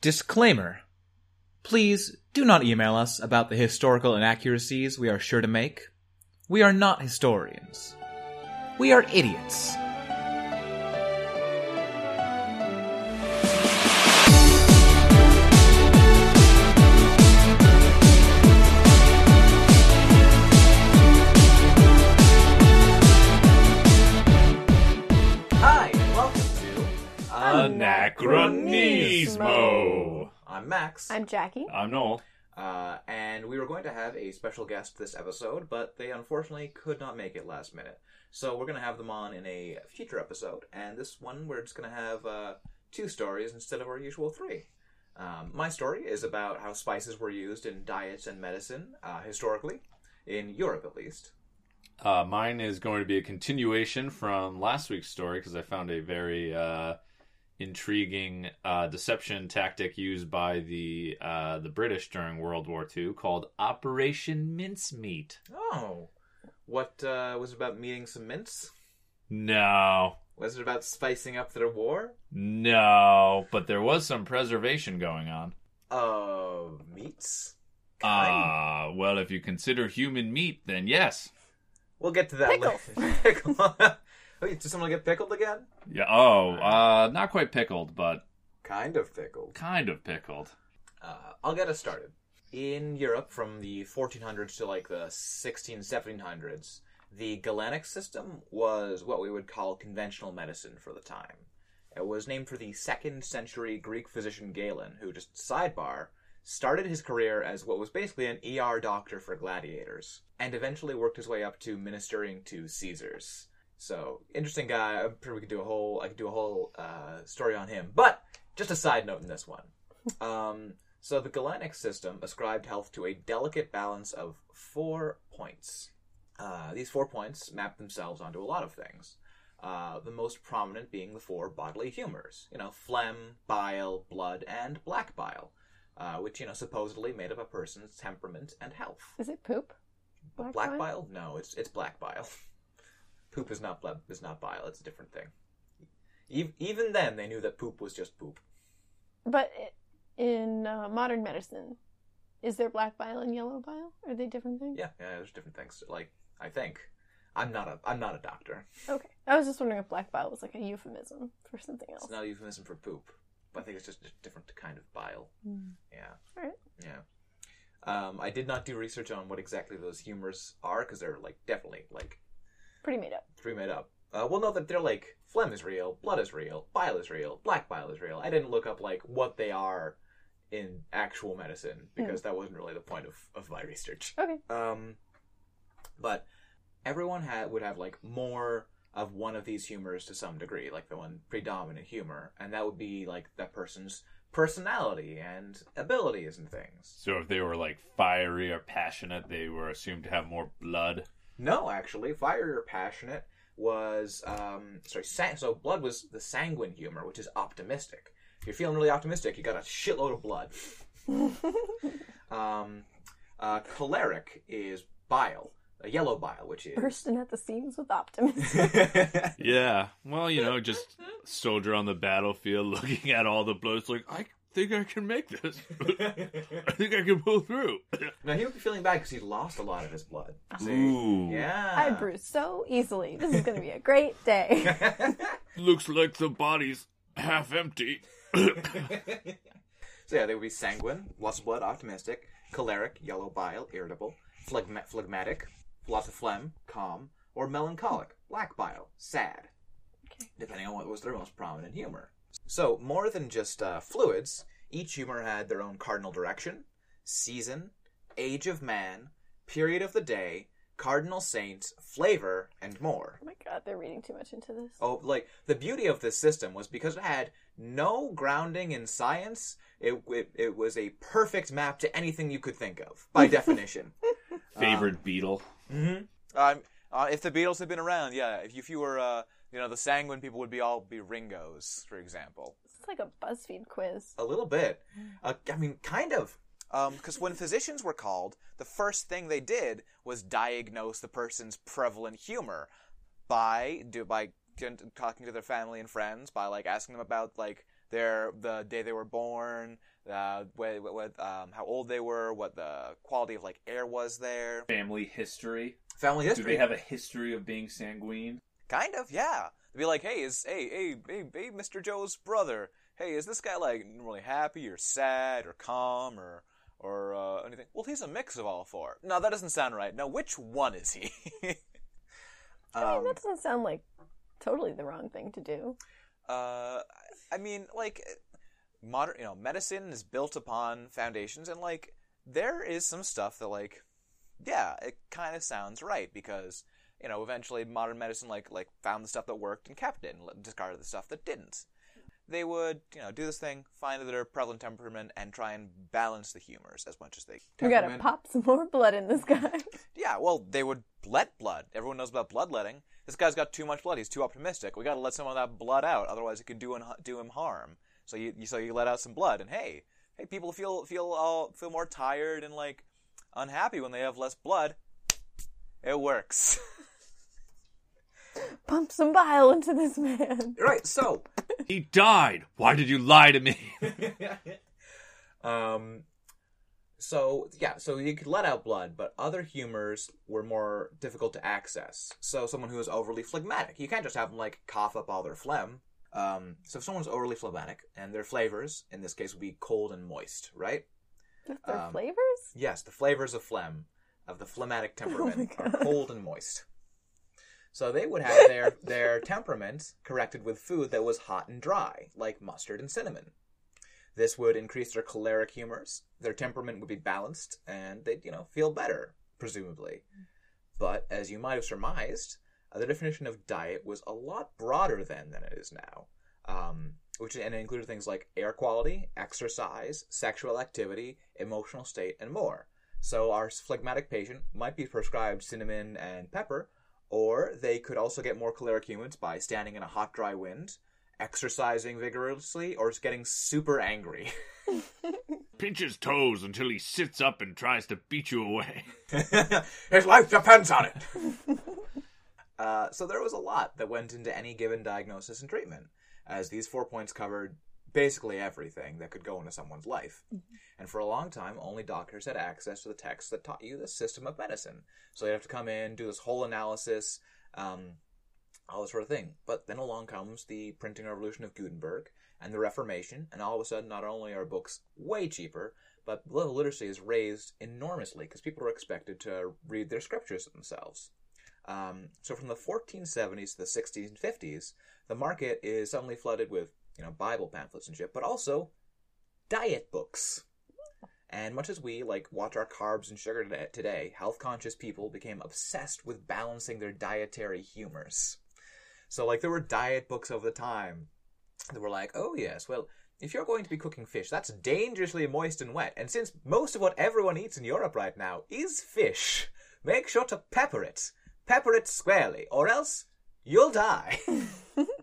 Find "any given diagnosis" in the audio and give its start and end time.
444.36-445.40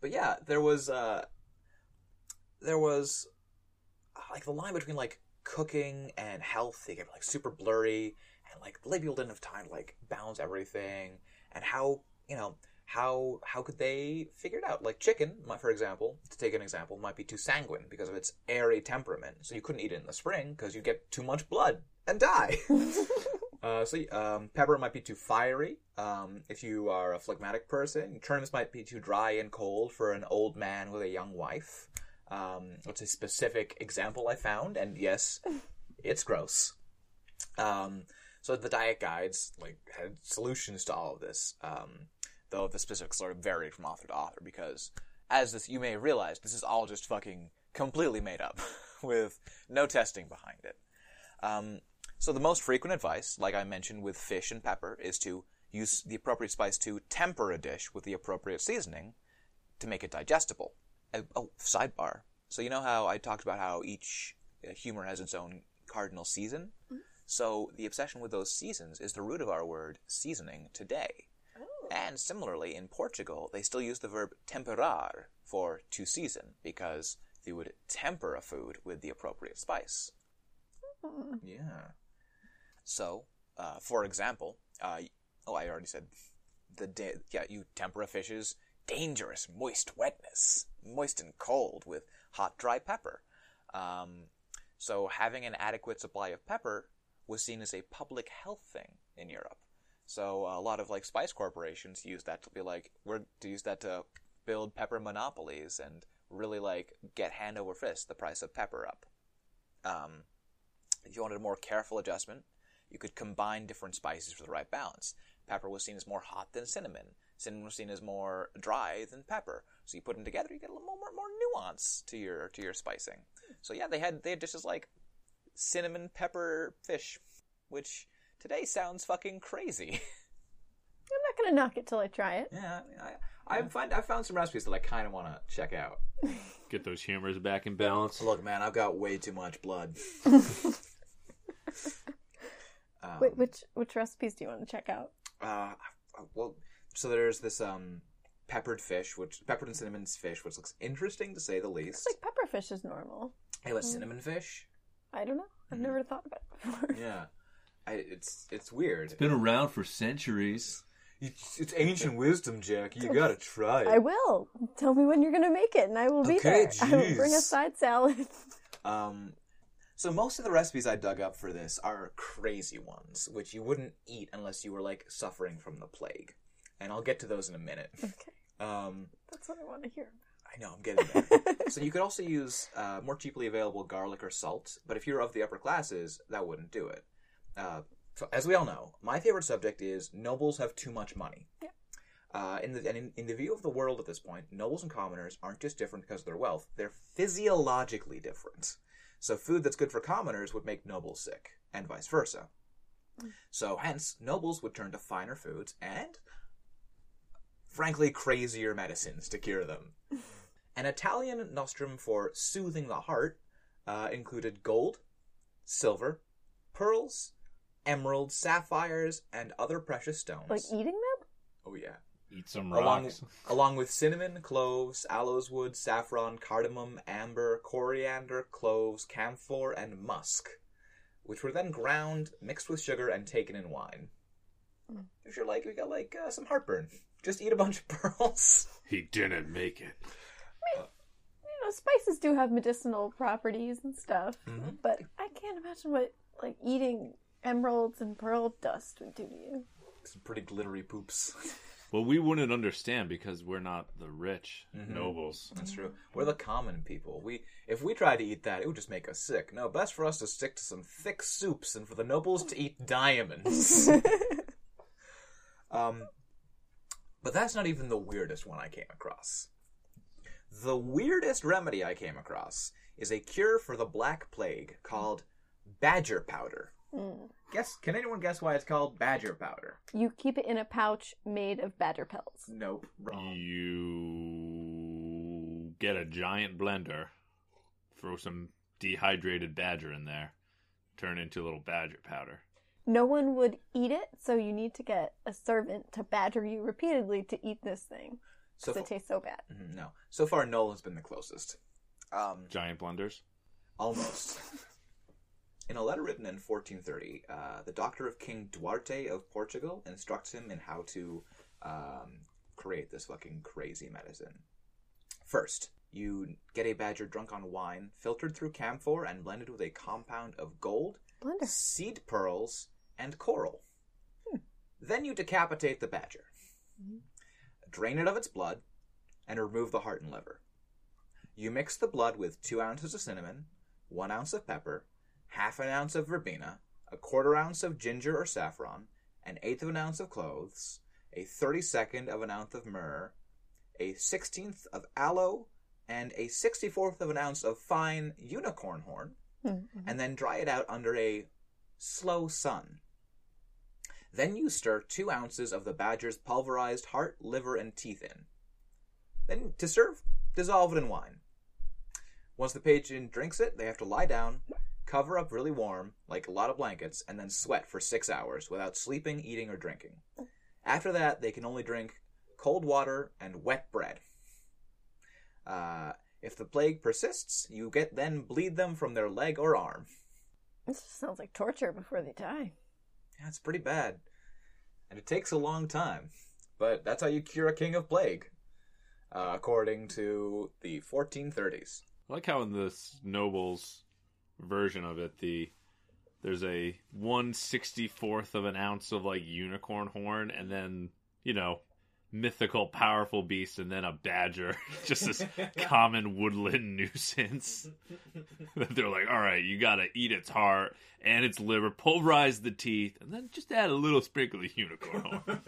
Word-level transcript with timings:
but 0.00 0.10
yeah, 0.10 0.36
there 0.46 0.60
was 0.60 0.88
uh 0.88 1.24
there 2.60 2.78
was 2.78 3.26
uh, 4.16 4.20
like 4.32 4.44
the 4.44 4.52
line 4.52 4.74
between 4.74 4.96
like 4.96 5.20
cooking 5.44 6.12
and 6.16 6.42
health, 6.42 6.84
they 6.86 6.94
get 6.94 7.08
like 7.12 7.22
super 7.22 7.50
blurry 7.50 8.16
and 8.52 8.60
like 8.60 8.78
the 8.82 9.00
people 9.00 9.14
didn't 9.14 9.30
have 9.30 9.40
time 9.40 9.66
to 9.66 9.70
like 9.70 9.96
balance 10.08 10.40
everything 10.40 11.18
and 11.52 11.64
how 11.64 12.00
you 12.28 12.36
know 12.36 12.56
how 12.88 13.38
how 13.44 13.62
could 13.62 13.78
they 13.78 14.28
figure 14.36 14.58
it 14.58 14.64
out? 14.64 14.82
Like 14.82 14.98
chicken, 14.98 15.32
for 15.60 15.70
example, 15.70 16.16
to 16.30 16.38
take 16.38 16.54
an 16.54 16.62
example, 16.62 16.96
might 16.98 17.16
be 17.16 17.24
too 17.24 17.36
sanguine 17.36 17.84
because 17.90 18.08
of 18.08 18.14
its 18.14 18.32
airy 18.48 18.80
temperament. 18.80 19.36
So 19.42 19.54
you 19.54 19.60
couldn't 19.60 19.82
eat 19.82 19.92
it 19.92 20.00
in 20.00 20.06
the 20.06 20.12
spring 20.12 20.52
because 20.52 20.74
you'd 20.74 20.84
get 20.84 21.10
too 21.10 21.22
much 21.22 21.48
blood 21.48 21.82
and 22.06 22.18
die. 22.18 22.56
uh, 23.62 23.84
so 23.84 23.98
um, 24.12 24.50
pepper 24.54 24.78
might 24.78 24.92
be 24.92 25.00
too 25.00 25.14
fiery 25.14 25.76
um, 25.96 26.42
if 26.48 26.62
you 26.62 26.90
are 26.90 27.14
a 27.14 27.18
phlegmatic 27.18 27.68
person. 27.68 28.18
Turnips 28.22 28.52
might 28.52 28.72
be 28.72 28.84
too 28.84 29.00
dry 29.00 29.32
and 29.32 29.50
cold 29.50 29.92
for 29.92 30.12
an 30.12 30.24
old 30.30 30.56
man 30.56 30.90
with 30.90 31.02
a 31.02 31.08
young 31.08 31.32
wife. 31.32 31.86
Um, 32.30 32.76
it's 32.86 33.00
a 33.00 33.06
specific 33.06 33.76
example 33.80 34.28
I 34.28 34.34
found, 34.34 34.76
and 34.76 34.96
yes, 34.96 35.40
it's 36.04 36.22
gross. 36.22 36.74
Um, 37.56 38.04
so 38.42 38.56
the 38.56 38.68
diet 38.68 39.00
guides 39.00 39.52
like 39.60 39.78
had 39.96 40.16
solutions 40.22 40.84
to 40.84 40.94
all 40.94 41.14
of 41.14 41.20
this. 41.20 41.54
Um, 41.62 42.08
Though 42.50 42.68
the 42.68 42.78
specifics 42.78 43.18
sort 43.18 43.32
of 43.32 43.42
vary 43.42 43.70
from 43.70 43.84
author 43.84 44.06
to 44.06 44.14
author 44.14 44.40
because, 44.42 44.90
as 45.28 45.52
this 45.52 45.68
you 45.68 45.80
may 45.80 45.96
realize, 45.96 46.38
this 46.38 46.54
is 46.54 46.62
all 46.62 46.86
just 46.86 47.06
fucking 47.06 47.50
completely 47.74 48.22
made 48.22 48.40
up 48.40 48.58
with 49.02 49.38
no 49.68 49.84
testing 49.86 50.28
behind 50.28 50.58
it. 50.64 50.76
So 52.18 52.32
the 52.32 52.40
most 52.40 52.62
frequent 52.62 52.92
advice, 52.92 53.38
like 53.38 53.54
I 53.54 53.64
mentioned 53.64 54.02
with 54.02 54.16
fish 54.16 54.50
and 54.50 54.62
pepper, 54.62 54.98
is 55.00 55.18
to 55.20 55.44
use 55.70 56.02
the 56.02 56.16
appropriate 56.16 56.50
spice 56.50 56.76
to 56.78 57.00
temper 57.08 57.52
a 57.52 57.58
dish 57.58 57.94
with 57.94 58.04
the 58.04 58.12
appropriate 58.12 58.60
seasoning 58.60 59.14
to 59.78 59.86
make 59.86 60.02
it 60.02 60.10
digestible. 60.10 60.72
Oh, 61.36 61.50
sidebar. 61.58 62.20
So 62.48 62.62
you 62.62 62.70
know 62.70 62.82
how 62.82 63.06
I 63.06 63.18
talked 63.18 63.42
about 63.42 63.58
how 63.58 63.82
each 63.84 64.36
uh, 64.68 64.72
humor 64.74 65.04
has 65.04 65.20
its 65.20 65.34
own 65.34 65.62
cardinal 65.86 66.24
season? 66.24 66.70
So 67.26 67.70
the 67.76 67.86
obsession 67.86 68.20
with 68.20 68.30
those 68.30 68.52
seasons 68.52 69.00
is 69.00 69.12
the 69.12 69.22
root 69.22 69.40
of 69.40 69.48
our 69.48 69.64
word 69.64 69.98
seasoning 70.06 70.70
today. 70.72 71.26
And 71.90 72.18
similarly, 72.18 72.74
in 72.74 72.88
Portugal, 72.88 73.50
they 73.52 73.62
still 73.62 73.80
use 73.80 74.00
the 74.00 74.08
verb 74.08 74.30
temperar 74.46 75.26
for 75.44 75.82
to 75.92 76.04
season 76.04 76.54
because 76.62 77.16
they 77.44 77.52
would 77.52 77.72
temper 77.88 78.34
a 78.34 78.40
food 78.40 78.78
with 78.84 79.02
the 79.02 79.10
appropriate 79.10 79.58
spice. 79.58 80.10
yeah. 81.42 81.92
So, 82.88 83.24
uh, 83.58 83.76
for 83.82 84.06
example, 84.06 84.56
uh, 84.80 85.00
oh, 85.46 85.54
I 85.54 85.68
already 85.68 85.86
said 85.86 86.06
the 86.74 86.86
day, 86.86 87.12
yeah, 87.30 87.44
you 87.48 87.64
tempera 87.74 88.06
fishes 88.06 88.56
dangerous 88.86 89.46
moist 89.54 89.92
wetness, 89.98 90.64
moist 90.82 91.20
and 91.20 91.36
cold 91.36 91.84
with 91.84 92.04
hot 92.32 92.56
dry 92.56 92.78
pepper. 92.78 93.20
Um, 93.74 94.28
so 94.78 95.08
having 95.08 95.44
an 95.44 95.54
adequate 95.58 96.00
supply 96.00 96.28
of 96.28 96.46
pepper 96.46 96.88
was 97.26 97.42
seen 97.42 97.60
as 97.60 97.74
a 97.74 97.82
public 97.90 98.30
health 98.30 98.62
thing 98.72 98.92
in 99.18 99.28
Europe. 99.28 99.58
So 100.06 100.46
a 100.48 100.58
lot 100.58 100.80
of 100.80 100.88
like 100.88 101.04
spice 101.04 101.34
corporations 101.34 102.06
use 102.06 102.24
that 102.24 102.42
to 102.44 102.50
be 102.50 102.62
like 102.62 102.90
we're 103.04 103.20
to 103.40 103.48
use 103.50 103.62
that 103.64 103.82
to 103.82 104.04
build 104.46 104.74
pepper 104.74 104.98
monopolies 104.98 105.78
and 105.84 106.06
really 106.30 106.58
like 106.58 106.94
get 107.14 107.32
hand 107.32 107.58
over 107.58 107.74
fist 107.74 108.08
the 108.08 108.14
price 108.14 108.40
of 108.40 108.54
pepper 108.54 108.88
up. 108.88 109.04
Um, 109.84 110.22
if 111.04 111.14
you 111.14 111.20
wanted 111.20 111.36
a 111.36 111.40
more 111.40 111.56
careful 111.56 111.98
adjustment, 111.98 112.44
you 112.90 112.98
could 112.98 113.14
combine 113.14 113.66
different 113.66 113.94
spices 113.94 114.32
for 114.32 114.44
the 114.44 114.50
right 114.50 114.70
balance. 114.70 115.14
Pepper 115.48 115.68
was 115.68 115.82
seen 115.82 115.96
as 115.96 116.06
more 116.06 116.20
hot 116.20 116.52
than 116.52 116.66
cinnamon. 116.66 117.06
Cinnamon 117.38 117.64
was 117.64 117.74
seen 117.74 117.90
as 117.90 118.02
more 118.02 118.50
dry 118.60 119.06
than 119.10 119.24
pepper. 119.26 119.64
So 119.86 119.96
you 119.96 120.02
put 120.02 120.16
them 120.16 120.24
together, 120.24 120.52
you 120.52 120.60
get 120.60 120.70
a 120.70 120.72
little 120.72 120.86
more, 120.86 120.96
more 121.14 121.28
nuance 121.54 122.02
to 122.08 122.18
your 122.18 122.48
to 122.50 122.62
your 122.62 122.74
spicing. 122.74 123.20
So 123.62 123.72
yeah, 123.72 123.86
they 123.86 123.98
had 123.98 124.22
they 124.22 124.30
had 124.30 124.38
dishes 124.38 124.64
like 124.64 124.88
cinnamon 125.54 126.10
pepper 126.14 126.74
fish, 126.84 127.18
which 127.68 128.06
today 128.38 128.64
sounds 128.64 129.04
fucking 129.04 129.40
crazy. 129.40 129.88
I'm 131.10 131.22
not 131.26 131.36
gonna 131.42 131.56
knock 131.56 131.76
it 131.78 131.86
till 131.86 131.98
I 131.98 132.08
try 132.08 132.36
it. 132.36 132.48
Yeah, 132.52 132.80
I, 133.00 133.58
I 133.58 133.62
find 133.62 133.94
I 133.94 134.02
found 134.02 134.26
some 134.26 134.36
recipes 134.36 134.64
that 134.64 134.72
I 134.72 134.78
kind 134.78 135.06
of 135.06 135.12
want 135.12 135.28
to 135.28 135.40
check 135.54 135.72
out. 135.72 136.00
Get 136.70 136.84
those 136.84 137.02
humors 137.02 137.38
back 137.38 137.66
in 137.66 137.76
balance. 137.76 138.20
Look, 138.20 138.44
man, 138.44 138.60
I've 138.60 138.74
got 138.74 138.98
way 138.98 139.16
too 139.16 139.32
much 139.32 139.62
blood. 139.62 139.96
um, 143.08 143.20
Wait, 143.20 143.36
which 143.36 143.64
which 143.74 143.96
recipes 143.96 144.34
do 144.34 144.44
you 144.44 144.48
want 144.50 144.60
to 144.60 144.66
check 144.66 144.88
out? 144.88 145.10
uh, 145.40 145.72
well, 146.34 146.54
so 146.94 147.08
there's 147.08 147.40
this 147.40 147.60
um 147.60 148.00
peppered 148.48 148.80
fish, 148.80 149.16
which 149.16 149.42
peppered 149.46 149.68
and 149.68 149.76
cinnamon 149.76 150.06
fish, 150.06 150.44
which 150.44 150.56
looks 150.56 150.74
interesting 150.80 151.34
to 151.34 151.40
say 151.40 151.60
the 151.60 151.68
least. 151.68 152.06
It's 152.06 152.16
like 152.16 152.32
pepperfish 152.32 152.72
is 152.72 152.84
normal. 152.84 153.32
Hey, 153.62 153.72
what 153.72 153.84
cinnamon 153.84 154.20
fish? 154.20 154.66
I 155.12 155.24
don't 155.24 155.36
know. 155.36 155.44
I've 155.70 155.78
never 155.78 156.02
thought 156.02 156.24
about 156.26 156.40
it 156.40 156.62
before. 156.62 156.96
Yeah, 156.98 157.24
I, 157.86 157.92
it's 157.92 158.46
it's 158.50 158.72
weird. 158.72 159.06
It's 159.12 159.14
been 159.18 159.30
around 159.32 159.68
for 159.70 159.84
centuries. 159.84 160.82
It's, 161.20 161.58
it's 161.60 161.74
ancient 161.76 162.16
wisdom, 162.26 162.60
Jack. 162.60 162.96
You 162.96 163.12
gotta 163.12 163.36
try 163.36 163.82
it. 163.82 163.88
I 163.88 163.98
will. 163.98 164.48
Tell 164.76 164.94
me 164.94 165.04
when 165.04 165.20
you're 165.22 165.32
gonna 165.32 165.52
make 165.52 165.74
it, 165.74 165.88
and 165.88 165.98
I 165.98 166.08
will 166.08 166.24
be 166.24 166.36
Okay, 166.38 166.66
there. 166.66 166.70
I 166.82 166.90
will 166.90 167.16
bring 167.16 167.34
a 167.34 167.40
side 167.40 167.76
salad. 167.76 168.26
Um, 168.84 169.32
so 169.98 170.12
most 170.12 170.38
of 170.38 170.44
the 170.44 170.50
recipes 170.52 170.86
I 170.86 170.94
dug 170.94 171.20
up 171.20 171.34
for 171.34 171.52
this 171.52 171.80
are 171.82 172.12
crazy 172.14 172.78
ones, 172.78 173.28
which 173.32 173.52
you 173.52 173.64
wouldn't 173.64 173.94
eat 174.06 174.30
unless 174.32 174.64
you 174.64 174.70
were 174.70 174.80
like 174.80 175.04
suffering 175.08 175.58
from 175.58 175.80
the 175.80 175.88
plague. 175.88 176.34
And 176.80 176.92
I'll 176.92 177.02
get 177.02 177.18
to 177.18 177.26
those 177.26 177.48
in 177.48 177.56
a 177.56 177.58
minute. 177.58 177.90
okay, 177.98 178.14
Um, 178.60 179.06
that's 179.32 179.48
what 179.48 179.58
I 179.60 179.64
want 179.64 179.82
to 179.82 179.88
hear. 179.88 180.10
I 180.46 180.60
know 180.60 180.74
I'm 180.76 180.82
getting 180.82 181.04
there. 181.12 181.40
so 181.68 181.80
you 181.80 181.90
could 181.90 182.00
also 182.00 182.22
use 182.22 182.68
uh, 182.76 183.00
more 183.04 183.16
cheaply 183.16 183.48
available 183.48 183.82
garlic 183.82 184.22
or 184.22 184.30
salt, 184.30 184.78
but 184.86 184.96
if 184.96 185.04
you're 185.04 185.20
of 185.20 185.32
the 185.32 185.42
upper 185.42 185.58
classes, 185.58 186.20
that 186.30 186.46
wouldn't 186.46 186.70
do 186.70 186.86
it. 186.86 187.02
Uh, 187.56 187.80
so 188.14 188.28
as 188.32 188.46
we 188.46 188.54
all 188.54 188.64
know, 188.64 188.92
my 189.02 189.18
favorite 189.18 189.44
subject 189.44 189.82
is 189.82 190.10
nobles 190.14 190.58
have 190.58 190.76
too 190.76 190.92
much 190.92 191.16
money. 191.16 191.48
Yeah. 191.60 191.70
Uh, 192.32 192.60
in 192.62 192.72
the 192.72 192.86
and 192.86 192.96
in, 192.96 193.12
in 193.16 193.26
the 193.26 193.34
view 193.34 193.52
of 193.52 193.62
the 193.62 193.68
world 193.68 193.98
at 193.98 194.06
this 194.06 194.20
point, 194.20 194.44
nobles 194.52 194.82
and 194.82 194.92
commoners 194.92 195.38
aren't 195.42 195.58
just 195.58 195.76
different 195.76 196.06
because 196.06 196.20
of 196.20 196.26
their 196.26 196.36
wealth; 196.36 196.68
they're 196.76 196.92
physiologically 197.16 198.20
different. 198.20 198.76
So 199.20 199.36
food 199.36 199.62
that's 199.62 199.76
good 199.76 199.92
for 199.92 200.00
commoners 200.00 200.54
would 200.54 200.64
make 200.64 200.86
nobles 200.86 201.20
sick, 201.20 201.50
and 201.72 201.86
vice 201.86 202.06
versa. 202.06 202.48
So 203.50 203.76
hence, 203.76 204.16
nobles 204.20 204.62
would 204.62 204.74
turn 204.74 204.92
to 204.92 204.98
finer 204.98 205.34
foods 205.34 205.74
and, 205.82 206.18
frankly, 207.68 208.10
crazier 208.10 208.74
medicines 208.74 209.28
to 209.30 209.38
cure 209.38 209.64
them. 209.64 209.94
An 210.76 210.86
Italian 210.86 211.52
nostrum 211.52 211.96
for 211.96 212.30
soothing 212.34 212.86
the 212.86 213.00
heart 213.00 213.40
uh, 213.88 214.08
included 214.12 214.62
gold, 214.62 214.98
silver, 215.64 216.20
pearls, 216.72 217.32
emeralds, 217.84 218.36
sapphires, 218.36 219.22
and 219.32 219.52
other 219.58 219.80
precious 219.80 220.20
stones. 220.20 220.48
Like 220.48 220.62
eating 220.72 220.92
them? 220.92 221.26
oh 221.66 221.74
yeah. 221.74 221.96
Eat 222.30 222.48
some 222.48 222.72
Along, 222.72 223.04
rocks. 223.04 223.22
along 223.48 223.76
with 223.76 223.90
cinnamon, 223.90 224.40
cloves, 224.42 225.06
aloes 225.08 225.50
wood, 225.50 225.74
saffron, 225.76 226.38
cardamom, 226.38 227.00
amber, 227.06 227.60
coriander, 227.64 228.46
cloves, 228.50 229.04
camphor, 229.06 229.72
and 229.72 229.98
musk, 230.02 230.50
which 231.22 231.42
were 231.42 231.52
then 231.52 231.70
ground, 231.70 232.30
mixed 232.42 232.68
with 232.68 232.82
sugar, 232.82 233.08
and 233.08 233.26
taken 233.26 233.56
in 233.56 233.70
wine. 233.70 234.08
If 235.24 235.36
you're 235.36 235.46
like, 235.46 235.64
we 235.64 235.72
got 235.72 235.88
like 235.88 236.14
uh, 236.22 236.30
some 236.30 236.46
heartburn, 236.46 236.88
just 237.22 237.40
eat 237.42 237.52
a 237.52 237.56
bunch 237.56 237.78
of 237.78 237.88
pearls. 237.88 238.66
He 238.88 239.02
didn't 239.10 239.50
make 239.52 239.80
it. 239.80 239.94
You 240.76 240.80
know, 241.64 241.70
spices 241.70 242.18
do 242.18 242.34
have 242.34 242.50
medicinal 242.52 243.10
properties 243.16 243.80
and 243.84 243.94
stuff, 243.94 244.36
Mhm. 244.46 244.76
but 244.82 245.00
I 245.18 245.28
can't 245.34 245.58
imagine 245.58 245.90
what 245.92 246.14
like 246.42 246.56
eating 246.64 247.14
emeralds 247.42 248.00
and 248.00 248.16
pearl 248.18 248.54
dust 248.60 248.98
would 249.00 249.14
do 249.14 249.24
to 249.26 249.34
you. 249.34 249.64
Some 250.04 250.20
pretty 250.22 250.42
glittery 250.42 250.82
poops. 250.82 251.34
Well, 251.90 252.04
we 252.04 252.18
wouldn't 252.18 252.52
understand 252.52 253.08
because 253.08 253.42
we're 253.42 253.60
not 253.60 253.86
the 253.98 254.10
rich 254.10 254.66
Mm-hmm. 254.76 254.94
nobles. 254.94 255.52
That's 255.56 255.72
true. 255.72 255.92
We're 256.14 256.26
the 256.26 256.34
common 256.34 256.82
people. 256.84 257.22
We, 257.24 257.44
if 257.66 257.82
we 257.82 257.94
tried 257.94 258.18
to 258.18 258.24
eat 258.24 258.42
that, 258.42 258.60
it 258.60 258.66
would 258.66 258.76
just 258.76 258.90
make 258.90 259.08
us 259.08 259.18
sick. 259.20 259.52
No, 259.54 259.68
best 259.68 259.94
for 259.94 260.04
us 260.04 260.18
to 260.18 260.26
stick 260.26 260.56
to 260.56 260.62
some 260.62 260.82
thick 260.82 261.22
soups 261.22 261.74
and 261.74 261.88
for 261.88 261.94
the 261.94 262.04
nobles 262.04 262.44
to 262.46 262.58
eat 262.58 262.86
diamonds. 262.86 263.88
um, 265.70 266.02
but 267.22 267.32
that's 267.32 267.54
not 267.54 267.66
even 267.66 267.88
the 267.88 267.96
weirdest 267.96 268.46
one 268.46 268.58
I 268.58 268.68
came 268.68 268.84
across. 268.92 269.48
The 270.62 270.76
weirdest 270.76 271.44
remedy 271.44 271.84
I 271.84 271.94
came 271.94 272.16
across 272.16 272.72
is 272.96 273.10
a 273.10 273.20
cure 273.20 273.58
for 273.58 273.76
the 273.76 273.84
black 273.84 274.30
plague 274.30 274.76
called 274.82 275.24
badger 275.80 276.24
powder. 276.26 276.72
Mm. 276.94 277.28
Guess? 277.52 277.76
Can 277.82 277.96
anyone 277.96 278.20
guess 278.20 278.42
why 278.42 278.54
it's 278.54 278.64
called 278.64 278.98
badger 278.98 279.34
powder? 279.34 279.78
You 279.92 280.12
keep 280.16 280.38
it 280.38 280.46
in 280.46 280.58
a 280.58 280.64
pouch 280.64 281.14
made 281.24 281.60
of 281.60 281.78
badger 281.78 282.04
pelts. 282.04 282.44
Nope. 282.48 282.86
Wrong. 283.02 283.34
You 283.34 285.72
get 285.78 285.96
a 285.96 286.04
giant 286.04 286.58
blender, 286.58 287.06
throw 288.00 288.16
some 288.16 288.48
dehydrated 288.80 289.54
badger 289.54 289.92
in 289.92 290.04
there, 290.04 290.32
turn 290.96 291.18
into 291.18 291.42
a 291.42 291.44
little 291.44 291.60
badger 291.64 291.98
powder. 292.04 292.40
No 292.86 293.04
one 293.04 293.34
would 293.36 293.58
eat 293.74 293.90
it, 293.90 294.08
so 294.18 294.34
you 294.34 294.52
need 294.52 294.74
to 294.74 294.82
get 294.82 295.12
a 295.26 295.32
servant 295.32 295.92
to 295.92 296.02
badger 296.02 296.44
you 296.44 296.62
repeatedly 296.62 297.22
to 297.24 297.46
eat 297.46 297.58
this 297.62 297.82
thing 297.82 298.18
So 298.56 298.72
because 298.72 298.88
it 298.88 298.94
tastes 298.94 299.08
so 299.08 299.20
bad. 299.20 299.40
Mhm, 299.52 299.74
no. 299.74 299.88
So 300.10 300.26
far, 300.26 300.46
Noel 300.46 300.70
has 300.72 300.80
been 300.80 300.94
the 300.94 301.02
closest. 301.02 301.56
Um, 302.12 302.46
Giant 302.48 302.78
blenders. 302.78 303.20
Almost. 303.78 304.40
In 305.68 305.76
a 305.76 305.82
letter 305.82 306.02
written 306.02 306.24
in 306.24 306.36
1430, 306.36 307.24
uh, 307.28 307.62
the 307.64 307.72
doctor 307.72 308.06
of 308.06 308.18
King 308.18 308.48
Duarte 308.50 309.06
of 309.06 309.28
Portugal 309.30 309.82
instructs 309.86 310.32
him 310.32 310.50
in 310.50 310.58
how 310.58 310.84
to 310.88 311.22
um, 311.62 312.20
create 312.56 312.90
this 312.90 313.04
fucking 313.04 313.40
crazy 313.42 313.90
medicine. 313.90 314.32
First, 315.26 315.70
you 315.92 316.36
get 316.54 316.66
a 316.66 316.72
badger 316.72 317.06
drunk 317.06 317.34
on 317.34 317.52
wine, 317.52 317.90
filtered 317.98 318.34
through 318.34 318.52
camphor 318.52 319.04
and 319.04 319.22
blended 319.22 319.50
with 319.50 319.60
a 319.60 319.68
compound 319.68 320.34
of 320.38 320.58
gold, 320.58 320.96
Blender. 321.22 321.46
seed 321.46 322.00
pearls, 322.06 322.68
and 322.98 323.18
coral. 323.18 323.62
Then 324.80 325.04
you 325.04 325.14
decapitate 325.14 325.80
the 325.80 325.88
badger, 325.88 326.24
drain 327.70 327.98
it 327.98 328.06
of 328.06 328.16
its 328.16 328.28
blood, 328.28 328.60
and 329.26 329.38
remove 329.38 329.70
the 329.72 329.80
heart 329.80 330.02
and 330.02 330.10
liver. 330.10 330.40
You 331.36 331.50
mix 331.50 331.76
the 331.76 331.88
blood 331.88 332.16
with 332.16 332.40
two 332.42 332.62
ounces 332.62 332.94
of 332.94 333.00
cinnamon, 333.00 333.46
one 333.88 334.10
ounce 334.10 334.32
of 334.32 334.46
pepper, 334.46 334.84
half 335.28 335.58
an 335.58 335.68
ounce 335.68 335.94
of 335.94 336.08
verbena, 336.08 336.60
a 336.90 336.96
quarter 336.96 337.36
ounce 337.36 337.62
of 337.62 337.78
ginger 337.78 338.16
or 338.16 338.26
saffron, 338.26 338.88
an 339.24 339.38
eighth 339.42 339.62
of 339.62 339.68
an 339.68 339.76
ounce 339.76 340.00
of 340.00 340.10
cloves, 340.10 340.80
a 341.12 341.24
thirty 341.24 341.60
second 341.62 342.08
of 342.08 342.22
an 342.22 342.30
ounce 342.30 342.54
of 342.54 342.66
myrrh, 342.66 343.12
a 343.80 343.94
sixteenth 343.94 344.66
of 344.72 344.84
aloe, 344.96 345.46
and 345.88 346.12
a 346.16 346.28
sixty 346.28 346.68
fourth 346.68 347.00
of 347.00 347.10
an 347.10 347.16
ounce 347.18 347.44
of 347.44 347.58
fine 347.58 348.14
unicorn 348.18 348.80
horn 348.82 349.14
Mhm. 349.44 349.68
and 349.86 350.00
then 350.00 350.14
dry 350.14 350.38
it 350.38 350.48
out 350.48 350.64
under 350.68 350.96
a 350.96 351.28
slow 351.78 352.26
sun. 352.28 352.80
Then 354.12 354.36
you 354.36 354.48
stir 354.48 354.80
two 354.80 355.10
ounces 355.10 355.52
of 355.52 355.64
the 355.64 355.72
badger's 355.72 356.18
pulverized 356.18 356.86
heart, 356.86 357.16
liver, 357.20 357.54
and 357.54 357.76
teeth 357.76 358.02
in. 358.02 358.26
Then, 359.26 359.54
to 359.58 359.68
serve, 359.68 360.02
dissolve 360.34 360.74
it 360.74 360.78
in 360.78 360.88
wine. 360.88 361.20
Once 362.36 362.52
the 362.52 362.60
patient 362.60 363.12
drinks 363.12 363.38
it, 363.38 363.56
they 363.58 363.66
have 363.66 363.76
to 363.78 363.84
lie 363.84 364.06
down, 364.06 364.42
cover 364.88 365.18
up 365.18 365.30
really 365.32 365.50
warm, 365.50 365.92
like 366.08 366.26
a 366.28 366.32
lot 366.32 366.50
of 366.50 366.56
blankets, 366.56 367.02
and 367.08 367.18
then 367.18 367.30
sweat 367.30 367.70
for 367.70 367.80
six 367.80 368.08
hours 368.10 368.48
without 368.50 368.76
sleeping, 368.76 369.20
eating, 369.20 369.50
or 369.50 369.56
drinking. 369.56 369.96
After 370.64 370.92
that, 370.92 371.20
they 371.20 371.30
can 371.32 371.44
only 371.44 371.62
drink 371.62 371.94
cold 372.36 372.64
water 372.64 373.12
and 373.20 373.44
wet 373.44 373.70
bread. 373.72 374.00
Uh, 375.46 375.92
if 376.22 376.36
the 376.36 376.44
plague 376.44 376.82
persists, 376.82 377.46
you 377.50 377.70
get 377.70 377.94
then 377.96 378.22
bleed 378.22 378.56
them 378.56 378.74
from 378.74 378.94
their 378.94 379.08
leg 379.08 379.38
or 379.38 379.56
arm. 379.56 379.86
This 380.66 380.82
just 380.82 380.98
sounds 381.00 381.18
like 381.18 381.32
torture 381.32 381.72
before 381.72 382.02
they 382.02 382.12
die. 382.12 382.52
Yeah, 383.20 383.28
it's 383.28 383.38
pretty 383.38 383.58
bad. 383.60 384.00
And 384.90 384.98
it 384.98 385.06
takes 385.06 385.30
a 385.32 385.38
long 385.38 385.68
time. 385.68 386.10
But 386.58 386.84
that's 386.84 387.02
how 387.02 387.08
you 387.08 387.20
cure 387.22 387.48
a 387.48 387.54
king 387.54 387.74
of 387.74 387.88
plague. 387.88 388.26
uh, 389.12 389.32
according 389.34 389.88
to 389.88 390.50
the 390.60 390.82
1430s. 390.92 391.82
I 392.10 392.12
like 392.12 392.26
how 392.26 392.42
in 392.42 392.52
this 392.52 393.00
nobles 393.02 393.84
version 394.40 394.84
of 394.84 394.98
it, 394.98 395.18
the 395.18 395.50
there's 396.22 396.44
a 396.44 396.76
one 396.92 397.32
sixty 397.32 397.88
fourth 397.88 398.34
of 398.34 398.44
an 398.44 398.56
ounce 398.56 398.92
of 398.92 399.04
like 399.04 399.22
unicorn 399.24 399.88
horn, 399.88 400.30
and 400.30 400.50
then 400.50 400.90
you 401.24 401.34
know 401.34 401.60
mythical 402.10 402.66
powerful 402.66 403.22
beast, 403.22 403.58
and 403.58 403.70
then 403.70 403.84
a 403.84 403.92
badger, 403.92 404.56
just 404.84 405.04
this 405.04 405.24
common 405.58 406.16
woodland 406.16 406.76
nuisance. 406.78 407.68
that 408.56 408.74
they're 408.74 408.88
like, 408.88 409.08
all 409.10 409.20
right, 409.20 409.44
you 409.44 409.58
gotta 409.58 409.86
eat 409.94 410.12
its 410.12 410.28
heart 410.28 410.76
and 411.02 411.24
its 411.24 411.38
liver, 411.38 411.70
pulverize 411.70 412.40
the 412.40 412.50
teeth, 412.50 412.96
and 413.00 413.12
then 413.12 413.28
just 413.30 413.52
add 413.52 413.70
a 413.70 413.74
little 413.74 414.00
sprinkle 414.00 414.40
of 414.40 414.56
unicorn 414.56 415.02
horn. 415.02 415.40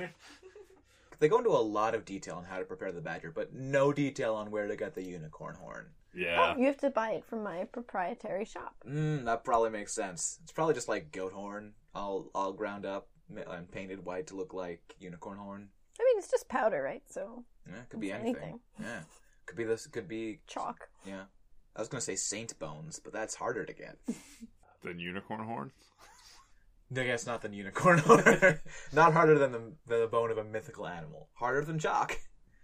They 1.19 1.29
go 1.29 1.39
into 1.39 1.51
a 1.51 1.61
lot 1.61 1.95
of 1.95 2.07
detail 2.07 2.37
on 2.37 2.45
how 2.45 2.59
to 2.59 2.65
prepare 2.65 2.93
the 2.93 3.03
badger, 3.03 3.31
but 3.31 3.53
no 3.53 3.93
detail 3.93 4.35
on 4.35 4.51
where 4.51 4.67
to 4.67 4.75
get 4.75 4.95
the 4.95 5.03
unicorn 5.03 5.55
horn. 5.57 5.87
Yeah. 6.15 6.55
Oh, 6.57 6.61
you 6.61 6.67
have 6.67 6.79
to 6.79 6.91
buy 6.91 7.11
it 7.13 7.25
from 7.25 7.43
my 7.43 7.65
proprietary 7.65 8.45
shop. 8.45 8.75
Mm, 8.89 9.25
that 9.27 9.45
probably 9.45 9.71
makes 9.71 9.95
sense. 9.95 10.39
It's 10.43 10.53
probably 10.53 10.75
just 10.75 10.89
like 10.89 11.13
goat 11.13 11.33
horn, 11.33 11.73
all 11.95 12.31
all 12.35 12.53
ground 12.53 12.85
up 12.85 13.09
and 13.49 13.71
painted 13.71 14.05
white 14.05 14.27
to 14.29 14.37
look 14.37 14.53
like 14.53 14.81
unicorn 14.99 15.39
horn. 15.39 15.69
I 16.01 16.05
mean, 16.05 16.19
it's 16.19 16.31
just 16.31 16.49
powder, 16.49 16.83
right? 16.83 17.03
So 17.09 17.45
Yeah, 17.69 17.83
could 17.89 18.01
be 18.01 18.11
anything. 18.13 18.35
anything. 18.37 18.61
Yeah, 18.81 19.01
could 19.47 19.57
be 19.57 19.65
this. 19.65 19.87
Could 19.87 20.09
be 20.09 20.41
chalk. 20.47 20.89
Yeah, 21.07 21.25
I 21.77 21.81
was 21.81 21.89
gonna 21.89 22.01
say 22.01 22.17
saint 22.17 22.59
bones, 22.59 22.99
but 22.99 23.13
that's 23.13 23.35
harder 23.37 23.65
to 23.65 23.73
get. 23.73 23.97
than 24.83 24.99
unicorn 24.99 25.45
horn. 25.45 25.71
I 26.93 27.05
guess 27.05 27.25
not 27.25 27.43
than 27.43 27.53
unicorn 27.53 27.99
horn. 28.05 28.59
not 28.93 29.13
harder 29.13 29.39
than 29.39 29.53
the, 29.53 29.73
than 29.87 30.01
the 30.01 30.09
bone 30.09 30.33
of 30.33 30.39
a 30.39 30.45
mythical 30.45 30.89
animal. 30.89 31.29
Harder 31.35 31.65
than 31.65 31.79
chalk. 31.79 32.19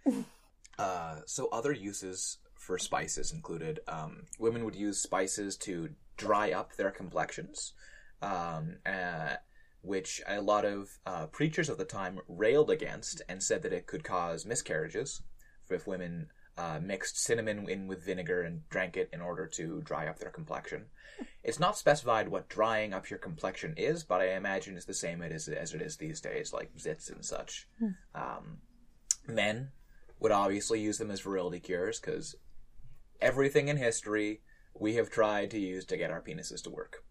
uh, 0.77 1.19
so 1.25 1.47
other 1.51 1.71
uses 1.71 2.37
for 2.67 2.77
spices 2.77 3.31
included 3.31 3.79
um, 3.87 4.23
women 4.39 4.65
would 4.65 4.75
use 4.75 5.01
spices 5.01 5.55
to 5.55 5.89
dry 6.17 6.51
up 6.51 6.75
their 6.75 6.91
complexions, 6.91 7.71
um, 8.21 8.75
uh, 8.85 9.35
which 9.81 10.21
a 10.27 10.41
lot 10.41 10.65
of 10.65 10.89
uh, 11.05 11.27
preachers 11.27 11.69
of 11.69 11.77
the 11.77 11.85
time 11.85 12.19
railed 12.27 12.69
against 12.69 13.21
and 13.29 13.41
said 13.41 13.63
that 13.63 13.71
it 13.71 13.87
could 13.87 14.03
cause 14.03 14.45
miscarriages 14.45 15.21
if 15.69 15.87
women 15.87 16.27
uh, 16.57 16.79
mixed 16.83 17.17
cinnamon 17.17 17.69
in 17.69 17.87
with 17.87 18.03
vinegar 18.03 18.41
and 18.41 18.67
drank 18.69 18.97
it 18.97 19.09
in 19.13 19.21
order 19.21 19.45
to 19.47 19.81
dry 19.85 20.05
up 20.05 20.19
their 20.19 20.29
complexion. 20.29 20.87
It's 21.45 21.61
not 21.61 21.77
specified 21.77 22.27
what 22.27 22.49
drying 22.49 22.93
up 22.93 23.09
your 23.09 23.19
complexion 23.19 23.75
is, 23.77 24.03
but 24.03 24.19
I 24.19 24.35
imagine 24.35 24.75
it's 24.75 24.85
the 24.85 24.93
same 24.93 25.21
it 25.21 25.31
is, 25.31 25.47
as 25.47 25.73
it 25.73 25.81
is 25.81 25.95
these 25.95 26.19
days, 26.19 26.51
like 26.51 26.75
zits 26.75 27.09
and 27.09 27.23
such. 27.23 27.69
Um, 28.13 28.57
men 29.25 29.69
would 30.19 30.31
obviously 30.31 30.81
use 30.81 30.97
them 30.97 31.11
as 31.11 31.21
virility 31.21 31.59
cures 31.59 31.99
because 31.99 32.35
everything 33.21 33.67
in 33.67 33.77
history 33.77 34.41
we 34.79 34.95
have 34.95 35.09
tried 35.09 35.51
to 35.51 35.59
use 35.59 35.85
to 35.85 35.97
get 35.97 36.11
our 36.11 36.21
penises 36.21 36.61
to 36.63 36.69
work. 36.69 37.03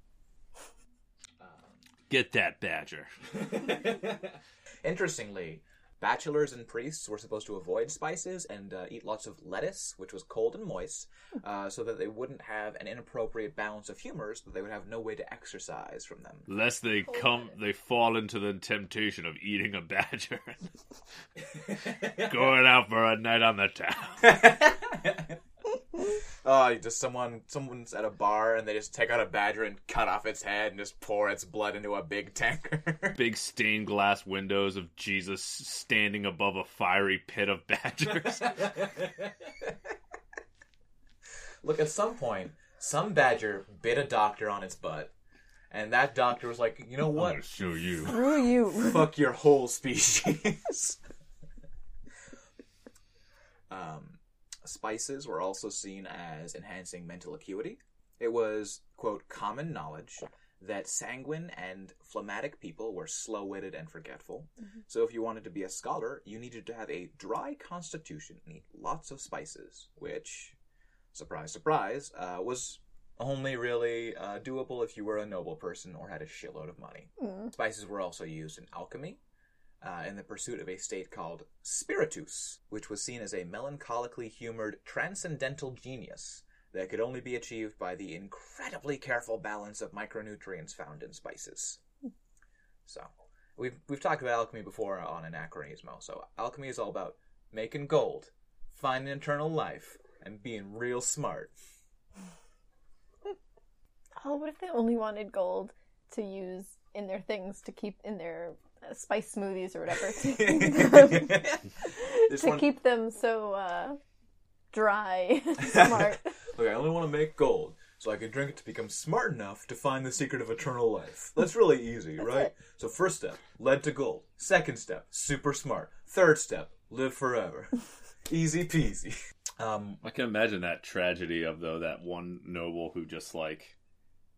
Get 2.08 2.32
that 2.32 2.60
badger. 2.60 3.08
Interestingly, 4.84 5.62
bachelors 6.00 6.52
and 6.52 6.64
priests 6.66 7.08
were 7.08 7.18
supposed 7.18 7.48
to 7.48 7.56
avoid 7.56 7.90
spices 7.90 8.44
and 8.44 8.72
uh, 8.72 8.84
eat 8.90 9.04
lots 9.04 9.26
of 9.26 9.34
lettuce, 9.44 9.94
which 9.96 10.12
was 10.12 10.22
cold 10.22 10.54
and 10.54 10.64
moist, 10.64 11.08
uh, 11.42 11.68
so 11.68 11.82
that 11.82 11.98
they 11.98 12.06
wouldn't 12.06 12.42
have 12.42 12.76
an 12.76 12.86
inappropriate 12.86 13.56
balance 13.56 13.88
of 13.88 13.98
humors, 13.98 14.40
but 14.40 14.54
they 14.54 14.62
would 14.62 14.70
have 14.70 14.86
no 14.86 15.00
way 15.00 15.16
to 15.16 15.32
exercise 15.34 16.04
from 16.04 16.22
them. 16.22 16.36
Lest 16.46 16.82
they 16.82 17.04
come, 17.20 17.50
they 17.60 17.72
fall 17.72 18.16
into 18.16 18.38
the 18.38 18.52
temptation 18.54 19.26
of 19.26 19.34
eating 19.42 19.74
a 19.74 19.80
badger. 19.80 20.40
Going 22.32 22.66
out 22.66 22.88
for 22.88 23.04
a 23.04 23.16
night 23.16 23.42
on 23.42 23.56
the 23.56 23.68
town. 23.68 25.38
Oh, 26.48 26.72
just 26.76 27.00
someone, 27.00 27.40
someone's 27.48 27.92
at 27.92 28.04
a 28.04 28.10
bar 28.10 28.54
and 28.54 28.68
they 28.68 28.74
just 28.74 28.94
take 28.94 29.10
out 29.10 29.18
a 29.18 29.26
badger 29.26 29.64
and 29.64 29.84
cut 29.88 30.06
off 30.06 30.26
its 30.26 30.42
head 30.42 30.70
and 30.70 30.78
just 30.78 31.00
pour 31.00 31.28
its 31.28 31.44
blood 31.44 31.74
into 31.74 31.96
a 31.96 32.04
big 32.04 32.34
tanker. 32.34 33.14
Big 33.16 33.36
stained 33.36 33.88
glass 33.88 34.24
windows 34.24 34.76
of 34.76 34.94
Jesus 34.94 35.42
standing 35.42 36.24
above 36.24 36.54
a 36.54 36.62
fiery 36.62 37.20
pit 37.26 37.48
of 37.48 37.66
badgers. 37.66 38.40
Look, 41.64 41.80
at 41.80 41.90
some 41.90 42.14
point, 42.14 42.52
some 42.78 43.12
badger 43.12 43.66
bit 43.82 43.98
a 43.98 44.04
doctor 44.04 44.48
on 44.48 44.62
its 44.62 44.76
butt, 44.76 45.12
and 45.72 45.92
that 45.92 46.14
doctor 46.14 46.46
was 46.46 46.60
like, 46.60 46.78
"You 46.88 46.96
know 46.96 47.08
I'm 47.08 47.14
what? 47.16 47.44
show 47.44 47.72
you. 47.74 48.06
Screw 48.06 48.40
you. 48.40 48.70
fuck 48.92 49.18
your 49.18 49.32
whole 49.32 49.66
species. 49.66 50.98
um, 53.72 54.15
spices 54.68 55.26
were 55.26 55.40
also 55.40 55.68
seen 55.68 56.06
as 56.06 56.54
enhancing 56.54 57.06
mental 57.06 57.34
acuity. 57.34 57.78
It 58.18 58.32
was, 58.32 58.80
quote, 58.96 59.28
common 59.28 59.72
knowledge 59.72 60.18
that 60.62 60.88
sanguine 60.88 61.50
and 61.50 61.92
phlegmatic 62.02 62.60
people 62.60 62.94
were 62.94 63.06
slow 63.06 63.44
witted 63.44 63.74
and 63.74 63.90
forgetful. 63.90 64.46
So 64.86 65.04
if 65.04 65.12
you 65.12 65.22
wanted 65.22 65.44
to 65.44 65.50
be 65.50 65.64
a 65.64 65.68
scholar, 65.68 66.22
you 66.24 66.38
needed 66.38 66.66
to 66.66 66.74
have 66.74 66.90
a 66.90 67.10
dry 67.18 67.54
constitution 67.54 68.36
and 68.46 68.56
eat 68.56 68.64
lots 68.80 69.10
of 69.10 69.20
spices, 69.20 69.88
which, 69.96 70.54
surprise, 71.12 71.52
surprise, 71.52 72.10
uh, 72.18 72.38
was 72.40 72.80
only 73.18 73.56
really 73.56 74.16
uh, 74.16 74.38
doable 74.38 74.84
if 74.84 74.96
you 74.96 75.04
were 75.04 75.18
a 75.18 75.26
noble 75.26 75.56
person 75.56 75.94
or 75.94 76.08
had 76.08 76.22
a 76.22 76.26
shitload 76.26 76.68
of 76.68 76.78
money. 76.78 77.08
Mm. 77.22 77.52
Spices 77.52 77.86
were 77.86 78.00
also 78.00 78.24
used 78.24 78.58
in 78.58 78.66
alchemy, 78.74 79.18
uh, 79.82 80.04
in 80.06 80.16
the 80.16 80.22
pursuit 80.22 80.60
of 80.60 80.68
a 80.68 80.76
state 80.76 81.10
called 81.10 81.44
spiritus, 81.62 82.60
which 82.68 82.90
was 82.90 83.02
seen 83.02 83.20
as 83.20 83.32
a 83.32 83.44
melancholically 83.44 84.30
humored 84.30 84.78
transcendental 84.84 85.72
genius 85.72 86.42
that 86.72 86.90
could 86.90 87.00
only 87.00 87.20
be 87.20 87.36
achieved 87.36 87.78
by 87.78 87.94
the 87.94 88.14
incredibly 88.14 88.98
careful 88.98 89.38
balance 89.38 89.80
of 89.80 89.92
micronutrients 89.92 90.74
found 90.74 91.02
in 91.02 91.12
spices. 91.12 91.78
So, 92.84 93.02
we've 93.56 93.76
we've 93.88 94.00
talked 94.00 94.22
about 94.22 94.34
alchemy 94.34 94.62
before 94.62 95.00
on 95.00 95.24
Anachronismo. 95.24 96.00
So, 96.00 96.24
alchemy 96.38 96.68
is 96.68 96.78
all 96.78 96.90
about 96.90 97.16
making 97.52 97.86
gold, 97.86 98.30
finding 98.74 99.12
eternal 99.12 99.50
life, 99.50 99.96
and 100.22 100.42
being 100.42 100.74
real 100.74 101.00
smart. 101.00 101.50
Oh, 104.24 104.36
what 104.36 104.48
if 104.48 104.58
they 104.58 104.68
only 104.68 104.96
wanted 104.96 105.30
gold 105.30 105.72
to 106.12 106.22
use 106.22 106.64
in 106.94 107.06
their 107.06 107.20
things 107.20 107.60
to 107.62 107.72
keep 107.72 108.00
in 108.04 108.18
their 108.18 108.52
spice 108.94 109.34
smoothies 109.34 109.74
or 109.74 109.80
whatever 109.80 110.12
to 110.12 110.32
keep 110.34 110.90
them, 110.90 111.28
to 112.36 112.46
one- 112.46 112.58
keep 112.58 112.82
them 112.82 113.10
so 113.10 113.52
uh, 113.52 113.96
dry, 114.72 115.42
smart. 115.60 116.18
Look, 116.58 116.68
I 116.68 116.74
only 116.74 116.90
want 116.90 117.10
to 117.10 117.18
make 117.18 117.36
gold 117.36 117.74
so 117.98 118.10
I 118.10 118.16
can 118.16 118.30
drink 118.30 118.50
it 118.50 118.56
to 118.58 118.64
become 118.64 118.88
smart 118.88 119.34
enough 119.34 119.66
to 119.68 119.74
find 119.74 120.04
the 120.04 120.12
secret 120.12 120.42
of 120.42 120.50
eternal 120.50 120.92
life. 120.92 121.32
That's 121.36 121.56
really 121.56 121.82
easy, 121.82 122.18
right? 122.18 122.46
it. 122.46 122.56
So, 122.76 122.88
first 122.88 123.16
step, 123.16 123.38
lead 123.58 123.82
to 123.84 123.92
gold. 123.92 124.22
Second 124.36 124.76
step, 124.76 125.06
super 125.10 125.52
smart. 125.52 125.90
Third 126.06 126.38
step, 126.38 126.70
live 126.90 127.14
forever. 127.14 127.68
easy 128.30 128.64
peasy. 128.64 129.16
Um, 129.58 129.96
I 130.04 130.10
can 130.10 130.26
imagine 130.26 130.60
that 130.60 130.82
tragedy 130.82 131.44
of 131.44 131.60
though 131.60 131.78
that 131.78 132.02
one 132.02 132.40
noble 132.44 132.90
who 132.92 133.06
just 133.06 133.34
like 133.34 133.75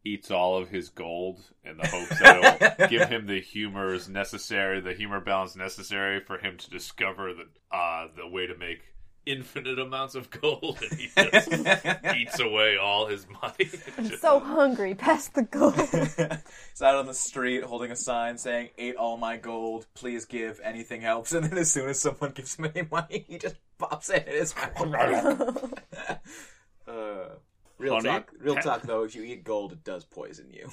eats 0.04 0.30
all 0.30 0.56
of 0.56 0.68
his 0.68 0.88
gold 0.88 1.40
in 1.64 1.76
the 1.76 1.86
hopes 1.86 2.18
that 2.20 2.78
it'll 2.80 2.88
give 2.88 3.08
him 3.08 3.26
the 3.26 3.40
humors 3.40 4.08
necessary, 4.08 4.80
the 4.80 4.94
humor 4.94 5.20
balance 5.20 5.56
necessary 5.56 6.20
for 6.20 6.38
him 6.38 6.56
to 6.56 6.70
discover 6.70 7.32
the 7.34 7.76
uh 7.76 8.08
the 8.16 8.26
way 8.26 8.46
to 8.46 8.56
make 8.56 8.80
infinite 9.28 9.78
amounts 9.78 10.14
of 10.14 10.30
gold, 10.30 10.78
and 10.90 10.98
he 10.98 11.08
just 11.14 11.52
eats 12.16 12.40
away 12.40 12.76
all 12.78 13.06
his 13.06 13.26
money. 13.28 13.70
I'm 13.98 14.16
so 14.16 14.40
hungry. 14.40 14.94
Pass 14.94 15.28
the 15.28 15.42
gold. 15.42 15.74
He's 15.80 16.82
out 16.82 16.96
on 16.96 17.06
the 17.06 17.14
street 17.14 17.62
holding 17.62 17.90
a 17.90 17.96
sign 17.96 18.38
saying, 18.38 18.70
Ate 18.78 18.96
all 18.96 19.16
my 19.16 19.36
gold, 19.36 19.86
please 19.94 20.24
give, 20.24 20.60
anything 20.64 21.02
helps. 21.02 21.32
And 21.32 21.44
then 21.44 21.58
as 21.58 21.70
soon 21.70 21.88
as 21.90 22.00
someone 22.00 22.32
gives 22.32 22.56
him 22.56 22.70
any 22.74 22.88
money, 22.90 23.26
he 23.28 23.38
just 23.38 23.56
pops 23.78 24.08
it 24.10 24.26
in 24.26 24.34
his 24.34 24.54
mouth. 24.56 25.74
uh, 26.88 27.28
real 27.78 27.94
Honey, 27.94 28.08
talk, 28.08 28.32
real 28.38 28.56
talk 28.56 28.82
though, 28.82 29.04
if 29.04 29.14
you 29.14 29.22
eat 29.22 29.44
gold, 29.44 29.72
it 29.72 29.84
does 29.84 30.04
poison 30.04 30.50
you. 30.50 30.68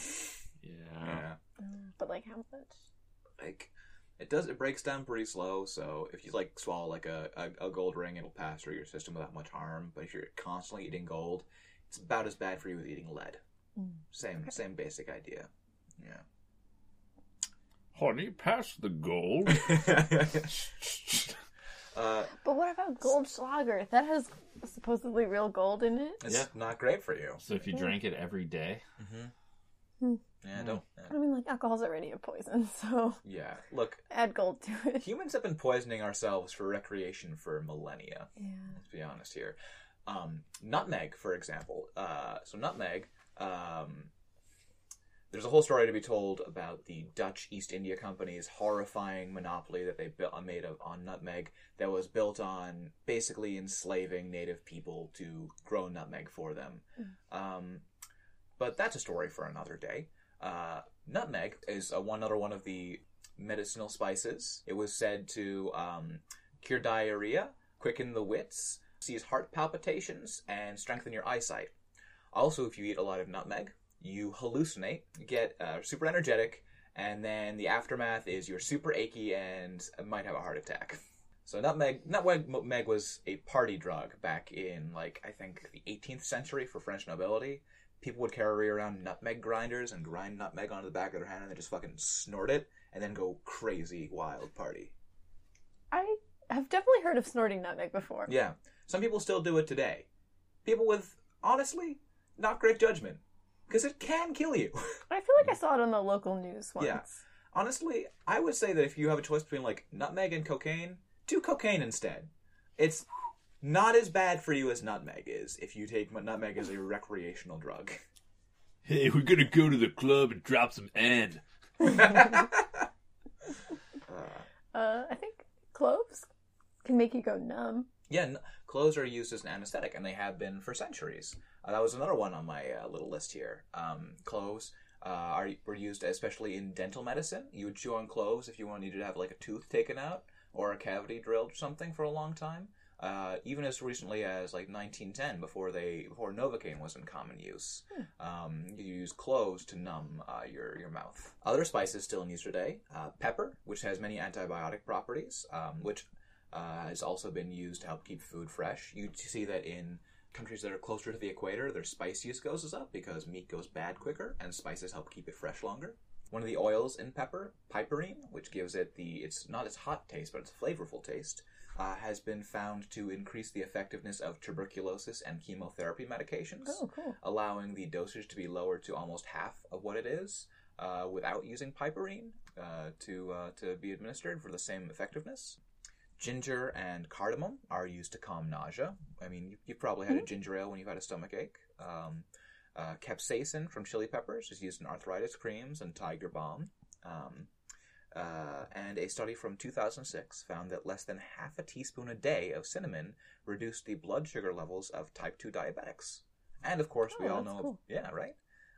yeah. 0.63 0.71
Yeah. 1.05 1.65
but 1.97 2.09
like 2.09 2.25
how 2.25 2.37
much? 2.51 2.67
Like, 3.41 3.71
it 4.19 4.29
does, 4.29 4.47
it 4.47 4.57
breaks 4.57 4.81
down 4.81 5.05
pretty 5.05 5.25
slow, 5.25 5.65
so 5.65 6.07
if 6.13 6.25
you 6.25 6.31
like 6.31 6.57
swallow 6.57 6.87
like 6.87 7.05
a, 7.05 7.29
a, 7.35 7.67
a 7.67 7.69
gold 7.69 7.95
ring, 7.95 8.17
it'll 8.17 8.29
pass 8.29 8.61
through 8.61 8.75
your 8.75 8.85
system 8.85 9.13
without 9.13 9.33
much 9.33 9.49
harm. 9.49 9.91
But 9.93 10.05
if 10.05 10.13
you're 10.13 10.27
constantly 10.35 10.87
eating 10.87 11.05
gold, 11.05 11.43
it's 11.87 11.97
about 11.97 12.25
as 12.25 12.35
bad 12.35 12.61
for 12.61 12.69
you 12.69 12.79
as 12.79 12.87
eating 12.87 13.09
lead. 13.11 13.37
Mm. 13.79 13.89
Same, 14.11 14.45
same 14.49 14.73
basic 14.73 15.09
idea. 15.09 15.47
Yeah. 16.01 16.21
Honey, 17.99 18.29
pass 18.29 18.75
the 18.75 18.89
gold. 18.89 19.47
Yeah. 21.95 22.01
uh, 22.01 22.25
But 22.43 22.55
what 22.55 22.71
about 22.71 22.99
gold 22.99 23.25
Goldschlager? 23.25 23.89
That 23.89 24.05
has 24.05 24.29
supposedly 24.65 25.25
real 25.25 25.49
gold 25.49 25.83
in 25.83 25.99
it. 25.99 26.13
it's 26.23 26.33
Yeah. 26.35 26.45
not 26.55 26.79
great 26.79 27.03
for 27.03 27.15
you. 27.15 27.33
so 27.39 27.53
if 27.55 27.67
you 27.67 27.73
drank 27.73 28.03
it 28.03 28.13
every 28.13 28.45
day, 28.45 28.81
Mm-hmm. 29.01 29.25
Hmm. 30.01 30.15
Yeah, 30.43 30.61
don't. 30.63 30.81
yeah. 30.97 31.03
I 31.09 31.13
mean, 31.17 31.33
like 31.33 31.47
alcohol's 31.47 31.81
already 31.81 32.11
a 32.11 32.17
poison, 32.17 32.67
so 32.75 33.15
Yeah, 33.25 33.53
look, 33.71 33.97
add 34.11 34.33
gold 34.33 34.61
to 34.63 34.71
it. 34.93 35.01
humans 35.01 35.33
have 35.33 35.41
been 35.43 35.55
poisoning 35.55 36.01
ourselves 36.01 36.51
for 36.53 36.67
recreation 36.67 37.35
for 37.37 37.61
millennia. 37.61 38.27
Yeah. 38.37 38.47
Let's 38.75 38.89
be 38.89 39.01
honest 39.01 39.33
here. 39.33 39.55
Um, 40.05 40.43
nutmeg, 40.61 41.15
for 41.15 41.33
example. 41.33 41.87
Uh, 41.97 42.37
so 42.43 42.57
nutmeg. 42.57 43.07
Um, 43.37 44.11
there's 45.35 45.43
a 45.43 45.49
whole 45.49 45.61
story 45.61 45.85
to 45.85 45.91
be 45.91 45.99
told 45.99 46.39
about 46.47 46.85
the 46.85 47.03
Dutch 47.13 47.49
East 47.51 47.73
India 47.73 47.97
Company's 47.97 48.47
horrifying 48.47 49.33
monopoly 49.33 49.83
that 49.83 49.97
they 49.97 50.07
built, 50.07 50.33
made 50.45 50.63
of, 50.63 50.77
on 50.79 51.03
nutmeg 51.03 51.51
that 51.77 51.91
was 51.91 52.07
built 52.07 52.39
on 52.39 52.91
basically 53.05 53.57
enslaving 53.57 54.31
native 54.31 54.63
people 54.63 55.11
to 55.15 55.49
grow 55.65 55.89
nutmeg 55.89 56.29
for 56.29 56.53
them. 56.53 56.79
Um, 57.33 57.81
but 58.59 58.77
that's 58.77 58.95
a 58.95 58.99
story 58.99 59.27
for 59.27 59.45
another 59.45 59.75
day. 59.75 60.07
Uh, 60.39 60.79
nutmeg 61.05 61.57
is 61.67 61.91
uh, 61.91 61.99
one 61.99 62.23
other 62.23 62.37
one 62.37 62.53
of 62.53 62.63
the 62.63 63.01
medicinal 63.37 63.89
spices. 63.89 64.63
It 64.65 64.73
was 64.77 64.93
said 64.93 65.27
to 65.33 65.69
um, 65.75 66.19
cure 66.61 66.79
diarrhea, 66.79 67.49
quicken 67.77 68.13
the 68.13 68.23
wits, 68.23 68.79
cease 68.99 69.23
heart 69.23 69.51
palpitations, 69.51 70.43
and 70.47 70.79
strengthen 70.79 71.11
your 71.11 71.27
eyesight. 71.27 71.71
Also, 72.31 72.65
if 72.65 72.77
you 72.77 72.85
eat 72.85 72.97
a 72.97 73.03
lot 73.03 73.19
of 73.19 73.27
nutmeg, 73.27 73.73
you 74.05 74.33
hallucinate, 74.37 75.01
get 75.27 75.55
uh, 75.59 75.77
super 75.81 76.05
energetic, 76.05 76.63
and 76.95 77.23
then 77.23 77.57
the 77.57 77.67
aftermath 77.67 78.27
is 78.27 78.47
you're 78.47 78.59
super 78.59 78.93
achy 78.93 79.35
and 79.35 79.83
might 80.05 80.25
have 80.25 80.35
a 80.35 80.41
heart 80.41 80.57
attack. 80.57 80.99
So 81.47 81.61
nutmeg, 81.61 82.01
nutmeg 82.07 82.87
was 82.87 83.19
a 83.27 83.35
party 83.35 83.77
drug 83.77 84.19
back 84.23 84.51
in 84.51 84.89
like 84.95 85.21
I 85.23 85.29
think 85.29 85.69
the 85.71 85.81
18th 85.85 86.23
century 86.23 86.65
for 86.65 86.79
French 86.79 87.05
nobility. 87.05 87.61
People 88.01 88.21
would 88.21 88.31
carry 88.31 88.67
around 88.67 89.03
nutmeg 89.03 89.41
grinders 89.41 89.91
and 89.91 90.03
grind 90.03 90.39
nutmeg 90.39 90.71
onto 90.71 90.87
the 90.87 90.91
back 90.91 91.13
of 91.13 91.19
their 91.19 91.29
hand 91.29 91.43
and 91.43 91.51
then 91.51 91.55
just 91.55 91.69
fucking 91.69 91.93
snort 91.97 92.49
it 92.49 92.67
and 92.93 93.03
then 93.03 93.13
go 93.13 93.37
crazy 93.45 94.09
wild 94.11 94.55
party. 94.55 94.91
I 95.91 96.15
have 96.49 96.67
definitely 96.67 97.03
heard 97.03 97.19
of 97.19 97.27
snorting 97.27 97.61
nutmeg 97.61 97.91
before. 97.91 98.25
Yeah, 98.27 98.53
some 98.87 99.01
people 99.01 99.19
still 99.19 99.43
do 99.43 99.59
it 99.59 99.67
today. 99.67 100.07
People 100.65 100.87
with 100.87 101.15
honestly 101.43 101.99
not 102.39 102.59
great 102.59 102.79
judgment 102.79 103.17
because 103.67 103.85
it 103.85 103.99
can 103.99 104.33
kill 104.33 104.55
you. 104.55 104.71
I 105.11 105.21
feel 105.21 105.35
like 105.37 105.49
I 105.49 105.53
saw 105.55 105.75
it 105.75 105.81
on 105.81 105.91
the 105.91 106.01
local 106.01 106.35
news 106.35 106.71
once. 106.73 106.87
Yeah. 106.87 106.99
honestly, 107.53 108.05
I 108.27 108.39
would 108.39 108.55
say 108.55 108.73
that 108.73 108.83
if 108.83 108.97
you 108.97 109.09
have 109.09 109.19
a 109.19 109.21
choice 109.23 109.43
between 109.43 109.63
like 109.63 109.85
nutmeg 109.91 110.33
and 110.33 110.45
cocaine, 110.45 110.97
do 111.27 111.39
cocaine 111.41 111.81
instead. 111.81 112.27
It's 112.77 113.05
not 113.61 113.95
as 113.95 114.09
bad 114.09 114.43
for 114.43 114.53
you 114.53 114.69
as 114.71 114.83
nutmeg 114.83 115.23
is 115.27 115.57
if 115.61 115.75
you 115.75 115.87
take 115.87 116.11
nutmeg 116.11 116.57
as 116.57 116.69
a 116.69 116.79
recreational 116.79 117.57
drug. 117.57 117.91
Hey, 118.83 119.09
we're 119.09 119.21
gonna 119.21 119.45
go 119.45 119.69
to 119.69 119.77
the 119.77 119.89
club 119.89 120.31
and 120.31 120.43
drop 120.43 120.73
some 120.73 120.89
N. 120.95 121.41
Uh, 124.73 125.03
I 125.09 125.15
think 125.15 125.45
cloves 125.71 126.25
can 126.83 126.97
make 126.97 127.13
you 127.13 127.21
go 127.21 127.37
numb. 127.37 127.85
Yeah, 128.09 128.23
n- 128.23 128.37
cloves 128.75 128.97
are 128.97 129.05
used 129.05 129.31
as 129.31 129.41
an 129.41 129.47
anesthetic, 129.47 129.95
and 129.95 130.05
they 130.05 130.11
have 130.11 130.37
been 130.37 130.59
for 130.59 130.73
centuries. 130.73 131.33
Uh, 131.63 131.71
that 131.71 131.81
was 131.81 131.93
another 131.93 132.13
one 132.13 132.33
on 132.33 132.45
my 132.45 132.61
uh, 132.71 132.85
little 132.89 133.09
list 133.09 133.31
here. 133.31 133.63
Um, 133.73 134.15
cloves 134.25 134.73
uh, 135.01 135.07
are 135.37 135.51
were 135.65 135.75
used 135.75 136.03
especially 136.03 136.57
in 136.57 136.73
dental 136.73 137.01
medicine. 137.01 137.45
You 137.53 137.67
would 137.67 137.77
chew 137.77 137.95
on 137.95 138.05
cloves 138.05 138.49
if 138.49 138.59
you 138.59 138.67
wanted 138.67 138.91
to 138.91 139.05
have 139.05 139.15
like 139.15 139.31
a 139.31 139.35
tooth 139.35 139.69
taken 139.69 139.97
out 139.97 140.23
or 140.53 140.73
a 140.73 140.77
cavity 140.77 141.21
drilled 141.21 141.53
or 141.53 141.55
something 141.55 141.93
for 141.93 142.03
a 142.03 142.09
long 142.09 142.33
time. 142.33 142.67
Uh, 142.99 143.35
even 143.45 143.63
as 143.63 143.81
recently 143.81 144.25
as 144.25 144.53
like 144.53 144.67
1910, 144.67 145.39
before 145.39 145.71
they 145.71 146.07
before 146.09 146.33
Novocaine 146.33 146.79
was 146.79 146.97
in 146.97 147.03
common 147.03 147.39
use, 147.39 147.83
um, 148.19 148.65
you 148.77 148.93
use 148.93 149.13
cloves 149.13 149.63
to 149.65 149.77
numb 149.77 150.21
uh, 150.27 150.41
your 150.51 150.77
your 150.77 150.89
mouth. 150.89 151.33
Other 151.45 151.63
spices 151.63 152.03
still 152.03 152.23
in 152.23 152.29
use 152.29 152.43
today: 152.43 152.79
uh, 152.93 153.11
pepper, 153.19 153.53
which 153.63 153.83
has 153.83 154.01
many 154.01 154.17
antibiotic 154.17 154.83
properties, 154.85 155.45
um, 155.53 155.75
which 155.81 156.05
uh, 156.55 156.87
has 156.87 157.03
also 157.03 157.29
been 157.29 157.51
used 157.51 157.81
to 157.81 157.87
help 157.87 158.03
keep 158.05 158.21
food 158.21 158.49
fresh. 158.49 158.93
You 158.95 159.09
see 159.13 159.45
that 159.45 159.65
in 159.65 159.99
countries 160.33 160.61
that 160.61 160.71
are 160.71 160.77
closer 160.77 161.11
to 161.11 161.17
the 161.17 161.27
equator, 161.29 161.71
their 161.71 161.83
spice 161.83 162.23
use 162.25 162.39
goes 162.39 162.73
up 162.73 162.91
because 162.91 163.27
meat 163.27 163.47
goes 163.49 163.67
bad 163.67 163.99
quicker, 163.99 164.35
and 164.39 164.53
spices 164.53 164.91
help 164.93 165.09
keep 165.11 165.27
it 165.27 165.35
fresh 165.35 165.61
longer. 165.63 165.95
One 166.31 166.41
of 166.41 166.47
the 166.47 166.57
oils 166.57 166.95
in 166.97 167.11
pepper, 167.11 167.53
piperine, 167.73 168.17
which 168.31 168.51
gives 168.51 168.73
it 168.75 168.95
the 168.95 169.17
it's 169.25 169.47
not 169.49 169.65
its 169.65 169.75
hot 169.75 170.09
taste, 170.09 170.31
but 170.33 170.41
it's 170.41 170.51
flavorful 170.51 171.03
taste, 171.03 171.43
uh, 171.77 171.95
has 171.95 172.19
been 172.19 172.41
found 172.41 172.89
to 172.91 173.09
increase 173.11 173.51
the 173.51 173.59
effectiveness 173.61 174.19
of 174.21 174.39
tuberculosis 174.41 175.21
and 175.21 175.41
chemotherapy 175.43 176.05
medications, 176.05 176.67
Oh, 176.81 176.89
cool. 176.93 177.15
allowing 177.23 177.75
the 177.75 177.85
dosage 177.85 178.27
to 178.29 178.35
be 178.35 178.47
lowered 178.47 178.83
to 178.85 178.95
almost 178.95 179.25
half 179.27 179.55
of 179.71 179.83
what 179.83 179.97
it 179.97 180.05
is 180.05 180.47
uh, 180.79 181.05
without 181.11 181.45
using 181.45 181.71
piperine 181.71 182.29
uh, 182.59 182.89
to 182.99 183.31
uh, 183.31 183.49
to 183.61 183.75
be 183.75 183.91
administered 183.91 184.41
for 184.41 184.51
the 184.51 184.59
same 184.59 184.87
effectiveness. 184.89 185.57
Ginger 186.19 186.69
and 186.69 187.09
cardamom 187.09 187.59
are 187.69 187.85
used 187.85 188.13
to 188.13 188.17
calm 188.17 188.49
nausea. 188.49 188.95
I 189.23 189.27
mean, 189.27 189.47
you, 189.49 189.57
you've 189.65 189.79
probably 189.79 190.07
had 190.07 190.17
a 190.17 190.23
ginger 190.23 190.55
ale 190.57 190.69
when 190.69 190.79
you've 190.79 190.87
had 190.87 190.97
a 190.97 191.01
stomach 191.01 191.33
ache. 191.33 191.57
Um, 191.79 192.23
uh, 192.75 192.95
capsaicin 193.01 193.69
from 193.69 193.85
chili 193.85 194.07
peppers 194.07 194.49
is 194.51 194.61
used 194.61 194.81
in 194.81 194.87
arthritis 194.87 195.35
creams 195.35 195.81
and 195.81 195.93
tiger 195.95 196.29
balm. 196.29 196.69
Um, 197.05 197.47
uh, 198.15 198.65
and 198.71 198.97
a 198.97 199.09
study 199.09 199.33
from 199.33 199.57
2006 199.57 200.43
found 200.43 200.71
that 200.71 200.85
less 200.85 201.03
than 201.03 201.19
half 201.37 201.59
a 201.59 201.63
teaspoon 201.63 202.07
a 202.07 202.15
day 202.15 202.51
of 202.53 202.65
cinnamon 202.65 203.13
reduced 203.45 203.85
the 203.85 203.95
blood 203.95 204.27
sugar 204.27 204.53
levels 204.53 204.89
of 204.91 205.13
type 205.13 205.37
2 205.37 205.51
diabetics. 205.51 206.21
And 206.63 206.79
of 206.79 206.87
course, 206.89 207.13
we 207.19 207.27
Oh, 207.27 207.35
all 207.35 207.43
know. 207.43 207.59
cool. 207.61 207.79
Yeah, 207.89 208.09
right? 208.11 208.35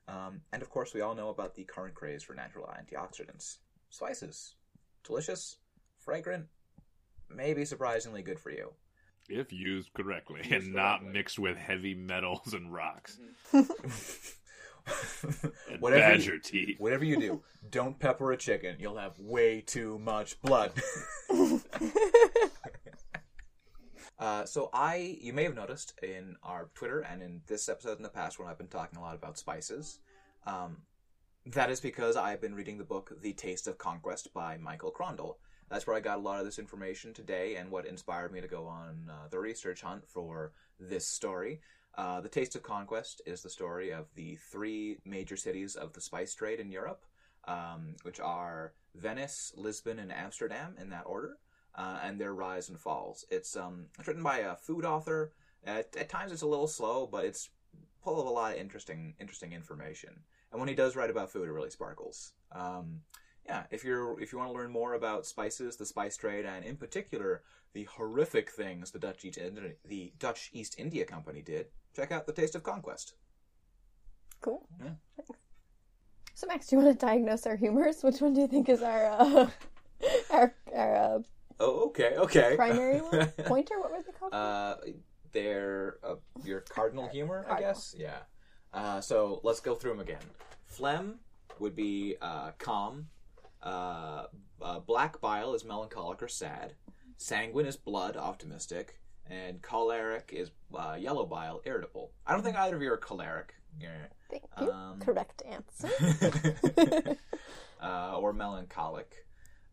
Um, 0.07 0.41
and 0.51 0.61
of 0.63 0.69
course, 0.69 0.93
we 0.93 1.01
all 1.01 1.13
know 1.15 1.29
about 1.29 1.53
the 1.55 1.65
current 1.65 1.93
craze 1.93 2.23
for 2.23 2.33
natural 2.33 2.67
antioxidants. 2.67 3.59
Spices. 3.89 4.55
Delicious, 5.03 5.57
fragrant, 5.99 6.47
maybe 7.33 7.65
surprisingly 7.65 8.21
good 8.21 8.39
for 8.39 8.51
you. 8.51 8.73
If 9.29 9.51
used 9.51 9.93
correctly 9.93 10.41
Used 10.43 10.67
and 10.67 10.73
not 10.73 11.03
mixed 11.03 11.37
with 11.37 11.57
heavy 11.57 11.93
metals 11.93 12.53
and 12.53 12.73
rocks 12.73 13.19
and 13.51 13.67
whatever, 15.79 16.13
badger 16.13 16.35
you, 16.35 16.39
teeth. 16.39 16.75
whatever 16.79 17.03
you 17.03 17.19
do, 17.19 17.41
don't 17.69 17.99
pepper 17.99 18.31
a 18.31 18.37
chicken. 18.37 18.77
You'll 18.79 18.97
have 18.97 19.19
way 19.19 19.61
too 19.61 19.99
much 19.99 20.41
blood. 20.41 20.71
Uh, 24.19 24.45
so 24.45 24.69
I, 24.73 25.17
you 25.21 25.31
may 25.31 25.43
have 25.43 25.53
noticed 25.55 25.93
in 26.01 26.35
our 26.41 26.69
Twitter 26.73 27.01
and 27.01 27.21
in 27.21 27.41
this 27.47 27.69
episode 27.69 27.97
in 27.97 28.03
the 28.03 28.09
past 28.09 28.39
when 28.39 28.47
I've 28.47 28.57
been 28.57 28.67
talking 28.67 28.97
a 28.97 29.01
lot 29.01 29.15
about 29.15 29.37
spices, 29.37 29.99
um, 30.45 30.77
that 31.45 31.69
is 31.69 31.79
because 31.79 32.15
I've 32.17 32.41
been 32.41 32.55
reading 32.55 32.77
the 32.77 32.83
book 32.83 33.11
The 33.21 33.33
Taste 33.33 33.67
of 33.67 33.77
Conquest 33.77 34.33
by 34.33 34.57
Michael 34.57 34.91
Krondl. 34.91 35.35
That's 35.69 35.85
where 35.85 35.95
I 35.95 35.99
got 35.99 36.17
a 36.17 36.21
lot 36.21 36.39
of 36.39 36.45
this 36.45 36.59
information 36.59 37.13
today 37.13 37.55
and 37.55 37.69
what 37.69 37.85
inspired 37.85 38.31
me 38.31 38.41
to 38.41 38.47
go 38.47 38.65
on 38.67 39.09
uh, 39.09 39.27
the 39.29 39.39
research 39.39 39.81
hunt 39.81 40.07
for 40.07 40.53
this 40.79 41.07
story. 41.07 41.61
Uh, 41.97 42.21
the 42.21 42.29
Taste 42.29 42.55
of 42.55 42.63
Conquest 42.63 43.21
is 43.25 43.41
the 43.41 43.49
story 43.49 43.91
of 43.91 44.05
the 44.15 44.35
three 44.51 44.97
major 45.03 45.35
cities 45.35 45.75
of 45.75 45.93
the 45.93 46.01
spice 46.01 46.33
trade 46.33 46.59
in 46.59 46.71
Europe, 46.71 47.03
um, 47.45 47.95
which 48.03 48.19
are 48.19 48.73
Venice, 48.95 49.51
Lisbon, 49.55 49.99
and 49.99 50.11
Amsterdam 50.11 50.75
in 50.79 50.89
that 50.89 51.03
order 51.05 51.37
uh, 51.75 51.99
and 52.03 52.19
their 52.19 52.33
rise 52.33 52.69
and 52.69 52.79
falls. 52.79 53.25
It's 53.29 53.55
um, 53.55 53.85
written 54.05 54.23
by 54.23 54.39
a 54.39 54.55
food 54.55 54.85
author. 54.85 55.31
At, 55.65 55.95
at 55.97 56.09
times 56.09 56.31
it's 56.31 56.43
a 56.43 56.47
little 56.47 56.67
slow, 56.67 57.07
but 57.07 57.25
it's 57.25 57.49
full 58.03 58.19
of 58.19 58.27
a 58.27 58.31
lot 58.31 58.53
of 58.53 58.59
interesting 58.59 59.15
interesting 59.19 59.53
information. 59.53 60.11
And 60.51 60.59
when 60.59 60.69
he 60.69 60.75
does 60.75 60.95
write 60.95 61.09
about 61.09 61.31
food, 61.31 61.47
it 61.47 61.51
really 61.51 61.69
sparkles. 61.69 62.33
Um, 62.51 63.01
yeah, 63.47 63.63
if 63.71 63.83
you're 63.83 64.19
if 64.21 64.31
you 64.31 64.37
want 64.37 64.51
to 64.51 64.57
learn 64.57 64.71
more 64.71 64.93
about 64.93 65.25
spices, 65.25 65.77
the 65.77 65.85
spice 65.85 66.17
trade, 66.17 66.45
and 66.45 66.65
in 66.65 66.75
particular 66.77 67.43
the 67.73 67.83
horrific 67.85 68.49
things 68.51 68.91
the 68.91 68.99
Dutch 68.99 69.23
East 69.25 69.37
India, 69.37 69.71
the 69.85 70.13
Dutch 70.19 70.49
East 70.53 70.75
India 70.77 71.05
Company 71.05 71.41
did, 71.41 71.67
check 71.95 72.11
out 72.11 72.25
the 72.25 72.33
Taste 72.33 72.55
of 72.55 72.63
Conquest. 72.63 73.15
Cool. 74.41 74.67
Yeah. 74.79 74.91
Thanks. 75.15 75.31
So 76.33 76.47
Max, 76.47 76.67
do 76.67 76.75
you 76.75 76.83
want 76.83 76.99
to 76.99 77.05
diagnose 77.05 77.47
our 77.47 77.55
humors? 77.55 78.03
Which 78.03 78.21
one 78.21 78.33
do 78.33 78.41
you 78.41 78.47
think 78.47 78.69
is 78.69 78.81
our 78.81 79.05
uh, 79.11 79.49
our 80.29 80.53
our 80.73 80.95
uh, 80.95 81.19
Oh, 81.59 81.87
okay, 81.87 82.13
okay. 82.17 82.55
primary 82.55 83.01
one? 83.01 83.27
Pointer? 83.45 83.79
What 83.79 83.91
were 83.91 84.03
they 84.05 84.11
called? 84.11 84.33
Uh, 84.33 84.75
they're 85.31 85.97
uh, 86.03 86.15
your 86.43 86.61
cardinal 86.61 87.07
humor, 87.07 87.45
I 87.49 87.59
guess. 87.59 87.95
Yeah. 87.97 88.19
Uh, 88.73 89.01
so 89.01 89.39
let's 89.43 89.59
go 89.59 89.73
through 89.73 89.91
them 89.91 89.99
again. 89.99 90.21
Phlegm 90.67 91.15
would 91.59 91.75
be 91.75 92.15
uh, 92.21 92.51
calm. 92.59 93.07
Uh, 93.67 94.27
uh, 94.61 94.79
black 94.79 95.19
bile 95.19 95.53
is 95.53 95.65
melancholic 95.65 96.21
or 96.23 96.27
sad. 96.27 96.73
Sanguine 97.17 97.65
is 97.65 97.75
blood, 97.75 98.15
optimistic. 98.15 98.99
And 99.29 99.61
choleric 99.61 100.31
is 100.33 100.51
uh, 100.73 100.95
yellow 100.97 101.25
bile, 101.25 101.61
irritable. 101.65 102.11
I 102.25 102.31
don't 102.33 102.43
think 102.43 102.55
either 102.55 102.77
of 102.77 102.81
you 102.81 102.93
are 102.93 102.97
choleric. 102.97 103.53
Yeah. 103.79 103.89
Thank 104.31 104.43
you. 104.61 104.71
um, 104.71 104.99
Correct 104.99 105.43
answer. 105.45 105.89
uh, 107.83 108.17
or 108.17 108.31
melancholic. 108.33 109.25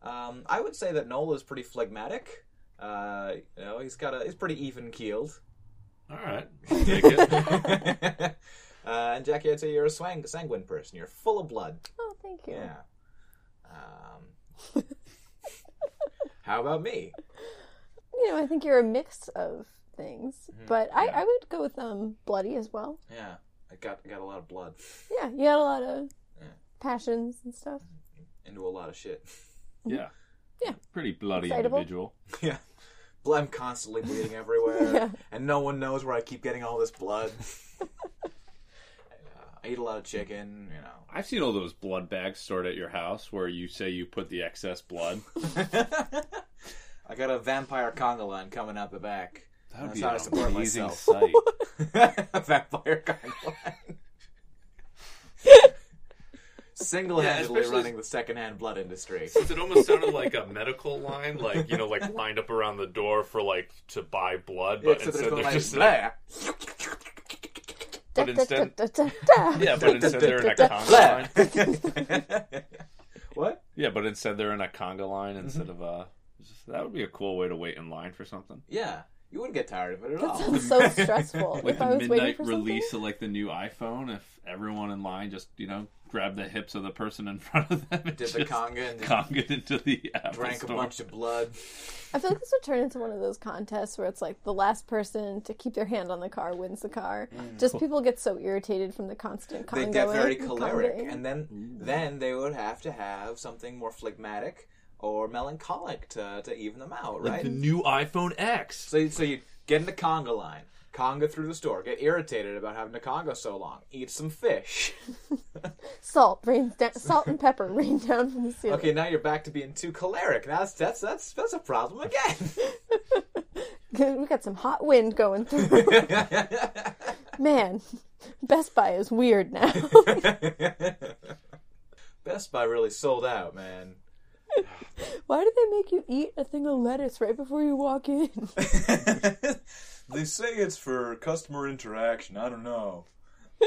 Um, 0.02 0.42
I 0.46 0.61
would 0.61 0.74
say 0.74 0.92
that 0.92 1.07
Noel 1.09 1.35
is 1.35 1.42
pretty 1.44 1.62
phlegmatic. 1.62 2.44
Uh, 2.80 3.35
you 3.57 3.64
know, 3.64 3.78
he's 3.78 3.94
got 3.96 4.12
a 4.12 4.24
he's 4.24 4.35
pretty 4.35 4.66
even 4.66 4.90
keeled. 4.90 5.40
All 6.11 6.16
right, 6.18 6.48
take 6.68 7.04
it. 7.04 8.37
Uh, 8.87 9.12
and 9.16 9.24
Jackie, 9.24 9.50
I'd 9.50 9.61
say 9.61 9.72
you're 9.72 9.87
a 9.87 9.90
swang- 9.90 10.26
sanguine 10.26 10.64
person. 10.64 10.98
You're 10.98 11.07
full 11.07 11.38
of 11.40 11.48
blood. 11.48 11.78
Oh, 11.98 12.14
thank 12.20 12.46
you. 12.46 12.54
Yeah. 12.54 12.74
Um, 13.74 14.82
how 16.42 16.60
about 16.60 16.82
me? 16.82 17.12
You 18.12 18.28
know, 18.30 18.37
I 18.42 18.46
think 18.46 18.64
you're 18.64 18.78
a 18.78 18.84
mix 18.84 19.28
of 19.28 19.66
things, 19.96 20.50
Mm-hmm. 20.52 20.66
but 20.66 20.90
I, 20.94 21.06
I 21.08 21.24
would 21.24 21.48
go 21.48 21.60
with 21.62 21.78
um 21.78 22.16
bloody 22.26 22.56
as 22.56 22.72
well. 22.72 22.98
Yeah, 23.12 23.34
I 23.70 23.76
got 23.76 24.06
got 24.08 24.20
a 24.20 24.24
lot 24.24 24.38
of 24.38 24.48
blood 24.48 24.74
Yeah, 25.10 25.30
you 25.30 25.44
had 25.46 25.58
a 25.58 25.62
lot 25.62 25.82
of 25.82 26.10
Yeah. 26.40 26.48
passions 26.80 27.37
and 27.44 27.54
stuff. 27.54 27.82
into 28.44 28.66
a 28.66 28.68
lot 28.68 28.88
of 28.88 28.96
shit. 28.96 29.24
Yeah. 29.84 30.08
Yeah. 30.62 30.72
Pretty 30.92 31.12
bloody 31.12 31.48
Excitable. 31.48 31.78
individual. 31.78 32.14
yeah, 32.42 32.58
blood. 33.22 33.40
I'm 33.42 33.48
constantly 33.48 34.02
bleeding 34.02 34.34
everywhere, 34.34 34.92
Yeah. 34.94 35.08
and 35.32 35.46
no 35.46 35.60
one 35.60 35.78
knows 35.78 36.04
where 36.04 36.14
I 36.14 36.20
keep 36.20 36.42
getting 36.42 36.62
all 36.62 36.78
this 36.78 36.90
blood. 36.90 37.32
I 39.64 39.68
eat 39.68 39.79
a 39.79 39.83
lot 39.83 39.98
of 39.98 40.05
chicken. 40.05 40.68
Mm. 40.70 40.74
You 40.77 40.81
know. 40.83 40.88
I've 41.12 41.27
seen 41.27 41.42
all 41.42 41.53
those 41.53 41.72
blood 41.72 42.09
bags 42.09 42.38
stored 42.40 42.66
at 42.66 42.74
your 42.74 42.88
house 42.90 43.33
where 43.33 43.48
you 43.48 43.68
say 43.68 43.88
you 43.90 44.05
put 44.07 44.29
the 44.29 44.42
excess 44.42 44.83
blood. 44.83 45.20
I 47.07 47.14
got 47.16 47.31
a 47.31 47.38
vampire 47.38 47.92
conga 47.92 48.27
line 48.27 48.50
coming 48.50 48.77
out 48.77 48.90
the 48.90 48.98
back. 48.98 49.46
That 49.72 49.83
would 49.83 49.90
That's 49.90 50.00
be 50.00 50.07
how 50.07 50.14
I 50.14 50.16
support 50.18 50.50
amazing 50.50 50.85
myself. 50.85 51.20
sight. 51.94 52.27
a 52.35 52.40
vampire 52.44 53.03
conga 53.07 53.46
line. 53.46 53.98
Single-handedly 56.77 57.55
Yeah, 57.55 57.61
especially- 57.61 57.77
running 57.77 57.96
the 57.96 58.03
second-hand 58.05 58.59
blood 58.59 58.79
industry. 58.79 59.31
it 59.35 59.59
almost 59.59 59.87
sounded 59.87 60.12
like 60.12 60.35
a 60.35 60.46
medical 60.46 60.98
line, 60.98 61.37
like 61.38 61.70
you 61.70 61.77
know, 61.79 61.87
like 61.87 62.12
lined 62.14 62.38
up 62.38 62.50
around 62.50 62.79
the 62.79 62.87
door 62.87 63.22
for 63.22 63.40
like 63.42 63.70
to 63.88 64.03
buy 64.03 64.37
blood, 64.38 64.83
but 64.85 64.98
Yeah, 64.98 65.05
so 65.05 65.11
there's 65.12 65.27
instead 65.27 65.31
going 65.31 65.42
they're 65.42 65.53
like, 65.53 65.55
just 65.55 65.74
blah. 65.74 66.11
But 68.14 68.29
instead- 68.29 68.72
yeah, 69.61 69.77
but 69.77 69.96
instead 69.96 70.20
they're 70.20 70.38
in 70.40 70.50
a 70.50 70.55
conga 70.55 72.40
line. 72.40 72.64
What? 73.35 73.62
Yeah, 73.74 73.90
but 73.90 74.07
instead 74.07 74.37
they're 74.37 74.53
in 74.53 74.61
a 74.61 74.68
conga 74.68 75.09
line 75.09 75.35
mm-hmm. 75.35 75.46
instead 75.46 75.68
of 75.68 75.81
a. 75.83 76.07
That 76.68 76.83
would 76.85 76.94
be 76.94 77.03
a 77.03 77.09
cool 77.09 77.37
way 77.37 77.48
to 77.48 77.57
wait 77.57 77.77
in 77.77 77.90
line 77.90 78.12
for 78.12 78.24
something. 78.24 78.62
Yeah, 78.68 79.03
you 79.31 79.40
wouldn't 79.40 79.55
get 79.55 79.66
tired 79.68 79.94
of 79.94 80.05
it 80.05 80.12
at 80.12 80.20
That 80.20 80.31
all. 80.31 80.38
sounds 80.38 80.68
so 80.68 80.88
stressful. 81.03 81.61
Like 81.64 81.74
if 81.74 81.81
I 81.83 81.90
the 81.90 81.96
was 81.96 82.09
waiting 82.09 82.09
midnight 82.09 82.37
for 82.37 82.44
release 82.44 82.90
something. 82.90 83.00
of 83.00 83.03
like 83.05 83.18
the 83.18 83.29
new 83.29 83.48
iPhone, 83.48 84.14
if 84.14 84.22
everyone 84.46 84.90
in 84.90 85.03
line 85.03 85.31
just 85.31 85.48
you 85.57 85.66
know 85.66 85.87
grabbed 86.14 86.37
the 86.37 86.48
hips 86.48 86.77
of 86.77 86.85
the 86.85 86.90
person 86.90 87.27
in 87.27 87.38
front 87.48 87.68
of 87.72 87.88
them 87.90 88.03
and 88.05 88.16
Did 88.16 88.18
just 88.18 88.35
the 88.35 88.44
conga 88.44 88.88
and 88.92 89.00
just 89.00 89.11
conga 89.11 89.50
into 89.50 89.79
the 89.79 90.12
Apple 90.14 90.33
drank 90.35 90.55
a 90.62 90.66
store. 90.66 90.77
bunch 90.77 91.00
of 91.00 91.09
blood. 91.11 91.48
I 92.14 92.20
feel 92.20 92.31
like 92.31 92.38
this 92.38 92.53
would 92.53 92.62
turn 92.62 92.79
into 92.79 93.00
one 93.00 93.11
of 93.11 93.18
those 93.18 93.37
contests 93.37 93.98
where 93.98 94.07
it's 94.07 94.22
like 94.22 94.40
the 94.44 94.53
last 94.55 94.87
person 94.87 95.40
to 95.40 95.53
keep 95.55 95.74
their 95.74 95.87
hand 95.87 96.12
on 96.12 96.20
the 96.20 96.29
car 96.29 96.55
wins 96.55 96.83
the 96.83 96.88
car. 96.88 97.29
Just 97.59 97.77
people 97.81 98.00
get 98.00 98.20
so 98.20 98.38
irritated 98.38 98.94
from 98.94 99.09
the 99.09 99.16
constant 99.16 99.66
Mm. 99.66 99.74
They 99.74 99.87
conga. 99.87 99.92
get 99.92 100.09
very 100.12 100.37
choleric, 100.37 100.92
congaing. 100.92 101.11
and 101.11 101.27
then 101.27 101.48
then 101.81 102.20
they 102.20 102.33
would 102.33 102.55
have 102.55 102.81
to 102.83 102.92
have 102.92 103.40
something 103.40 103.77
more 103.77 103.90
phlegmatic 103.90 104.68
or 105.00 105.27
melancholic 105.27 106.09
to, 106.11 106.42
to 106.44 106.57
even 106.57 106.79
them 106.79 106.92
out, 106.92 107.24
Like 107.24 107.33
right? 107.33 107.42
the 107.42 107.50
new 107.50 107.83
iPhone 107.83 108.33
X. 108.38 108.88
So, 108.88 108.98
you- 108.98 109.11
so 109.11 109.24
you 109.24 109.40
get 109.66 109.81
in 109.81 109.87
the 109.87 109.92
conga 109.92 110.37
line, 110.37 110.62
conga 110.94 111.30
through 111.30 111.48
the 111.48 111.54
store, 111.54 111.83
get 111.83 112.00
irritated 112.00 112.57
about 112.57 112.76
having 112.76 112.92
to 112.92 113.00
conga 113.00 113.37
so 113.37 113.57
long, 113.57 113.80
eat 113.90 114.11
some 114.11 114.30
fish. 114.30 114.94
salt 116.00 116.40
rains 116.44 116.74
down, 116.76 116.94
salt 116.94 117.26
and 117.26 117.38
pepper 117.38 117.66
rain 117.66 117.98
down 117.98 118.30
from 118.30 118.44
the 118.44 118.52
ceiling. 118.52 118.78
Okay, 118.78 118.92
now 118.92 119.07
you're 119.07 119.18
back 119.18 119.44
to 119.44 119.50
being 119.50 119.74
too 119.74 119.92
choleric. 119.92 120.46
Now 120.46 120.61
that's 120.61 120.72
that's 120.74 121.00
that's, 121.00 121.33
that's 121.33 121.52
a 121.52 121.59
problem 121.59 122.07
again. 122.07 122.37
we 124.20 124.26
got 124.26 124.44
some 124.44 124.54
hot 124.54 124.85
wind 124.85 125.16
going 125.16 125.44
through. 125.44 125.68
Man, 127.38 127.80
Best 128.42 128.74
Buy 128.74 128.92
is 128.92 129.11
weird 129.11 129.52
now. 129.52 129.72
Best 132.24 132.52
Buy 132.52 132.62
really 132.64 132.90
sold 132.90 133.26
out, 133.26 133.54
man. 133.54 133.96
Why 135.26 135.42
do 135.42 135.52
they 135.57 135.76
make 135.76 135.90
you 135.90 136.04
eat 136.09 136.33
a 136.37 136.44
thing 136.44 136.66
of 136.66 136.78
lettuce 136.78 137.20
right 137.20 137.37
before 137.37 137.62
you 137.62 137.74
walk 137.74 138.09
in? 138.09 138.30
They 140.12 140.25
say 140.25 140.47
it's 140.55 140.77
for 140.77 141.14
customer 141.17 141.69
interaction. 141.69 142.37
I 142.37 142.49
don't 142.49 142.62
know. 142.62 143.07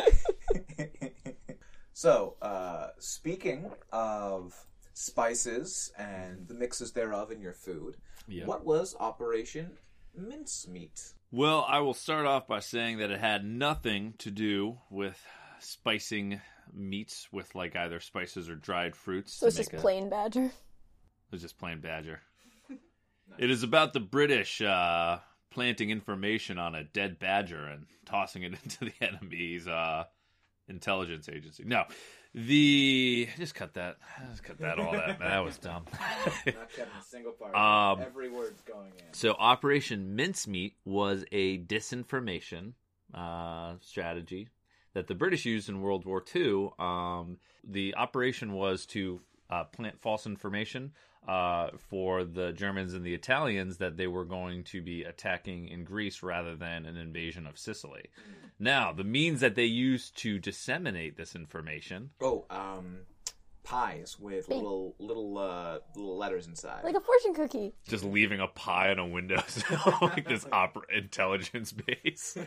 so, 1.94 2.36
uh, 2.42 2.90
speaking 3.00 3.72
of 3.92 4.54
spices 4.94 5.92
and 5.98 6.48
the 6.48 6.54
mixes 6.54 6.92
thereof 6.92 7.32
in 7.32 7.40
your 7.42 7.54
food, 7.54 7.98
Yeah. 8.28 8.46
what 8.46 8.66
was 8.66 8.96
Operation 9.00 9.78
Mincemeat? 10.16 11.14
Well, 11.32 11.66
I 11.68 11.80
will 11.80 11.94
start 11.94 12.26
off 12.26 12.48
by 12.48 12.60
saying 12.60 12.98
that 13.00 13.12
it 13.12 13.20
had 13.20 13.44
nothing 13.46 14.14
to 14.20 14.32
do 14.32 14.78
with 14.90 15.22
spicing 15.60 16.42
meats 16.74 17.28
with 17.32 17.56
like 17.56 17.76
either 17.76 18.00
spices 18.00 18.50
or 18.50 18.56
dried 18.56 18.96
fruits. 18.96 19.34
So 19.34 19.46
to 19.46 19.48
it's 19.48 19.58
just 19.58 19.74
a- 19.74 19.78
plain 19.78 20.10
badger. 20.10 20.46
It 20.46 21.32
was 21.32 21.42
just 21.42 21.58
plain 21.58 21.80
badger. 21.82 22.22
It 23.38 23.52
is 23.52 23.62
about 23.62 23.92
the 23.92 24.00
British 24.00 24.62
uh, 24.62 25.20
planting 25.58 25.90
information 25.90 26.60
on 26.60 26.76
a 26.76 26.84
dead 26.84 27.18
badger 27.18 27.66
and 27.66 27.88
tossing 28.06 28.44
it 28.44 28.54
into 28.64 28.86
the 28.86 28.94
enemy's 29.02 29.68
uh, 29.68 30.04
intelligence 30.68 31.28
agency. 31.28 31.64
No, 31.66 31.86
the 32.36 33.28
just 33.38 33.56
cut 33.56 33.74
that. 33.74 33.98
Just 34.30 34.44
cut 34.44 34.60
that. 34.60 34.78
All 34.78 34.92
that. 34.92 35.18
That 35.18 35.44
was 35.44 35.58
dumb. 35.58 35.86
Not 35.92 36.46
cutting 36.46 36.54
a 36.54 37.04
single 37.04 37.32
part. 37.32 37.56
Um, 37.56 38.06
Every 38.06 38.30
word's 38.30 38.62
going 38.62 38.92
in. 39.00 39.14
So 39.14 39.32
Operation 39.32 40.16
Mincemeat 40.16 40.76
was 40.86 41.26
a 41.32 41.58
disinformation 41.58 42.74
uh, 43.12 43.78
strategy 43.82 44.50
that 44.94 45.08
the 45.08 45.16
British 45.16 45.44
used 45.44 45.70
in 45.70 45.82
World 45.82 46.06
War 46.06 46.24
II. 46.36 46.70
Um, 46.78 47.40
the 47.68 47.96
operation 47.96 48.54
was 48.54 48.86
to 48.88 49.22
uh, 49.50 49.64
plant 49.64 50.00
false 50.00 50.28
information 50.28 50.92
uh, 51.28 51.70
for 51.90 52.24
the 52.24 52.54
Germans 52.54 52.94
and 52.94 53.06
the 53.06 53.14
Italians 53.14 53.78
that 53.78 53.98
they 53.98 54.08
were 54.08 54.26
going 54.26 54.64
to 54.66 54.82
be 54.82 55.04
attacking 55.04 55.68
in 55.68 55.84
Greece 55.84 56.24
rather 56.24 56.56
than 56.56 56.86
an 56.86 56.96
invasion 56.96 57.46
of 57.46 57.58
Sicily. 57.58 58.06
Now, 58.60 58.94
the 58.94 59.04
means 59.04 59.42
that 59.42 59.56
they 59.56 59.66
used 59.66 60.18
to 60.20 60.40
disseminate 60.40 61.18
this 61.18 61.36
information 61.36 62.12
Oh, 62.22 62.46
um, 62.50 63.00
pies 63.68 64.16
with 64.18 64.48
Big. 64.48 64.58
little 64.58 64.96
little 64.98 65.38
uh, 65.38 65.80
little 65.96 66.18
letters 66.18 66.48
inside. 66.48 66.84
Like 66.86 66.96
a 66.96 67.02
fortune 67.02 67.34
cookie. 67.34 67.74
just 67.88 68.06
leaving 68.06 68.40
a 68.40 68.48
pie 68.48 68.92
on 68.92 69.00
a 69.00 69.06
windowsill, 69.06 69.94
like 70.02 70.28
this 70.28 70.46
opera 70.52 70.84
intelligence 70.96 71.74
base, 71.74 72.38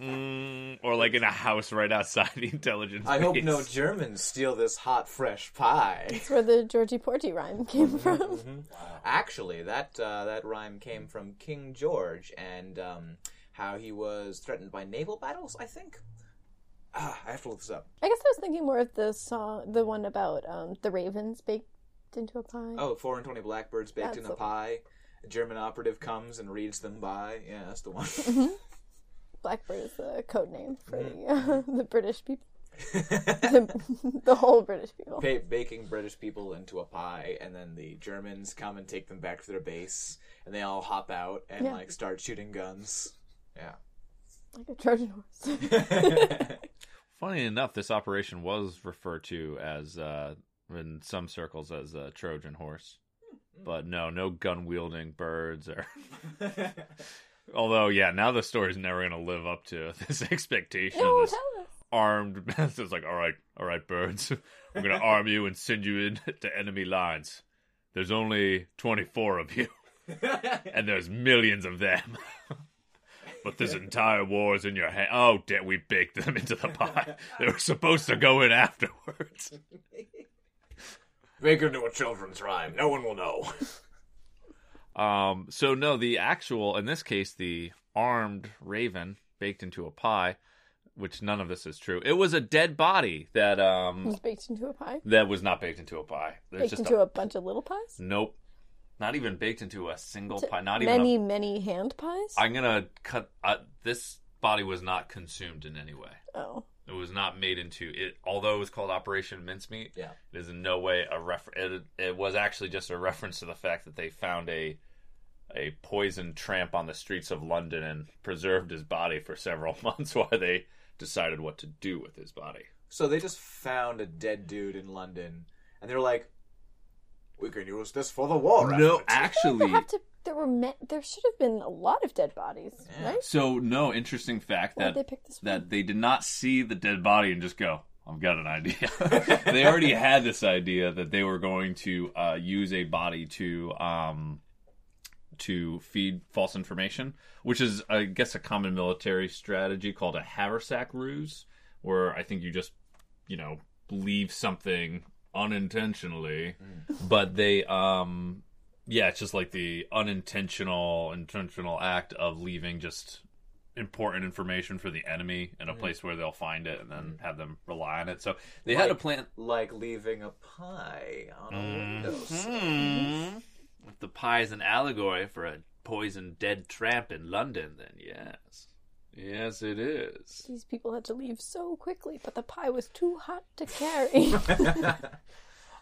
mm, 0.00 0.78
or 0.82 0.94
like 0.94 1.14
in 1.14 1.24
a 1.24 1.30
house 1.30 1.72
right 1.72 1.90
outside 1.90 2.30
the 2.36 2.48
intelligence. 2.52 3.06
I 3.08 3.18
hope 3.18 3.36
no 3.42 3.62
Germans 3.62 4.22
steal 4.22 4.54
this 4.54 4.76
hot 4.76 5.08
fresh 5.08 5.52
pie. 5.54 6.06
That's 6.08 6.30
where 6.30 6.42
the 6.42 6.62
Georgie 6.62 6.98
Porgie 6.98 7.32
rhyme 7.32 7.64
came 7.66 7.98
from. 7.98 8.64
Actually, 9.04 9.64
that 9.64 9.98
uh, 9.98 10.24
that 10.26 10.44
rhyme 10.44 10.78
came 10.78 11.08
from 11.08 11.34
King 11.40 11.74
George 11.74 12.32
and 12.38 12.78
um, 12.78 13.16
how 13.52 13.76
he 13.76 13.90
was 13.90 14.38
threatened 14.38 14.70
by 14.70 14.84
naval 14.84 15.16
battles. 15.16 15.56
I 15.58 15.64
think. 15.64 15.98
Ah, 16.94 17.18
I 17.26 17.32
have 17.32 17.42
to 17.42 17.48
look 17.48 17.58
this 17.58 17.70
up. 17.70 17.86
I 18.02 18.08
guess 18.08 18.18
I 18.20 18.28
was 18.28 18.38
thinking 18.40 18.64
more 18.64 18.78
of 18.78 18.94
the 18.94 19.12
song, 19.12 19.72
the 19.72 19.84
one 19.84 20.04
about 20.04 20.48
um, 20.48 20.74
the 20.82 20.90
ravens 20.90 21.40
baked 21.40 21.66
into 22.16 22.38
a 22.38 22.42
pie. 22.42 22.74
Oh, 22.78 22.94
four 22.94 23.16
and 23.16 23.24
twenty 23.24 23.40
blackbirds 23.40 23.90
baked 23.92 24.14
That's 24.14 24.18
in 24.26 24.26
a 24.26 24.34
pie. 24.36 24.78
A 25.24 25.26
German 25.26 25.56
operative 25.56 25.98
comes 25.98 26.38
and 26.38 26.50
reads 26.50 26.78
them 26.80 27.00
by. 27.00 27.40
Yeah, 27.48 27.62
that's 27.66 27.80
the 27.80 27.90
one. 27.90 28.06
Blackbird 29.42 29.84
is 29.84 29.92
the 29.94 30.24
code 30.26 30.50
name 30.52 30.76
for 30.86 31.02
the, 31.02 31.26
uh, 31.26 31.62
the 31.76 31.84
British 31.84 32.24
people. 32.24 32.46
the, 32.92 34.20
the 34.24 34.34
whole 34.34 34.62
British 34.62 34.90
people. 34.96 35.20
ba- 35.20 35.42
baking 35.48 35.86
British 35.86 36.18
people 36.18 36.54
into 36.54 36.78
a 36.80 36.84
pie, 36.84 37.36
and 37.40 37.54
then 37.54 37.74
the 37.74 37.96
Germans 38.00 38.54
come 38.54 38.76
and 38.78 38.86
take 38.88 39.06
them 39.08 39.18
back 39.20 39.42
to 39.42 39.50
their 39.50 39.60
base, 39.60 40.18
and 40.46 40.54
they 40.54 40.62
all 40.62 40.80
hop 40.80 41.10
out 41.10 41.42
and 41.50 41.66
Yeah. 41.66 41.72
like 41.72 41.90
start 41.90 42.20
shooting 42.20 42.52
guns. 42.52 43.12
Yeah. 43.56 43.74
Like 44.56 44.68
a 44.68 44.74
Trojan 44.80 45.08
horse. 45.10 45.58
Funny 47.20 47.44
enough, 47.44 47.74
this 47.74 47.90
operation 47.90 48.42
was 48.42 48.80
referred 48.84 49.24
to 49.24 49.58
as 49.60 49.98
uh, 49.98 50.34
in 50.70 51.00
some 51.02 51.28
circles 51.28 51.70
as 51.70 51.94
a 51.94 52.10
Trojan 52.10 52.54
horse, 52.54 52.98
but 53.64 53.86
no, 53.86 54.10
no 54.10 54.30
gun 54.30 54.66
wielding 54.66 55.12
birds 55.12 55.68
or. 55.68 55.86
Although, 57.54 57.88
yeah, 57.88 58.10
now 58.10 58.32
the 58.32 58.42
story's 58.42 58.76
never 58.76 59.06
going 59.06 59.10
to 59.10 59.32
live 59.32 59.46
up 59.46 59.66
to 59.66 59.92
this 60.08 60.22
expectation. 60.22 61.00
no, 61.00 61.18
of 61.18 61.30
this 61.30 61.30
tell 61.30 61.62
us. 61.62 61.68
armed. 61.92 62.54
it's 62.58 62.78
like, 62.92 63.04
all 63.04 63.14
right, 63.14 63.34
all 63.56 63.66
right, 63.66 63.86
birds, 63.86 64.32
we're 64.74 64.82
going 64.82 64.98
to 64.98 65.04
arm 65.04 65.26
you 65.26 65.46
and 65.46 65.56
send 65.56 65.84
you 65.84 66.00
into 66.00 66.58
enemy 66.58 66.84
lines. 66.84 67.42
There's 67.92 68.10
only 68.10 68.66
24 68.78 69.38
of 69.38 69.56
you, 69.56 69.68
and 70.72 70.88
there's 70.88 71.08
millions 71.08 71.64
of 71.64 71.78
them. 71.78 72.16
But 73.44 73.58
this 73.58 73.74
entire 73.74 74.24
war 74.24 74.56
is 74.56 74.64
in 74.64 74.74
your 74.74 74.90
hand. 74.90 75.08
Oh, 75.12 75.38
damn, 75.46 75.66
we 75.66 75.76
baked 75.76 76.24
them 76.24 76.36
into 76.36 76.54
the 76.56 76.68
pie. 76.68 77.14
they 77.38 77.46
were 77.46 77.58
supposed 77.58 78.06
to 78.06 78.16
go 78.16 78.40
in 78.40 78.50
afterwards. 78.50 79.52
Make 81.40 81.62
it 81.62 81.66
into 81.66 81.82
a 81.84 81.92
children's 81.92 82.40
rhyme. 82.40 82.74
No 82.74 82.88
one 82.88 83.04
will 83.04 83.14
know. 83.14 83.52
Um, 84.96 85.48
so 85.50 85.74
no, 85.74 85.96
the 85.96 86.18
actual, 86.18 86.76
in 86.76 86.86
this 86.86 87.02
case, 87.02 87.34
the 87.34 87.72
armed 87.96 88.50
raven 88.60 89.16
baked 89.40 89.64
into 89.64 89.86
a 89.86 89.90
pie 89.90 90.36
which 90.96 91.22
none 91.22 91.40
of 91.40 91.48
this 91.48 91.66
is 91.66 91.78
true. 91.78 92.00
It 92.04 92.12
was 92.12 92.32
a 92.34 92.40
dead 92.40 92.76
body 92.76 93.28
that 93.32 93.58
um 93.58 94.04
was 94.04 94.20
baked 94.20 94.48
into 94.48 94.66
a 94.66 94.72
pie. 94.72 95.00
that 95.06 95.28
was 95.28 95.42
not 95.42 95.60
baked 95.60 95.80
into 95.80 95.98
a 95.98 96.04
pie. 96.04 96.36
There's 96.50 96.62
Baked 96.62 96.70
just 96.70 96.80
into 96.82 96.96
a, 96.98 97.02
a 97.02 97.06
bunch 97.06 97.34
of 97.34 97.44
little 97.44 97.62
pies. 97.62 97.96
nope, 97.98 98.36
not 99.00 99.14
even 99.16 99.36
baked 99.36 99.62
into 99.62 99.88
a 99.90 99.98
single 99.98 100.38
To 100.40 100.46
pie. 100.46 100.60
Not 100.60 100.82
even. 100.82 100.96
many, 100.98 101.14
A, 101.16 101.18
many 101.18 101.60
hand 101.60 101.94
pies. 101.96 102.34
I'm 102.38 102.52
gonna 102.52 102.86
cut. 103.02 103.30
Uh, 103.42 103.56
this 103.82 104.18
body 104.40 104.62
was 104.62 104.82
not 104.82 105.08
consumed 105.08 105.64
in 105.64 105.76
any 105.76 105.94
way. 105.94 106.10
Oh, 106.34 106.64
It 106.86 106.92
was 106.92 107.10
not 107.10 107.38
made 107.40 107.58
into 107.58 107.90
it. 107.94 108.16
Although 108.24 108.56
it 108.56 108.58
was 108.58 108.70
called 108.70 108.90
Operation 108.90 109.44
Mincemeat, 109.44 109.92
Yeah. 109.96 110.10
it 110.32 110.38
is 110.38 110.48
in 110.48 110.62
no 110.62 110.78
way 110.80 111.04
a 111.10 111.20
refer. 111.20 111.50
It, 111.56 111.82
it 111.98 112.16
was 112.16 112.34
actually 112.34 112.68
just 112.68 112.90
a 112.90 112.98
reference 112.98 113.38
to 113.40 113.46
the 113.46 113.54
fact 113.54 113.84
that 113.86 113.96
they 113.96 114.10
found 114.10 114.48
a 114.48 114.78
a 115.54 115.70
poisoned 115.82 116.34
tramp 116.36 116.74
on 116.74 116.86
the 116.86 116.94
streets 116.94 117.30
of 117.30 117.42
London 117.42 117.82
and 117.82 118.06
preserved 118.22 118.70
his 118.70 118.82
body 118.82 119.20
for 119.20 119.36
several 119.36 119.76
months 119.82 120.14
while 120.14 120.28
they 120.30 120.66
decided 120.98 121.38
what 121.40 121.58
to 121.58 121.66
do 121.66 121.98
with 122.00 122.16
his 122.16 122.32
body. 122.32 122.64
So 122.88 123.06
they 123.08 123.20
just 123.20 123.38
found 123.38 124.00
a 124.00 124.06
dead 124.06 124.46
dude 124.46 124.76
in 124.76 124.88
London, 124.88 125.46
and 125.80 125.90
they're 125.90 126.00
like, 126.00 126.30
"We 127.40 127.50
can 127.50 127.66
use 127.66 127.92
this 127.92 128.10
for 128.10 128.28
the 128.28 128.36
war." 128.36 128.70
No, 128.70 128.96
effort." 128.96 129.06
they 129.08 129.14
actually, 129.14 129.70
have 129.70 129.86
to. 129.88 130.00
There 130.24 130.34
were. 130.34 130.46
Me- 130.46 130.74
there 130.88 131.02
should 131.02 131.22
have 131.24 131.38
been 131.38 131.60
a 131.60 131.68
lot 131.68 132.02
of 132.04 132.14
dead 132.14 132.34
bodies, 132.34 132.72
Yeah. 133.00 133.08
right? 133.08 133.22
so 133.22 133.58
no 133.58 133.92
interesting 133.92 134.40
fact 134.40 134.76
Why 134.76 134.84
that 134.84 134.94
they 134.94 135.02
pick 135.04 135.24
this 135.24 135.38
that 135.40 135.70
they 135.70 135.82
did 135.82 135.96
not 135.96 136.24
see 136.24 136.62
the 136.62 136.74
dead 136.74 137.02
body 137.02 137.32
and 137.32 137.42
just 137.42 137.56
go, 137.58 137.82
I've 138.06 138.20
got 138.20 138.38
an 138.38 138.46
idea. 138.46 138.88
they 139.44 139.66
already 139.66 139.92
had 139.92 140.24
this 140.24 140.42
idea 140.42 140.92
that 140.92 141.10
they 141.10 141.22
were 141.22 141.38
going 141.38 141.74
to 141.76 142.10
uh, 142.14 142.38
use 142.40 142.72
a 142.72 142.84
body 142.84 143.26
to 143.26 143.72
um, 143.78 144.40
to 145.38 145.80
feed 145.80 146.20
false 146.30 146.54
information, 146.54 147.14
which 147.42 147.60
is, 147.60 147.82
I 147.88 148.04
guess, 148.04 148.34
a 148.34 148.38
common 148.38 148.74
military 148.74 149.28
strategy 149.28 149.92
called 149.92 150.16
a 150.16 150.22
haversack 150.22 150.94
ruse, 150.94 151.46
where 151.82 152.14
I 152.14 152.22
think 152.22 152.42
you 152.42 152.50
just, 152.50 152.72
you 153.26 153.36
know, 153.36 153.58
leave 153.90 154.32
something 154.32 155.04
unintentionally, 155.34 156.56
but 157.08 157.34
they 157.36 157.64
um 157.64 158.42
yeah 158.86 159.08
it's 159.08 159.18
just 159.18 159.34
like 159.34 159.50
the 159.50 159.86
unintentional 159.92 161.12
intentional 161.12 161.80
act 161.80 162.12
of 162.14 162.40
leaving 162.40 162.80
just 162.80 163.20
important 163.76 164.24
information 164.24 164.78
for 164.78 164.90
the 164.90 165.02
enemy 165.10 165.50
in 165.58 165.68
a 165.68 165.74
place 165.74 166.02
where 166.02 166.14
they'll 166.14 166.30
find 166.30 166.66
it 166.68 166.80
and 166.80 166.90
then 166.90 167.18
have 167.20 167.36
them 167.36 167.58
rely 167.66 168.00
on 168.00 168.08
it. 168.08 168.22
So 168.22 168.36
they 168.64 168.74
had 168.74 168.90
a 168.90 168.94
plan 168.94 169.26
like 169.36 169.72
leaving 169.72 170.22
a 170.22 170.30
pie 170.30 171.26
on 171.40 171.54
a 171.54 171.58
windowsill. 171.58 172.52
Hmm. 172.60 173.38
if 173.88 173.98
the 173.98 174.08
pie 174.08 174.40
is 174.40 174.52
an 174.52 174.62
allegory 174.62 175.26
for 175.26 175.44
a 175.44 175.58
poisoned 175.82 176.38
dead 176.38 176.66
tramp 176.68 177.12
in 177.12 177.30
london 177.30 177.72
then 177.76 177.92
yes 177.98 178.68
yes 179.24 179.62
it 179.62 179.78
is 179.78 180.44
These 180.48 180.64
people 180.64 180.92
had 180.92 181.04
to 181.04 181.14
leave 181.14 181.40
so 181.40 181.76
quickly, 181.76 182.20
but 182.22 182.34
the 182.34 182.42
pie 182.42 182.70
was 182.70 182.88
too 182.88 183.16
hot 183.16 183.44
to 183.56 183.66
carry. 183.66 184.34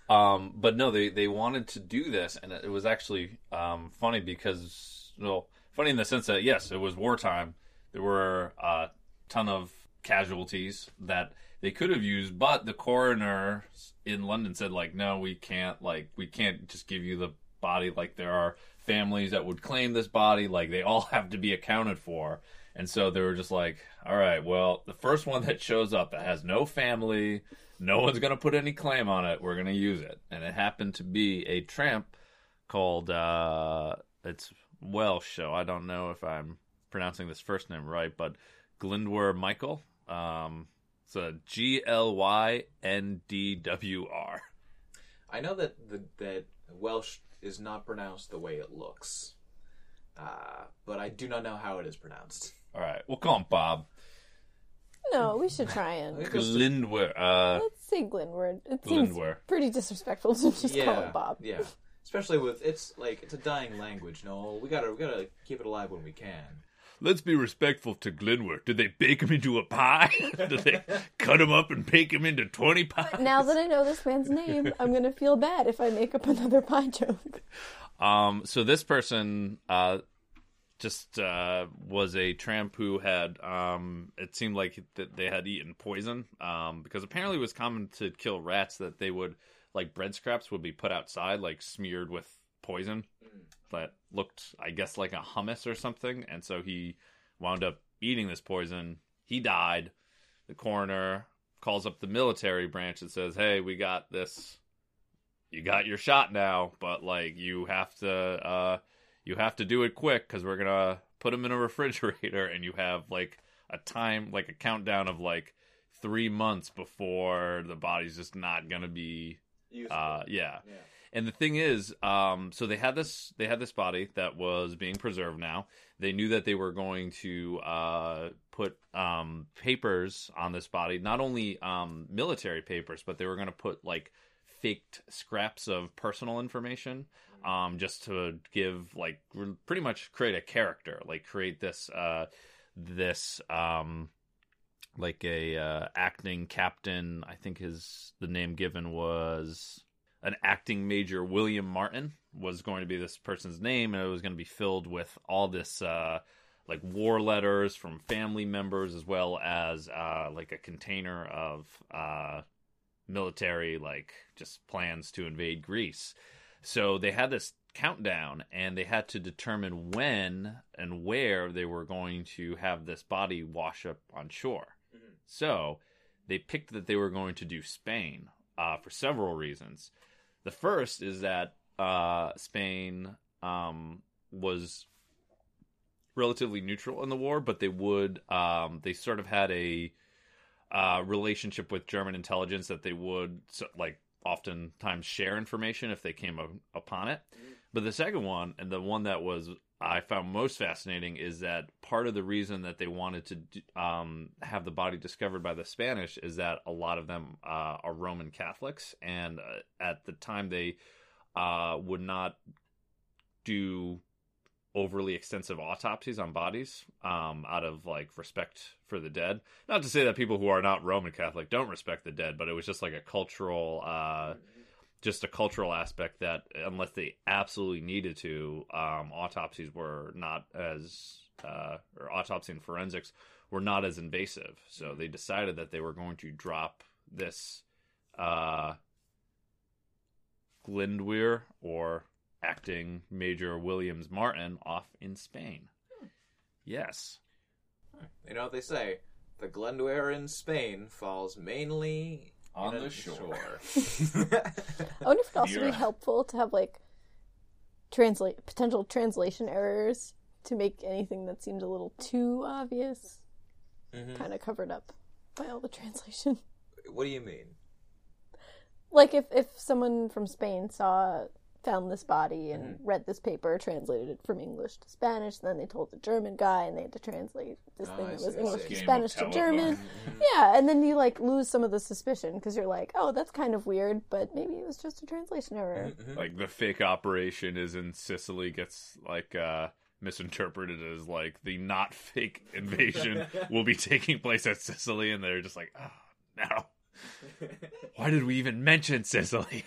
Um, 0.09 0.53
but 0.57 0.77
no, 0.77 0.91
they 0.91 1.09
they 1.09 1.29
wanted 1.29 1.69
to 1.69 1.81
do 1.81 2.11
this, 2.11 2.37
and 2.43 2.53
it 2.53 2.71
was 2.71 2.85
actually 2.85 3.39
um, 3.51 3.93
funny 3.99 4.21
because 4.21 5.13
well, 5.19 5.49
funny 5.71 5.91
in 5.91 5.97
the 5.97 6.05
sense 6.05 6.27
that 6.27 6.43
yes, 6.43 6.71
it 6.71 6.77
was 6.77 6.97
wartime. 6.97 7.55
There 7.93 8.03
were 8.03 8.53
a 8.63 8.91
ton 9.29 9.49
of 9.49 9.71
casualties 10.03 10.91
that 11.01 11.33
they 11.61 11.71
could 11.71 11.91
have 11.91 12.03
used, 12.03 12.39
but 12.39 12.67
the 12.67 12.75
coroner 12.75 13.65
in 14.05 14.25
London 14.25 14.55
said 14.55 14.73
like, 14.73 14.95
no, 14.95 15.19
we 15.19 15.35
can't. 15.35 15.81
Like, 15.81 16.11
we 16.17 16.27
can't 16.27 16.69
just 16.69 16.89
give 16.89 17.03
you 17.03 17.17
the 17.17 17.33
body. 17.61 17.91
Like, 17.95 18.17
there 18.17 18.33
are 18.33 18.57
families 18.87 19.31
that 19.31 19.47
would 19.47 19.63
claim 19.63 19.93
this 19.93 20.09
body. 20.09 20.49
Like, 20.49 20.71
they 20.71 20.83
all 20.83 21.01
have 21.13 21.31
to 21.31 21.39
be 21.39 21.53
accounted 21.53 21.99
for. 21.99 22.41
And 22.75 22.89
so 22.89 23.11
they 23.11 23.21
were 23.21 23.35
just 23.35 23.51
like, 23.51 23.79
all 24.05 24.17
right, 24.17 24.43
well, 24.43 24.83
the 24.87 24.95
first 24.95 25.27
one 25.27 25.45
that 25.45 25.61
shows 25.61 25.93
up 25.93 26.13
that 26.13 26.25
has 26.25 26.43
no 26.43 26.65
family, 26.65 27.43
no 27.79 28.01
one's 28.01 28.19
going 28.19 28.31
to 28.31 28.37
put 28.37 28.55
any 28.55 28.73
claim 28.73 29.09
on 29.09 29.25
it, 29.27 29.43
we're 29.43 29.55
going 29.55 29.67
to 29.67 29.73
use 29.73 30.01
it. 30.01 30.21
And 30.31 30.43
it 30.43 30.55
happened 30.55 30.95
to 30.95 31.05
be 31.05 31.47
a 31.47 31.61
tramp 31.61 32.17
called, 32.69 33.11
uh, 33.11 33.97
it's 34.25 34.53
Welsh, 34.81 35.37
so 35.37 35.53
I 35.53 35.65
don't 35.65 35.87
know 35.87 36.11
if 36.11 36.25
I'm 36.25 36.59
pronouncing 36.91 37.29
this 37.29 37.41
first 37.41 37.71
name 37.71 37.87
right, 37.87 38.17
but 38.17 38.37
Glyndwr 38.81 39.37
Michael. 39.37 39.83
Um, 40.09 40.69
it's 41.05 41.17
a 41.17 41.35
G 41.47 41.83
L 41.87 42.15
Y 42.17 42.65
N 42.83 43.21
D 43.29 43.55
W 43.55 44.07
R. 44.11 44.43
I 45.31 45.41
know 45.41 45.55
that 45.55 45.77
the, 45.91 46.03
that 46.19 46.47
Welsh 46.73 47.19
is 47.41 47.61
not 47.61 47.85
pronounced 47.85 48.31
the 48.31 48.39
way 48.39 48.57
it 48.57 48.73
looks, 48.73 49.35
uh, 50.19 50.65
but 50.87 50.99
I 50.99 51.09
do 51.09 51.29
not 51.29 51.43
know 51.43 51.57
how 51.57 51.79
it 51.79 51.87
is 51.87 51.97
pronounced. 51.97 52.53
All 52.75 52.81
right, 52.81 53.03
we'll 53.07 53.19
call 53.19 53.37
him 53.37 53.47
Bob. 53.49 53.87
no, 55.13 55.37
we 55.37 55.49
should 55.49 55.69
try 55.69 55.95
and 55.95 56.17
Glindwer. 56.25 57.13
Uh, 57.17 57.61
let's 57.63 57.87
say 57.87 58.03
Glenward. 58.03 58.61
It 58.67 58.85
seems 58.87 59.11
Glindwer. 59.11 59.37
pretty 59.47 59.71
disrespectful 59.71 60.35
to 60.35 60.51
just 60.51 60.75
yeah, 60.75 60.85
call 60.85 61.03
it 61.03 61.13
Bob. 61.13 61.39
Yeah, 61.41 61.61
especially 62.05 62.39
with 62.39 62.63
it's 62.65 62.95
like 62.97 63.23
it's 63.23 63.35
a 63.35 63.39
dying 63.39 63.79
language. 63.79 64.23
No, 64.25 64.59
we 64.63 64.69
gotta 64.69 64.91
we 64.91 64.97
gotta 64.97 65.29
keep 65.47 65.61
it 65.61 65.67
alive 65.67 65.91
when 65.91 66.03
we 66.05 66.13
can. 66.13 66.45
Let's 67.01 67.21
be 67.21 67.35
respectful 67.35 67.97
to 67.97 68.13
Glenwer. 68.13 68.61
Did 68.65 68.77
they 68.77 68.87
bake 68.87 69.25
him 69.25 69.33
into 69.33 69.59
a 69.59 69.65
pie? 69.65 70.15
Did 70.37 70.61
they 70.61 70.85
cut 71.19 71.41
him 71.41 71.51
up 71.51 71.73
and 71.73 71.85
bake 71.85 72.13
him 72.13 72.25
into 72.25 72.45
20 72.45 72.85
pies? 72.85 73.17
Now 73.19 73.43
that 73.43 73.57
I 73.57 73.67
know 73.67 73.85
this 73.85 74.07
man's 74.07 74.31
name, 74.31 74.73
I'm 74.79 74.93
gonna 74.93 75.11
feel 75.11 75.35
bad 75.37 75.67
if 75.67 75.81
I 75.81 75.91
make 75.91 76.15
up 76.15 76.29
another 76.29 76.61
pie 76.63 76.87
joke. 76.87 77.43
Um, 77.99 78.43
so 78.45 78.63
this 78.63 78.85
person 78.85 79.59
uh, 79.69 79.99
just 80.83 81.19
uh, 81.21 81.67
was 81.89 82.17
a 82.17 82.33
tramp 82.35 82.75
who 82.75 82.99
had, 82.99 83.41
um, 83.41 84.11
it 84.19 84.35
seemed 84.35 84.57
like 84.57 84.83
that 84.97 85.17
they 85.17 85.27
had 85.27 85.47
eaten 85.47 85.75
poison 85.79 86.25
um, 86.41 86.83
because 86.83 87.05
apparently 87.05 87.37
it 87.37 87.41
was 87.41 87.53
common 87.53 87.89
to 87.99 88.11
kill 88.11 88.41
rats 88.41 88.79
that 88.79 88.99
they 88.99 89.11
would, 89.11 89.37
like 89.75 89.95
bread 89.95 90.15
scraps 90.15 90.51
would 90.51 90.61
be 90.61 90.73
put 90.73 90.91
outside, 90.91 91.39
like 91.39 91.63
smeared 91.63 92.11
with 92.11 92.29
poison 92.63 93.05
that 93.71 93.95
looked, 94.13 94.57
I 94.59 94.71
guess, 94.71 94.99
like 94.99 95.13
a 95.13 95.17
hummus 95.17 95.67
or 95.69 95.77
something. 95.77 96.25
And 96.29 96.45
so 96.45 96.63
he 96.63 96.97
wound 97.39 97.63
up 97.63 97.81
eating 98.01 98.27
this 98.27 98.41
poison. 98.41 98.97
He 99.25 99.39
died. 99.39 99.93
The 100.49 100.55
coroner 100.55 101.27
calls 101.61 101.87
up 101.87 102.01
the 102.01 102.09
military 102.09 102.67
branch 102.67 103.03
and 103.03 103.11
says, 103.11 103.37
"Hey, 103.37 103.61
we 103.61 103.77
got 103.77 104.11
this. 104.11 104.59
You 105.51 105.63
got 105.63 105.87
your 105.87 105.97
shot 105.97 106.33
now, 106.33 106.73
but 106.81 107.05
like 107.05 107.37
you 107.37 107.67
have 107.67 107.95
to, 108.01 108.11
uh, 108.11 108.79
you 109.25 109.37
have 109.37 109.57
to 109.57 109.65
do 109.65 109.83
it 109.83 109.95
quick 109.95 110.27
because 110.27 110.45
we're 110.45 110.57
gonna 110.57 111.01
put 111.21 111.31
them 111.31 111.45
in 111.45 111.53
a 111.53 111.57
refrigerator, 111.57 112.47
and 112.47 112.65
you 112.65 112.73
have 112.77 113.05
like 113.11 113.39
a 113.71 113.79
time, 113.79 114.31
like 114.33 114.49
a 114.49 114.55
countdown 114.55 115.09
of 115.09 115.21
like 115.21 115.55
three 116.01 116.29
months 116.29 116.71
before 116.71 117.63
the 117.67 117.77
body's 117.77 118.17
just 118.17 118.35
not 118.35 118.69
gonna 118.69 118.89
be, 118.89 119.39
uh, 119.91 120.23
yeah." 120.27 120.59
Yeah. 120.67 120.75
And 121.15 121.27
the 121.29 121.33
thing 121.33 121.57
is, 121.57 121.95
um, 122.03 122.53
so 122.53 122.67
they 122.67 122.79
had 122.79 122.95
this 122.95 123.35
they 123.37 123.47
had 123.47 123.61
this 123.61 123.73
body 123.73 124.09
that 124.15 124.35
was 124.37 124.75
being 124.77 124.97
preserved 124.97 125.39
now. 125.39 125.67
They 125.99 126.13
knew 126.13 126.29
that 126.29 126.47
they 126.47 126.55
were 126.55 126.73
going 126.73 127.11
to 127.21 127.61
uh, 127.61 128.29
put 128.51 128.79
um, 128.95 129.47
papers 129.55 130.31
on 130.37 130.53
this 130.53 130.69
body, 130.69 130.99
not 130.99 131.21
only 131.21 131.61
um, 131.61 132.07
military 132.11 132.63
papers, 132.63 133.03
but 133.07 133.19
they 133.19 133.27
were 133.27 133.37
going 133.37 133.47
to 133.47 133.53
put 133.53 133.85
like 133.85 134.11
faked 134.63 135.03
scraps 135.09 135.69
of 135.69 135.95
personal 135.97 136.41
information, 136.41 137.05
um, 137.45 137.79
just 137.79 138.05
to 138.05 138.39
give 138.53 138.95
like 138.95 139.21
pretty 139.67 139.83
much 139.83 140.13
create 140.13 140.35
a 140.35 140.41
character, 140.41 141.01
like 141.07 141.25
create 141.25 141.61
this 141.61 141.91
uh, 141.91 142.27
this 142.77 143.41
um, 143.51 144.09
like 144.97 145.25
a 145.25 145.57
uh, 145.57 145.89
acting 145.95 146.47
captain. 146.47 147.25
I 147.27 147.35
think 147.35 147.59
his 147.59 148.13
the 148.21 148.27
name 148.27 148.55
given 148.55 148.91
was 148.91 149.83
an 150.23 150.37
acting 150.43 150.87
major 150.87 151.25
William 151.25 151.67
Martin 151.67 152.13
was 152.39 152.63
going 152.63 152.81
to 152.81 152.87
be 152.87 152.97
this 152.97 153.19
person's 153.19 153.61
name, 153.61 153.95
and 153.95 154.03
it 154.03 154.09
was 154.09 154.23
going 154.23 154.33
to 154.33 154.39
be 154.39 154.45
filled 154.45 154.87
with 154.87 155.17
all 155.29 155.49
this 155.49 155.83
uh, 155.83 156.21
like 156.69 156.81
war 156.83 157.21
letters 157.21 157.75
from 157.75 158.01
family 158.09 158.45
members, 158.45 158.95
as 158.95 159.07
well 159.07 159.39
as 159.39 159.89
uh, 159.89 160.31
like 160.33 160.53
a 160.53 160.59
container 160.59 161.25
of 161.27 161.67
uh, 161.93 162.43
military 163.09 163.79
like 163.79 164.13
just 164.37 164.67
plans 164.67 165.11
to 165.13 165.27
invade 165.27 165.63
Greece. 165.63 166.15
So 166.63 166.99
they 166.99 167.11
had 167.11 167.31
this 167.31 167.55
countdown, 167.75 168.45
and 168.53 168.77
they 168.77 168.85
had 168.85 169.09
to 169.09 169.19
determine 169.19 169.91
when 169.91 170.59
and 170.77 171.05
where 171.05 171.51
they 171.51 171.65
were 171.65 171.85
going 171.85 172.25
to 172.37 172.57
have 172.57 172.87
this 172.87 173.03
body 173.03 173.43
wash 173.43 173.87
up 173.87 173.99
on 174.13 174.29
shore. 174.29 174.77
So 175.27 175.79
they 176.29 176.39
picked 176.39 176.73
that 176.73 176.87
they 176.87 176.97
were 176.97 177.11
going 177.11 177.35
to 177.37 177.45
do 177.45 177.63
Spain 177.63 178.29
uh, 178.59 178.77
for 178.77 178.91
several 178.91 179.35
reasons. 179.35 179.91
The 180.45 180.51
first 180.51 181.03
is 181.03 181.21
that 181.21 181.55
uh, 181.79 182.33
Spain 182.37 183.17
um, 183.43 184.03
was 184.31 184.87
relatively 186.15 186.61
neutral 186.61 187.03
in 187.03 187.09
the 187.09 187.17
war, 187.17 187.41
but 187.41 187.61
they 187.61 187.69
would 187.69 188.21
um, 188.29 188.81
they 188.83 188.93
sort 188.93 189.19
of 189.19 189.27
had 189.27 189.51
a 189.51 189.93
uh, 190.71 191.03
relationship 191.05 191.73
with 191.73 191.87
German 191.87 192.15
intelligence 192.15 192.69
that 192.69 192.83
they 192.83 192.93
would 192.93 193.41
so, 193.51 193.67
like 193.77 193.99
oftentimes 194.25 195.07
share 195.07 195.37
information 195.37 195.91
if 195.91 196.03
they 196.03 196.13
came 196.13 196.39
up, 196.39 196.51
upon 196.75 197.09
it. 197.09 197.21
But 197.73 197.85
the 197.85 197.93
second 197.93 198.25
one, 198.25 198.55
and 198.59 198.71
the 198.71 198.81
one 198.81 199.05
that 199.05 199.23
was 199.23 199.49
I 199.81 200.01
found 200.01 200.33
most 200.33 200.59
fascinating 200.59 201.17
is 201.17 201.41
that 201.41 201.71
part 201.81 202.07
of 202.07 202.15
the 202.15 202.23
reason 202.23 202.63
that 202.63 202.79
they 202.79 202.87
wanted 202.87 203.27
to 203.27 203.81
um, 203.81 204.31
have 204.41 204.65
the 204.65 204.71
body 204.71 204.97
discovered 204.97 205.43
by 205.43 205.55
the 205.55 205.65
Spanish 205.65 206.19
is 206.19 206.37
that 206.37 206.61
a 206.67 206.71
lot 206.71 206.99
of 206.99 207.09
them 207.09 207.37
uh, 207.45 207.79
are 207.83 207.93
Roman 207.93 208.31
Catholics, 208.31 208.95
and 209.03 209.41
uh, 209.41 209.43
at 209.81 210.05
the 210.05 210.13
time 210.13 210.51
they 210.51 210.77
uh, 211.35 211.79
would 211.83 212.01
not 212.01 212.37
do 213.45 213.99
overly 214.75 215.15
extensive 215.15 215.61
autopsies 215.61 216.19
on 216.19 216.33
bodies 216.33 216.85
um, 217.05 217.45
out 217.49 217.65
of 217.65 217.85
like 217.87 218.09
respect 218.17 218.63
for 218.87 218.99
the 218.99 219.11
dead. 219.11 219.41
Not 219.69 219.83
to 219.83 219.89
say 219.89 220.05
that 220.05 220.17
people 220.17 220.39
who 220.39 220.49
are 220.49 220.63
not 220.63 220.85
Roman 220.85 221.13
Catholic 221.13 221.51
don't 221.51 221.69
respect 221.69 222.05
the 222.05 222.13
dead, 222.13 222.39
but 222.39 222.49
it 222.49 222.53
was 222.53 222.67
just 222.67 222.83
like 222.83 222.95
a 222.95 223.01
cultural, 223.01 223.83
uh, 223.85 224.35
just 225.03 225.25
a 225.25 225.29
cultural 225.29 225.73
aspect 225.75 226.21
that 226.21 226.45
unless 226.55 226.91
they 226.91 227.17
absolutely 227.27 227.81
needed 227.81 228.17
to, 228.19 228.65
um, 228.73 229.13
autopsies 229.13 229.75
were 229.75 230.13
not 230.15 230.47
as 230.55 231.19
uh, 231.45 231.79
or 231.99 232.11
autopsy 232.13 232.53
and 232.53 232.63
forensics 232.63 233.13
were 233.51 233.61
not 233.61 233.85
as 233.85 233.99
invasive. 233.99 234.59
So 234.71 234.95
they 234.95 235.09
decided 235.09 235.57
that 235.57 235.71
they 235.71 235.81
were 235.81 235.93
going 235.93 236.17
to 236.19 236.31
drop 236.31 236.83
this 237.11 237.63
uh, 238.19 238.75
Glyndwr 240.67 241.43
or 241.61 242.05
acting 242.43 243.03
Major 243.11 243.59
Williams 243.59 244.11
Martin 244.11 244.59
off 244.65 244.87
in 245.01 245.17
Spain. 245.17 245.69
Yes. 246.65 247.19
You 248.29 248.35
know 248.35 248.45
what 248.45 248.53
they 248.53 248.61
say? 248.61 248.99
The 249.39 249.49
Glenduair 249.49 250.15
in 250.15 250.29
Spain 250.29 250.87
falls 250.89 251.37
mainly 251.37 252.33
On 252.55 252.75
the 252.75 252.85
a 252.85 252.91
shore. 252.91 253.19
I 253.77 255.05
wonder 255.05 255.21
if 255.21 255.27
it'd 255.29 255.37
also 255.37 255.53
You're- 255.55 255.71
be 255.71 255.77
helpful 255.77 256.25
to 256.25 256.37
have 256.37 256.53
like 256.53 256.79
translate 257.91 258.45
potential 258.47 258.85
translation 258.85 259.49
errors 259.49 260.15
to 260.45 260.55
make 260.57 260.83
anything 260.85 261.27
that 261.27 261.43
seemed 261.43 261.63
a 261.63 261.67
little 261.69 261.93
too 261.99 262.43
obvious 262.47 263.19
Mhm. 263.93 264.17
kind 264.17 264.33
of 264.33 264.41
covered 264.41 264.71
up 264.71 264.93
by 265.35 265.47
all 265.49 265.61
the 265.61 265.69
translation. 265.69 266.39
what 266.91 267.05
do 267.05 267.11
you 267.11 267.21
mean? 267.21 267.47
Like 268.91 269.13
if 269.15 269.27
if 269.33 269.47
someone 269.57 270.09
from 270.09 270.27
Spain 270.27 270.71
saw 270.71 271.25
found 271.65 271.91
this 271.91 272.05
body 272.05 272.51
and 272.51 272.63
Mm-hmm. 272.63 272.85
read 272.89 273.07
this 273.07 273.19
paper, 273.21 273.57
translated 273.59 274.09
it 274.11 274.21
from 274.25 274.41
English 274.41 274.77
to 274.79 274.89
Spanish, 274.89 275.39
then 275.39 275.59
they 275.59 275.67
told 275.67 275.91
the 275.91 275.97
German 275.99 276.37
guy 276.37 276.65
and 276.65 276.77
they 276.77 276.83
had 276.83 276.93
to 276.93 276.99
translate 276.99 277.59
this 277.79 277.89
Oh, 277.93 277.97
thing 277.97 278.07
that 278.07 278.21
was 278.21 278.37
English 278.37 278.65
to 278.69 278.77
Spanish 278.77 279.13
to. 279.15 279.31
German. 279.31 279.79
Yeah, 280.35 280.57
and 280.57 280.69
then 280.69 280.83
you 280.83 280.95
like 280.97 281.21
lose 281.21 281.49
some 281.49 281.65
of 281.65 281.71
the 281.71 281.81
suspicion 281.81 282.35
because 282.35 282.57
you're 282.57 282.67
like, 282.67 282.93
oh, 282.95 283.13
that's 283.13 283.31
kind 283.31 283.55
of 283.55 283.67
weird, 283.67 284.03
but 284.11 284.35
maybe 284.35 284.55
it 284.55 284.67
was 284.67 284.77
just 284.77 285.03
a 285.03 285.07
translation 285.07 285.57
error. 285.57 285.93
Mm-hmm. 285.99 286.19
Like 286.19 286.37
the 286.37 286.49
fake 286.49 286.81
operation 286.81 287.57
is 287.57 287.75
in 287.75 287.93
Sicily 287.93 288.51
gets 288.51 288.99
like 289.09 289.35
uh 289.35 289.69
misinterpreted 290.01 290.81
as 290.95 291.07
like 291.07 291.37
the 291.45 291.59
not 291.59 291.95
fake 291.95 292.43
invasion 292.55 293.27
will 293.51 293.65
be 293.65 293.75
taking 293.75 294.19
place 294.19 294.47
at 294.47 294.61
Sicily 294.61 295.11
and 295.13 295.23
they're 295.23 295.43
just 295.43 295.57
like, 295.57 295.73
oh 295.79 295.91
no. 296.37 296.67
Why 297.97 298.11
did 298.11 298.25
we 298.25 298.37
even 298.37 298.63
mention 298.65 299.05
Sicily? 299.05 299.65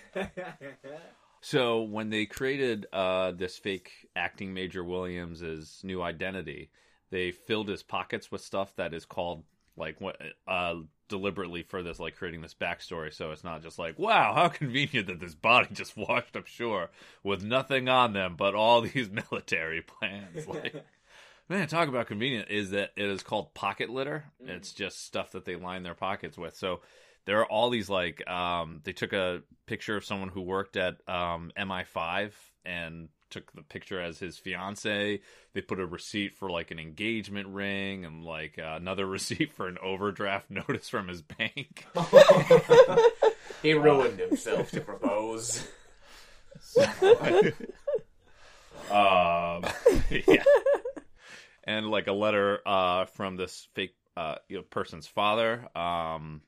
So 1.46 1.84
when 1.84 2.10
they 2.10 2.26
created 2.26 2.88
uh, 2.92 3.30
this 3.30 3.56
fake 3.56 3.92
acting 4.16 4.56
Major 4.56 4.84
Williams's 4.84 5.80
new 5.84 6.02
identity, 6.02 6.72
they 7.12 7.30
filled 7.30 7.68
his 7.68 7.84
pockets 7.84 8.32
with 8.32 8.42
stuff 8.42 8.76
that 8.78 8.96
is 8.96 9.06
called 9.06 9.44
like 9.78 10.02
what 10.02 10.20
uh, 10.48 10.74
deliberately 11.08 11.62
for 11.62 11.84
this 11.84 12.00
like 12.00 12.16
creating 12.16 12.42
this 12.42 12.56
backstory. 12.56 13.14
So 13.14 13.30
it's 13.30 13.44
not 13.44 13.62
just 13.62 13.78
like 13.78 14.00
wow, 14.00 14.34
how 14.34 14.48
convenient 14.48 15.06
that 15.06 15.20
this 15.20 15.36
body 15.36 15.68
just 15.72 15.96
washed 16.10 16.36
up 16.36 16.48
shore 16.48 16.90
with 17.24 17.44
nothing 17.44 17.90
on 17.90 18.14
them 18.14 18.34
but 18.36 18.56
all 18.56 18.82
these 18.94 19.12
military 19.12 19.84
plans. 19.84 20.48
Like 20.48 20.84
man, 21.48 21.68
talk 21.68 21.88
about 21.90 22.08
convenient 22.08 22.50
is 22.50 22.72
that 22.72 22.90
it 22.96 23.06
is 23.06 23.22
called 23.22 23.54
pocket 23.54 23.92
litter. 23.92 24.26
It's 24.44 24.74
just 24.74 25.06
stuff 25.06 25.34
that 25.34 25.46
they 25.46 25.58
line 25.58 25.84
their 25.84 25.94
pockets 25.94 26.40
with. 26.40 26.56
So 26.56 26.82
there 27.26 27.40
are 27.40 27.46
all 27.46 27.70
these 27.70 27.90
like 27.90 28.28
um 28.30 28.82
they 28.84 28.94
took 28.94 29.14
a 29.14 29.42
picture 29.66 29.96
of 29.98 30.06
someone 30.06 30.30
who 30.30 30.42
worked 30.42 30.78
at 30.78 30.98
um 31.10 31.52
MI5 31.58 32.32
and 32.66 33.10
took 33.30 33.52
the 33.54 33.62
picture 33.62 34.00
as 34.00 34.20
his 34.20 34.38
fiance. 34.38 35.20
They 35.54 35.62
put 35.62 35.80
a 35.80 35.86
receipt 35.86 36.36
for 36.36 36.50
like 36.50 36.72
an 36.72 36.80
engagement 36.80 37.50
ring 37.50 38.06
and 38.06 38.24
like 38.24 38.58
uh, 38.58 38.76
another 38.78 39.06
receipt 39.18 39.54
for 39.54 39.68
an 39.68 39.78
overdraft 39.84 40.50
notice 40.50 40.90
from 40.90 41.08
his 41.08 41.22
bank. 41.22 41.86
he 43.62 43.74
ruined 43.74 44.20
himself 44.20 44.72
to 44.72 44.82
propose. 44.82 45.68
um, 48.90 49.66
yeah. 50.10 50.44
And 51.66 51.90
like 51.90 52.08
a 52.08 52.14
letter 52.14 52.62
uh, 52.66 53.06
from 53.06 53.36
this 53.36 53.68
fake 53.74 53.96
uh, 54.16 54.36
you 54.48 54.58
know, 54.58 54.64
person's 54.64 55.08
father. 55.08 55.68
Um, 55.76 56.42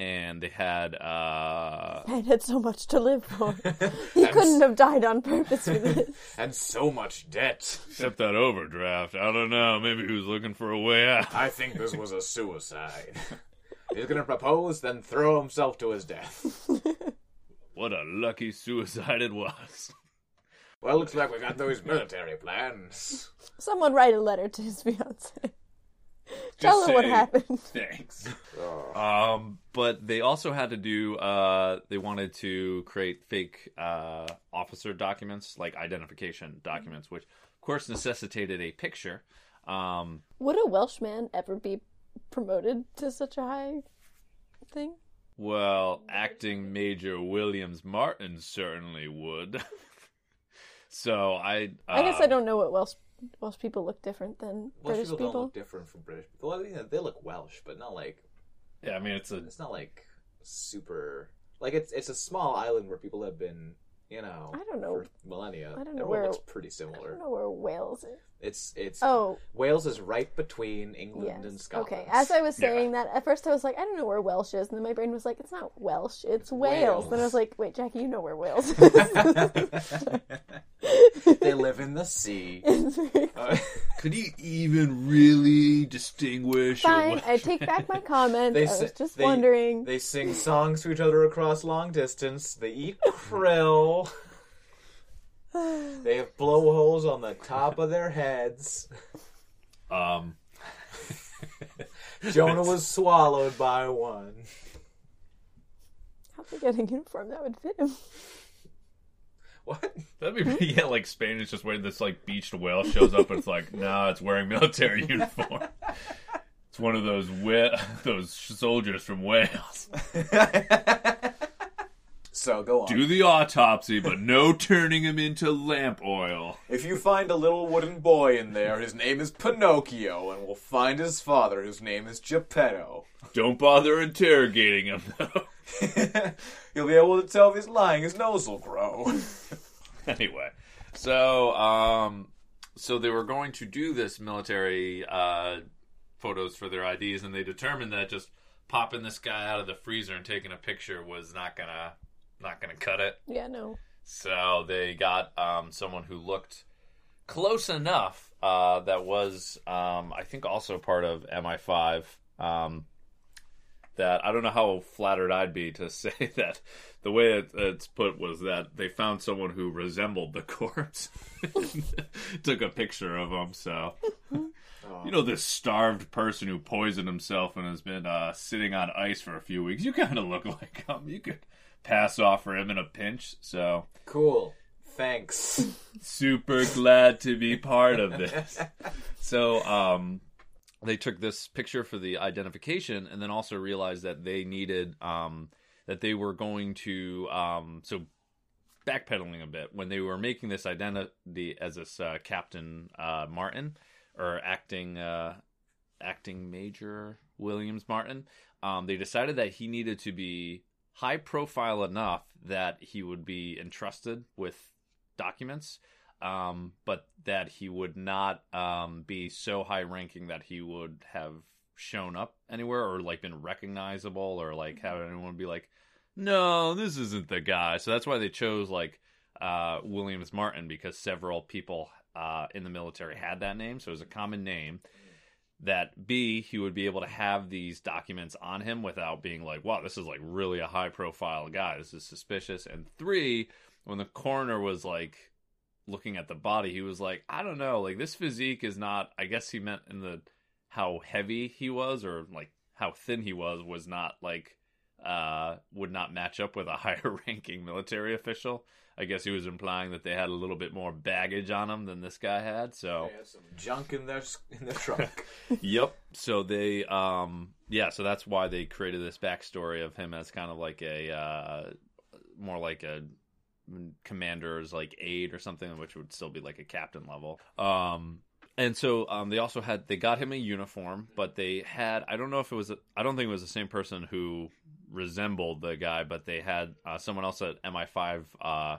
and 0.00 0.42
they 0.42 0.48
had 0.48 0.94
uh, 0.94 2.02
Man 2.08 2.24
had 2.24 2.42
so 2.42 2.58
much 2.58 2.86
to 2.86 2.98
live 2.98 3.22
for. 3.22 3.54
He 4.14 4.26
couldn't 4.26 4.62
have 4.62 4.74
died 4.74 5.04
on 5.04 5.20
purpose 5.20 5.66
for 5.66 5.78
this. 5.78 6.10
and 6.38 6.54
so 6.54 6.90
much 6.90 7.28
debt. 7.28 7.78
except 7.88 8.16
that 8.16 8.34
overdraft. 8.34 9.14
I 9.14 9.30
don't 9.30 9.50
know. 9.50 9.78
Maybe 9.78 10.06
he 10.06 10.12
was 10.12 10.24
looking 10.24 10.54
for 10.54 10.70
a 10.70 10.80
way 10.80 11.08
out. 11.08 11.34
I 11.34 11.50
think 11.50 11.74
this 11.74 11.94
was 11.94 12.12
a 12.12 12.22
suicide. 12.22 13.14
He's 13.94 14.06
gonna 14.06 14.24
propose, 14.24 14.80
then 14.80 15.02
throw 15.02 15.38
himself 15.38 15.76
to 15.78 15.90
his 15.90 16.06
death. 16.06 16.68
What 17.74 17.92
a 17.92 18.02
lucky 18.04 18.52
suicide 18.52 19.20
it 19.20 19.34
was. 19.34 19.92
Well, 20.80 20.98
looks 20.98 21.14
like 21.14 21.30
we 21.30 21.40
got 21.40 21.58
those 21.58 21.84
military 21.84 22.36
plans. 22.36 23.30
Someone 23.58 23.92
write 23.92 24.14
a 24.14 24.20
letter 24.20 24.48
to 24.48 24.62
his 24.62 24.82
fiance. 24.82 25.52
Tell 26.58 26.86
her 26.86 26.94
what 26.94 27.04
happened. 27.04 27.60
Thanks. 27.60 28.28
Um, 28.94 29.58
but 29.72 30.06
they 30.06 30.20
also 30.20 30.52
had 30.52 30.70
to 30.70 30.76
do. 30.76 31.16
Uh, 31.16 31.80
they 31.88 31.98
wanted 31.98 32.34
to 32.34 32.82
create 32.84 33.22
fake 33.28 33.70
uh, 33.78 34.26
officer 34.52 34.92
documents, 34.92 35.58
like 35.58 35.74
identification 35.76 36.60
documents, 36.62 37.10
which 37.10 37.24
of 37.24 37.60
course 37.60 37.88
necessitated 37.88 38.60
a 38.60 38.72
picture. 38.72 39.22
Um, 39.66 40.22
Would 40.38 40.56
a 40.56 40.68
Welshman 40.68 41.30
ever 41.32 41.56
be 41.56 41.80
promoted 42.30 42.84
to 42.96 43.10
such 43.10 43.38
a 43.38 43.42
high 43.42 43.82
thing? 44.72 44.94
well, 45.40 46.02
acting 46.10 46.70
Major 46.70 47.18
Williams 47.20 47.82
Martin 47.82 48.40
certainly 48.40 49.08
would. 49.08 49.62
so 50.90 51.32
I. 51.34 51.70
Uh, 51.88 51.92
I 51.92 52.02
guess 52.02 52.20
I 52.20 52.26
don't 52.26 52.44
know 52.44 52.58
what 52.58 52.70
Welsh 52.70 52.92
Welsh 53.40 53.58
people 53.58 53.84
look 53.84 54.02
different 54.02 54.38
than 54.38 54.72
Welsh 54.82 54.96
British 54.96 55.04
people, 55.04 55.16
people. 55.18 55.32
don't 55.32 55.42
look 55.42 55.54
different 55.54 55.88
from 55.88 56.00
British 56.02 56.26
people. 56.32 56.48
Well, 56.48 56.64
you 56.64 56.74
know, 56.74 56.84
they 56.84 56.98
look 56.98 57.22
Welsh, 57.24 57.60
but 57.64 57.78
not 57.78 57.94
like 57.94 58.18
Yeah, 58.82 58.96
I 58.96 58.98
mean 59.00 59.14
it's 59.14 59.30
a 59.30 59.36
it's 59.36 59.58
not 59.58 59.70
like 59.70 60.06
super. 60.42 61.30
Like 61.60 61.74
it's 61.74 61.92
it's 61.92 62.08
a 62.08 62.14
small 62.14 62.54
island 62.56 62.88
where 62.88 62.98
people 62.98 63.22
have 63.24 63.38
been, 63.38 63.74
you 64.10 64.20
know, 64.22 64.50
I 64.52 64.58
don't 64.68 64.80
know. 64.80 65.04
for 65.22 65.28
millennia. 65.28 65.70
I 65.70 65.84
don't 65.84 65.94
know 65.94 66.02
Everyone 66.02 66.10
where- 66.10 66.22
looks 66.24 66.38
pretty 66.46 66.70
similar. 66.70 67.08
I 67.08 67.10
don't 67.12 67.18
know 67.20 67.30
where 67.30 67.48
Wales 67.48 68.02
is. 68.04 68.18
It's 68.42 68.72
it's 68.74 69.02
Oh, 69.02 69.36
Wales 69.52 69.86
is 69.86 70.00
right 70.00 70.34
between 70.34 70.94
England 70.94 71.44
and 71.44 71.52
yes. 71.52 71.62
Scotland. 71.62 71.92
Okay. 71.92 72.06
As 72.10 72.30
I 72.30 72.40
was 72.40 72.58
Yeah. 72.58 72.70
saying 72.70 72.92
that, 72.92 73.10
at 73.12 73.22
first 73.22 73.46
I 73.46 73.50
was 73.50 73.62
like, 73.62 73.76
I 73.78 73.82
don't 73.82 73.98
know 73.98 74.06
where 74.06 74.22
Welsh 74.22 74.54
is, 74.54 74.68
and 74.68 74.78
then 74.78 74.82
my 74.82 74.94
brain 74.94 75.10
was 75.12 75.26
like, 75.26 75.38
it's 75.40 75.52
not 75.52 75.72
Welsh, 75.78 76.24
it's 76.24 76.50
Wales. 76.50 76.72
Wales. 77.04 77.10
Then 77.10 77.20
I 77.20 77.24
was 77.24 77.34
like, 77.34 77.52
wait, 77.58 77.74
Jackie, 77.74 77.98
you 78.00 78.08
know 78.08 78.22
where 78.22 78.36
Wales 78.36 78.70
is. 78.78 78.92
they 81.40 81.52
live 81.54 81.80
in 81.80 81.92
the 81.94 82.04
sea. 82.04 82.62
It's 82.70 82.96
very- 82.96 83.30
Uh, 83.36 83.56
Could 83.98 84.14
you 84.14 84.30
even 84.38 85.06
really 85.06 85.84
distinguish? 85.86 86.80
Fine, 86.82 87.20
I 87.26 87.36
take 87.36 87.60
back 87.60 87.88
my 87.90 88.00
comment. 88.14 88.54
They 88.54 88.66
I 88.66 88.70
was 88.70 88.78
say- 88.78 88.90
just 88.96 89.18
they- 89.18 89.24
wondering. 89.24 89.84
they 89.84 89.98
sing 89.98 90.32
songs 90.32 90.80
to 90.82 90.90
each 90.92 91.00
other 91.00 91.24
across 91.24 91.62
long 91.62 91.92
distance. 91.92 92.54
They 92.54 92.70
eat 92.70 92.96
krill. 93.06 93.99
They 95.52 96.16
have 96.16 96.36
blowholes 96.36 97.04
on 97.04 97.20
the 97.20 97.34
top 97.34 97.78
of 97.78 97.90
their 97.90 98.10
heads. 98.10 98.88
Um, 99.90 100.36
Jonah 102.30 102.62
was 102.62 102.86
swallowed 102.86 103.56
by 103.58 103.88
one. 103.88 104.34
How 106.36 106.42
could 106.44 106.60
getting 106.60 106.88
a 106.88 106.92
uniform 106.92 107.30
that 107.30 107.42
would 107.42 107.56
fit 107.56 107.78
him? 107.78 107.90
What? 109.64 109.94
that'd 110.18 110.58
be 110.58 110.66
yeah, 110.66 110.86
like 110.86 111.06
Spain 111.06 111.40
is 111.40 111.50
just 111.50 111.64
wearing 111.64 111.82
This 111.82 112.00
like 112.00 112.24
beached 112.26 112.54
whale 112.54 112.82
shows 112.82 113.14
up, 113.14 113.30
and 113.30 113.38
it's 113.38 113.46
like, 113.46 113.72
no, 113.72 114.08
it's 114.08 114.20
wearing 114.20 114.48
military 114.48 115.06
uniform. 115.08 115.62
It's 116.68 116.78
one 116.78 116.96
of 116.96 117.04
those 117.04 117.28
wh- 117.28 118.02
those 118.04 118.32
soldiers 118.32 119.02
from 119.02 119.22
Wales. 119.22 119.88
So 122.32 122.62
go 122.62 122.82
on. 122.82 122.88
Do 122.88 123.06
the 123.06 123.22
autopsy, 123.22 123.98
but 123.98 124.20
no 124.20 124.52
turning 124.56 125.02
him 125.02 125.18
into 125.18 125.50
lamp 125.50 126.00
oil. 126.04 126.58
If 126.68 126.84
you 126.84 126.96
find 126.96 127.30
a 127.30 127.36
little 127.36 127.66
wooden 127.66 128.00
boy 128.00 128.38
in 128.38 128.52
there, 128.52 128.78
his 128.78 128.94
name 128.94 129.20
is 129.20 129.32
Pinocchio, 129.32 130.30
and 130.30 130.46
we'll 130.46 130.54
find 130.54 130.98
his 130.98 131.20
father, 131.20 131.62
whose 131.62 131.82
name 131.82 132.06
is 132.06 132.20
Geppetto. 132.20 133.04
Don't 133.32 133.58
bother 133.58 134.00
interrogating 134.00 134.86
him 134.86 135.02
though. 135.18 135.46
You'll 136.74 136.88
be 136.88 136.94
able 136.94 137.20
to 137.20 137.28
tell 137.28 137.50
if 137.50 137.56
he's 137.56 137.68
lying. 137.68 138.02
His 138.02 138.16
nose 138.16 138.48
will 138.48 138.58
grow. 138.58 139.12
anyway, 140.06 140.50
so 140.94 141.52
um, 141.54 142.28
so 142.76 142.98
they 142.98 143.10
were 143.10 143.24
going 143.24 143.52
to 143.52 143.66
do 143.66 143.92
this 143.92 144.20
military 144.20 145.04
uh, 145.06 145.60
photos 146.18 146.56
for 146.56 146.68
their 146.68 146.84
IDs, 146.84 147.24
and 147.24 147.34
they 147.34 147.42
determined 147.42 147.92
that 147.92 148.08
just 148.08 148.30
popping 148.68 149.02
this 149.02 149.18
guy 149.18 149.48
out 149.48 149.58
of 149.58 149.66
the 149.66 149.74
freezer 149.74 150.14
and 150.14 150.24
taking 150.24 150.52
a 150.52 150.56
picture 150.56 151.02
was 151.02 151.34
not 151.34 151.56
gonna 151.56 151.94
not 152.40 152.60
gonna 152.60 152.74
cut 152.74 153.00
it. 153.00 153.18
Yeah, 153.26 153.46
no. 153.46 153.76
So 154.04 154.64
they 154.66 154.94
got 154.94 155.36
um, 155.38 155.72
someone 155.72 156.04
who 156.04 156.16
looked 156.18 156.64
close 157.26 157.68
enough 157.68 158.32
uh, 158.42 158.80
that 158.80 159.04
was, 159.04 159.58
um, 159.66 160.12
I 160.12 160.24
think, 160.24 160.46
also 160.46 160.78
part 160.78 161.04
of 161.04 161.26
MI5. 161.32 162.04
Um, 162.38 162.86
that 163.96 164.24
I 164.24 164.32
don't 164.32 164.42
know 164.42 164.50
how 164.50 164.80
flattered 164.80 165.30
I'd 165.30 165.52
be 165.52 165.72
to 165.72 165.90
say 165.90 166.32
that 166.36 166.60
the 167.02 167.12
way 167.12 167.38
it, 167.38 167.50
it's 167.54 167.86
put 167.86 168.18
was 168.18 168.40
that 168.40 168.76
they 168.76 168.88
found 168.88 169.22
someone 169.22 169.50
who 169.50 169.70
resembled 169.70 170.32
the 170.32 170.42
corpse, 170.58 171.10
took 172.42 172.62
a 172.62 172.68
picture 172.68 173.16
of 173.16 173.30
him. 173.30 173.52
So, 173.52 173.94
you 174.32 175.10
know, 175.10 175.22
this 175.22 175.44
starved 175.44 176.10
person 176.10 176.48
who 176.48 176.58
poisoned 176.58 177.08
himself 177.08 177.56
and 177.56 177.66
has 177.66 177.82
been 177.82 178.06
uh, 178.06 178.32
sitting 178.32 178.74
on 178.74 178.90
ice 178.96 179.20
for 179.20 179.36
a 179.36 179.40
few 179.40 179.62
weeks. 179.62 179.84
You 179.84 179.92
kind 179.92 180.18
of 180.18 180.24
look 180.24 180.44
like 180.44 180.84
him. 180.86 181.02
You 181.06 181.20
could 181.20 181.40
pass 181.82 182.18
off 182.18 182.44
for 182.44 182.56
him 182.56 182.70
in 182.70 182.78
a 182.78 182.84
pinch. 182.84 183.36
So, 183.40 183.86
Cool. 184.06 184.54
Thanks. 184.96 185.66
super 186.00 186.64
glad 186.66 187.20
to 187.20 187.38
be 187.38 187.56
part 187.56 188.00
of 188.00 188.18
this. 188.18 188.58
So, 189.22 189.62
um, 189.64 190.22
they 190.82 190.96
took 190.96 191.20
this 191.20 191.46
picture 191.46 191.84
for 191.84 191.98
the 191.98 192.18
identification, 192.18 193.06
and 193.06 193.20
then 193.20 193.30
also 193.30 193.56
realized 193.56 194.02
that 194.02 194.24
they 194.24 194.44
needed 194.44 194.96
um, 195.02 195.50
that 195.86 196.00
they 196.00 196.14
were 196.14 196.32
going 196.32 196.74
to 196.74 197.28
um, 197.30 197.82
so 197.84 198.02
backpedaling 198.86 199.42
a 199.42 199.46
bit 199.46 199.68
when 199.72 199.88
they 199.88 200.00
were 200.00 200.18
making 200.18 200.48
this 200.48 200.66
identity 200.66 201.56
as 201.60 201.74
this 201.74 202.00
uh, 202.00 202.18
Captain 202.24 202.88
uh, 202.98 203.26
Martin 203.30 203.76
or 204.18 204.40
acting 204.44 204.98
uh, 204.98 205.34
acting 206.00 206.50
Major 206.50 207.18
Williams 207.38 207.84
Martin. 207.88 208.26
Um, 208.62 208.86
they 208.86 208.96
decided 208.96 209.36
that 209.36 209.50
he 209.50 209.68
needed 209.68 209.98
to 210.00 210.12
be 210.12 210.64
high 210.92 211.16
profile 211.16 211.84
enough 211.84 212.24
that 212.44 212.78
he 212.80 213.02
would 213.02 213.24
be 213.24 213.58
entrusted 213.60 214.24
with 214.36 214.56
documents, 215.16 215.78
um, 216.22 216.72
but 216.84 217.08
that 217.24 217.48
he 217.48 217.68
would 217.68 217.96
not 217.96 218.42
um, 218.52 219.04
be 219.06 219.28
so 219.28 219.64
high 219.64 219.82
ranking 219.82 220.28
that 220.28 220.42
he 220.42 220.60
would 220.60 221.04
have 221.12 221.34
shown 221.76 222.14
up 222.16 222.36
anywhere 222.50 222.84
or 222.84 223.00
like 223.00 223.22
been 223.22 223.40
recognizable 223.40 224.38
or 224.40 224.54
like 224.54 224.80
have 224.80 225.00
anyone 225.00 225.36
be 225.36 225.46
like, 225.46 225.68
no, 226.16 226.74
this 226.74 226.96
isn't 226.98 227.28
the 227.28 227.40
guy. 227.40 227.78
So 227.78 227.90
that's 227.90 228.06
why 228.06 228.18
they 228.18 228.28
chose 228.28 228.68
like 228.68 229.00
uh, 229.40 229.80
Williams 229.82 230.32
Martin 230.32 230.68
because 230.68 230.98
several 230.98 231.42
people 231.42 231.88
uh, 232.14 232.46
in 232.54 232.64
the 232.64 232.70
military 232.70 233.16
had 233.16 233.40
that 233.40 233.56
name, 233.56 233.80
so 233.80 233.90
it 233.90 233.92
was 233.92 234.00
a 234.02 234.06
common 234.06 234.44
name. 234.44 234.80
That 235.62 236.06
B, 236.06 236.40
he 236.40 236.56
would 236.58 236.72
be 236.72 236.86
able 236.86 237.02
to 237.02 237.06
have 237.06 237.50
these 237.50 237.80
documents 237.80 238.34
on 238.40 238.62
him 238.62 238.82
without 238.82 239.22
being 239.22 239.44
like, 239.44 239.62
wow, 239.62 239.82
this 239.82 239.98
is 239.98 240.06
like 240.06 240.20
really 240.22 240.58
a 240.58 240.66
high 240.66 240.88
profile 240.88 241.48
guy. 241.50 241.76
This 241.76 241.92
is 241.92 242.02
suspicious. 242.02 242.64
And 242.64 242.86
three, 242.96 243.48
when 243.84 243.98
the 243.98 244.06
coroner 244.06 244.58
was 244.58 244.84
like 244.84 245.16
looking 245.86 246.16
at 246.16 246.28
the 246.28 246.34
body, 246.34 246.72
he 246.72 246.80
was 246.80 246.98
like, 246.98 247.24
I 247.28 247.42
don't 247.42 247.58
know, 247.58 247.82
like 247.82 247.98
this 247.98 248.14
physique 248.14 248.64
is 248.64 248.78
not. 248.78 249.12
I 249.18 249.26
guess 249.26 249.50
he 249.50 249.58
meant 249.58 249.82
in 249.90 250.00
the 250.00 250.22
how 250.70 251.00
heavy 251.04 251.48
he 251.48 251.68
was 251.68 252.04
or 252.04 252.26
like 252.32 252.52
how 252.74 252.92
thin 252.92 253.22
he 253.22 253.32
was 253.32 253.62
was 253.62 253.86
not 253.86 254.14
like 254.22 254.56
uh 255.04 255.56
would 255.72 255.92
not 255.92 256.12
match 256.12 256.40
up 256.40 256.56
with 256.56 256.66
a 256.66 256.72
higher 256.76 257.18
ranking 257.26 257.64
military 257.64 258.14
official. 258.14 258.64
I 258.98 259.04
guess 259.04 259.24
he 259.24 259.30
was 259.30 259.46
implying 259.46 259.92
that 259.92 260.04
they 260.04 260.12
had 260.12 260.28
a 260.28 260.34
little 260.34 260.56
bit 260.56 260.74
more 260.74 260.92
baggage 260.92 261.50
on 261.50 261.68
them 261.68 261.86
than 261.86 262.02
this 262.02 262.18
guy 262.18 262.42
had. 262.42 262.74
So 262.74 263.08
They 263.10 263.16
had 263.16 263.26
some 263.26 263.42
junk 263.56 263.94
in 263.94 264.04
their 264.04 264.22
in 264.50 264.66
their 264.66 264.74
trunk. 264.74 265.24
yep. 265.62 265.96
So 266.12 266.42
they, 266.42 266.84
um, 266.84 267.54
yeah. 267.70 267.88
So 267.88 268.02
that's 268.02 268.26
why 268.26 268.48
they 268.48 268.66
created 268.66 269.00
this 269.00 269.16
backstory 269.16 269.82
of 269.82 269.96
him 269.96 270.12
as 270.12 270.30
kind 270.30 270.50
of 270.50 270.58
like 270.58 270.82
a, 270.82 271.10
uh, 271.12 271.70
more 272.38 272.58
like 272.58 272.82
a 272.82 273.00
commander's 274.04 274.70
like 274.70 274.94
aide 275.00 275.32
or 275.32 275.38
something, 275.38 275.78
which 275.78 275.96
would 275.96 276.12
still 276.12 276.30
be 276.30 276.40
like 276.40 276.58
a 276.58 276.64
captain 276.64 277.06
level. 277.06 277.40
Um, 277.58 278.18
and 278.58 278.76
so 278.76 279.08
um, 279.08 279.30
they 279.30 279.38
also 279.38 279.62
had 279.62 279.88
they 279.88 279.96
got 279.96 280.18
him 280.18 280.32
a 280.32 280.36
uniform, 280.36 281.08
but 281.16 281.36
they 281.36 281.62
had 281.64 282.04
I 282.06 282.16
don't 282.16 282.30
know 282.30 282.40
if 282.40 282.52
it 282.52 282.56
was 282.56 282.70
I 282.94 283.02
don't 283.02 283.16
think 283.16 283.28
it 283.28 283.32
was 283.32 283.40
the 283.40 283.48
same 283.48 283.68
person 283.68 284.06
who 284.10 284.48
resembled 284.90 285.60
the 285.60 285.76
guy, 285.76 286.04
but 286.04 286.26
they 286.26 286.40
had 286.40 286.74
uh, 286.84 286.98
someone 286.98 287.24
else 287.24 287.42
at 287.42 287.62
MI5 287.62 288.24
uh, 288.40 288.76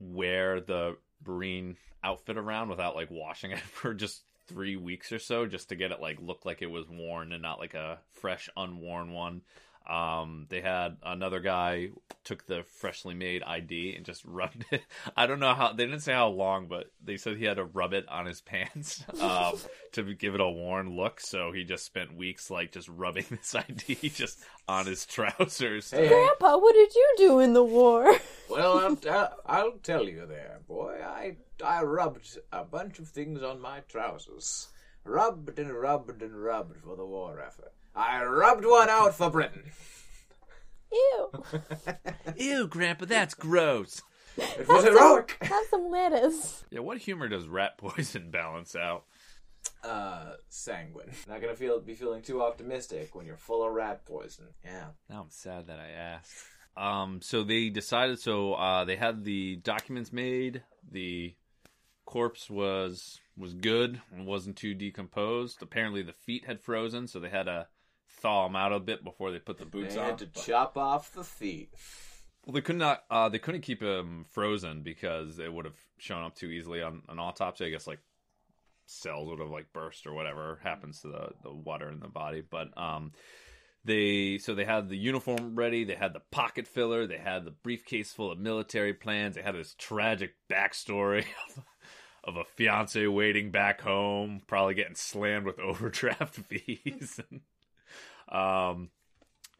wear 0.00 0.60
the 0.60 0.96
Marine 1.26 1.76
outfit 2.02 2.36
around 2.36 2.68
without 2.68 2.94
like 2.94 3.10
washing 3.10 3.50
it 3.50 3.58
for 3.72 3.94
just 3.94 4.22
three 4.46 4.76
weeks 4.76 5.12
or 5.12 5.18
so, 5.18 5.46
just 5.46 5.68
to 5.70 5.76
get 5.76 5.90
it 5.90 6.00
like 6.00 6.18
look 6.20 6.44
like 6.44 6.62
it 6.62 6.70
was 6.70 6.88
worn 6.88 7.32
and 7.32 7.42
not 7.42 7.58
like 7.58 7.74
a 7.74 7.98
fresh 8.12 8.48
unworn 8.56 9.12
one. 9.12 9.42
Um, 9.88 10.46
they 10.48 10.62
had 10.62 10.96
another 11.02 11.40
guy 11.40 11.90
took 12.24 12.46
the 12.46 12.64
freshly 12.78 13.14
made 13.14 13.42
ID 13.42 13.94
and 13.94 14.04
just 14.04 14.24
rubbed 14.26 14.64
it. 14.70 14.82
I 15.16 15.26
don't 15.26 15.40
know 15.40 15.54
how 15.54 15.72
they 15.72 15.84
didn't 15.84 16.00
say 16.00 16.12
how 16.12 16.28
long, 16.28 16.66
but 16.66 16.90
they 17.02 17.16
said 17.16 17.36
he 17.36 17.44
had 17.44 17.58
to 17.58 17.64
rub 17.64 17.92
it 17.92 18.08
on 18.08 18.26
his 18.26 18.40
pants 18.42 19.04
um, 19.20 19.58
to 19.92 20.14
give 20.14 20.34
it 20.34 20.40
a 20.40 20.48
worn 20.48 20.96
look. 20.96 21.20
So 21.20 21.52
he 21.52 21.64
just 21.64 21.84
spent 21.84 22.16
weeks 22.16 22.50
like 22.50 22.72
just 22.72 22.88
rubbing 22.88 23.26
this 23.30 23.54
ID 23.54 24.10
just 24.10 24.42
on 24.66 24.86
his 24.86 25.06
trousers. 25.06 25.90
Hey, 25.90 26.04
hey. 26.04 26.08
Grandpa, 26.08 26.56
what 26.56 26.74
did 26.74 26.94
you 26.94 27.14
do 27.18 27.40
in 27.40 27.52
the 27.52 27.64
war? 27.64 28.16
Well, 28.48 28.78
I'll, 28.78 28.98
I'll, 29.10 29.36
I'll 29.46 29.78
tell 29.82 30.04
you 30.04 30.26
there, 30.26 30.60
boy. 30.66 30.98
I 31.04 31.36
I 31.64 31.82
rubbed 31.82 32.38
a 32.52 32.64
bunch 32.64 32.98
of 32.98 33.08
things 33.08 33.42
on 33.42 33.60
my 33.60 33.80
trousers. 33.80 34.68
Rubbed 35.04 35.58
and 35.58 35.72
rubbed 35.72 36.22
and 36.22 36.42
rubbed 36.42 36.78
for 36.78 36.96
the 36.96 37.04
war 37.04 37.40
effort. 37.40 37.72
I 37.94 38.24
rubbed 38.24 38.64
one 38.64 38.88
out 38.88 39.14
for 39.14 39.30
Britain. 39.30 39.70
Ew. 40.92 41.30
Ew, 42.36 42.66
Grandpa, 42.66 43.04
that's 43.06 43.34
gross. 43.34 44.02
It 44.36 44.68
was 44.68 44.84
heroic. 44.84 45.36
Have 45.42 45.64
some 45.70 45.90
lettuce. 45.90 46.64
Yeah, 46.70 46.80
what 46.80 46.98
humor 46.98 47.28
does 47.28 47.46
rat 47.46 47.78
poison 47.78 48.30
balance 48.30 48.74
out? 48.74 49.04
Uh, 49.82 50.34
sanguine. 50.48 51.10
Not 51.28 51.40
gonna 51.40 51.54
feel 51.54 51.80
be 51.80 51.94
feeling 51.94 52.22
too 52.22 52.42
optimistic 52.42 53.14
when 53.14 53.26
you're 53.26 53.36
full 53.36 53.66
of 53.66 53.72
rat 53.72 54.04
poison. 54.04 54.46
Yeah. 54.64 54.88
Now 55.08 55.22
I'm 55.22 55.30
sad 55.30 55.68
that 55.68 55.78
I 55.78 55.90
asked. 55.90 56.34
Um, 56.76 57.20
so 57.22 57.44
they 57.44 57.68
decided. 57.68 58.18
So 58.18 58.54
uh, 58.54 58.84
they 58.84 58.96
had 58.96 59.24
the 59.24 59.56
documents 59.56 60.12
made. 60.12 60.62
The 60.90 61.34
corpse 62.04 62.50
was 62.50 63.20
was 63.36 63.54
good 63.54 64.00
and 64.12 64.26
wasn't 64.26 64.56
too 64.56 64.74
decomposed. 64.74 65.62
Apparently, 65.62 66.02
the 66.02 66.12
feet 66.12 66.44
had 66.46 66.60
frozen, 66.60 67.06
so 67.06 67.20
they 67.20 67.30
had 67.30 67.44
to 67.44 67.66
thaw 68.24 68.46
them 68.46 68.56
out 68.56 68.72
a 68.72 68.80
bit 68.80 69.04
before 69.04 69.30
they 69.30 69.38
put 69.38 69.58
the 69.58 69.66
boots 69.66 69.94
They 69.94 70.00
on. 70.00 70.06
had 70.06 70.18
to 70.18 70.26
chop 70.26 70.78
off 70.78 71.12
the 71.12 71.22
feet. 71.22 71.68
Well, 72.46 72.54
they 72.54 72.62
could 72.62 72.76
not. 72.76 73.04
Uh, 73.10 73.28
they 73.28 73.38
couldn't 73.38 73.60
keep 73.60 73.80
them 73.80 74.24
frozen 74.32 74.82
because 74.82 75.38
it 75.38 75.52
would 75.52 75.66
have 75.66 75.78
shown 75.98 76.24
up 76.24 76.34
too 76.34 76.48
easily 76.48 76.80
on 76.82 77.02
an 77.08 77.18
autopsy. 77.18 77.66
I 77.66 77.70
guess 77.70 77.86
like 77.86 78.00
cells 78.86 79.28
would 79.28 79.40
have 79.40 79.50
like 79.50 79.72
burst 79.74 80.06
or 80.06 80.14
whatever 80.14 80.58
happens 80.62 81.00
to 81.02 81.08
the 81.08 81.28
the 81.42 81.52
water 81.52 81.90
in 81.90 82.00
the 82.00 82.08
body. 82.08 82.42
But 82.48 82.76
um, 82.78 83.12
they 83.84 84.38
so 84.38 84.54
they 84.54 84.64
had 84.64 84.88
the 84.88 84.96
uniform 84.96 85.54
ready. 85.54 85.84
They 85.84 85.94
had 85.94 86.14
the 86.14 86.22
pocket 86.30 86.66
filler. 86.66 87.06
They 87.06 87.18
had 87.18 87.44
the 87.44 87.50
briefcase 87.50 88.12
full 88.12 88.32
of 88.32 88.38
military 88.38 88.94
plans. 88.94 89.34
They 89.36 89.42
had 89.42 89.54
this 89.54 89.74
tragic 89.78 90.34
backstory 90.50 91.24
of, 91.56 91.64
of 92.24 92.36
a 92.36 92.44
fiance 92.44 93.06
waiting 93.06 93.50
back 93.50 93.82
home, 93.82 94.40
probably 94.46 94.74
getting 94.74 94.94
slammed 94.96 95.44
with 95.44 95.58
overdraft 95.60 96.36
fees. 96.36 97.20
Um, 98.28 98.90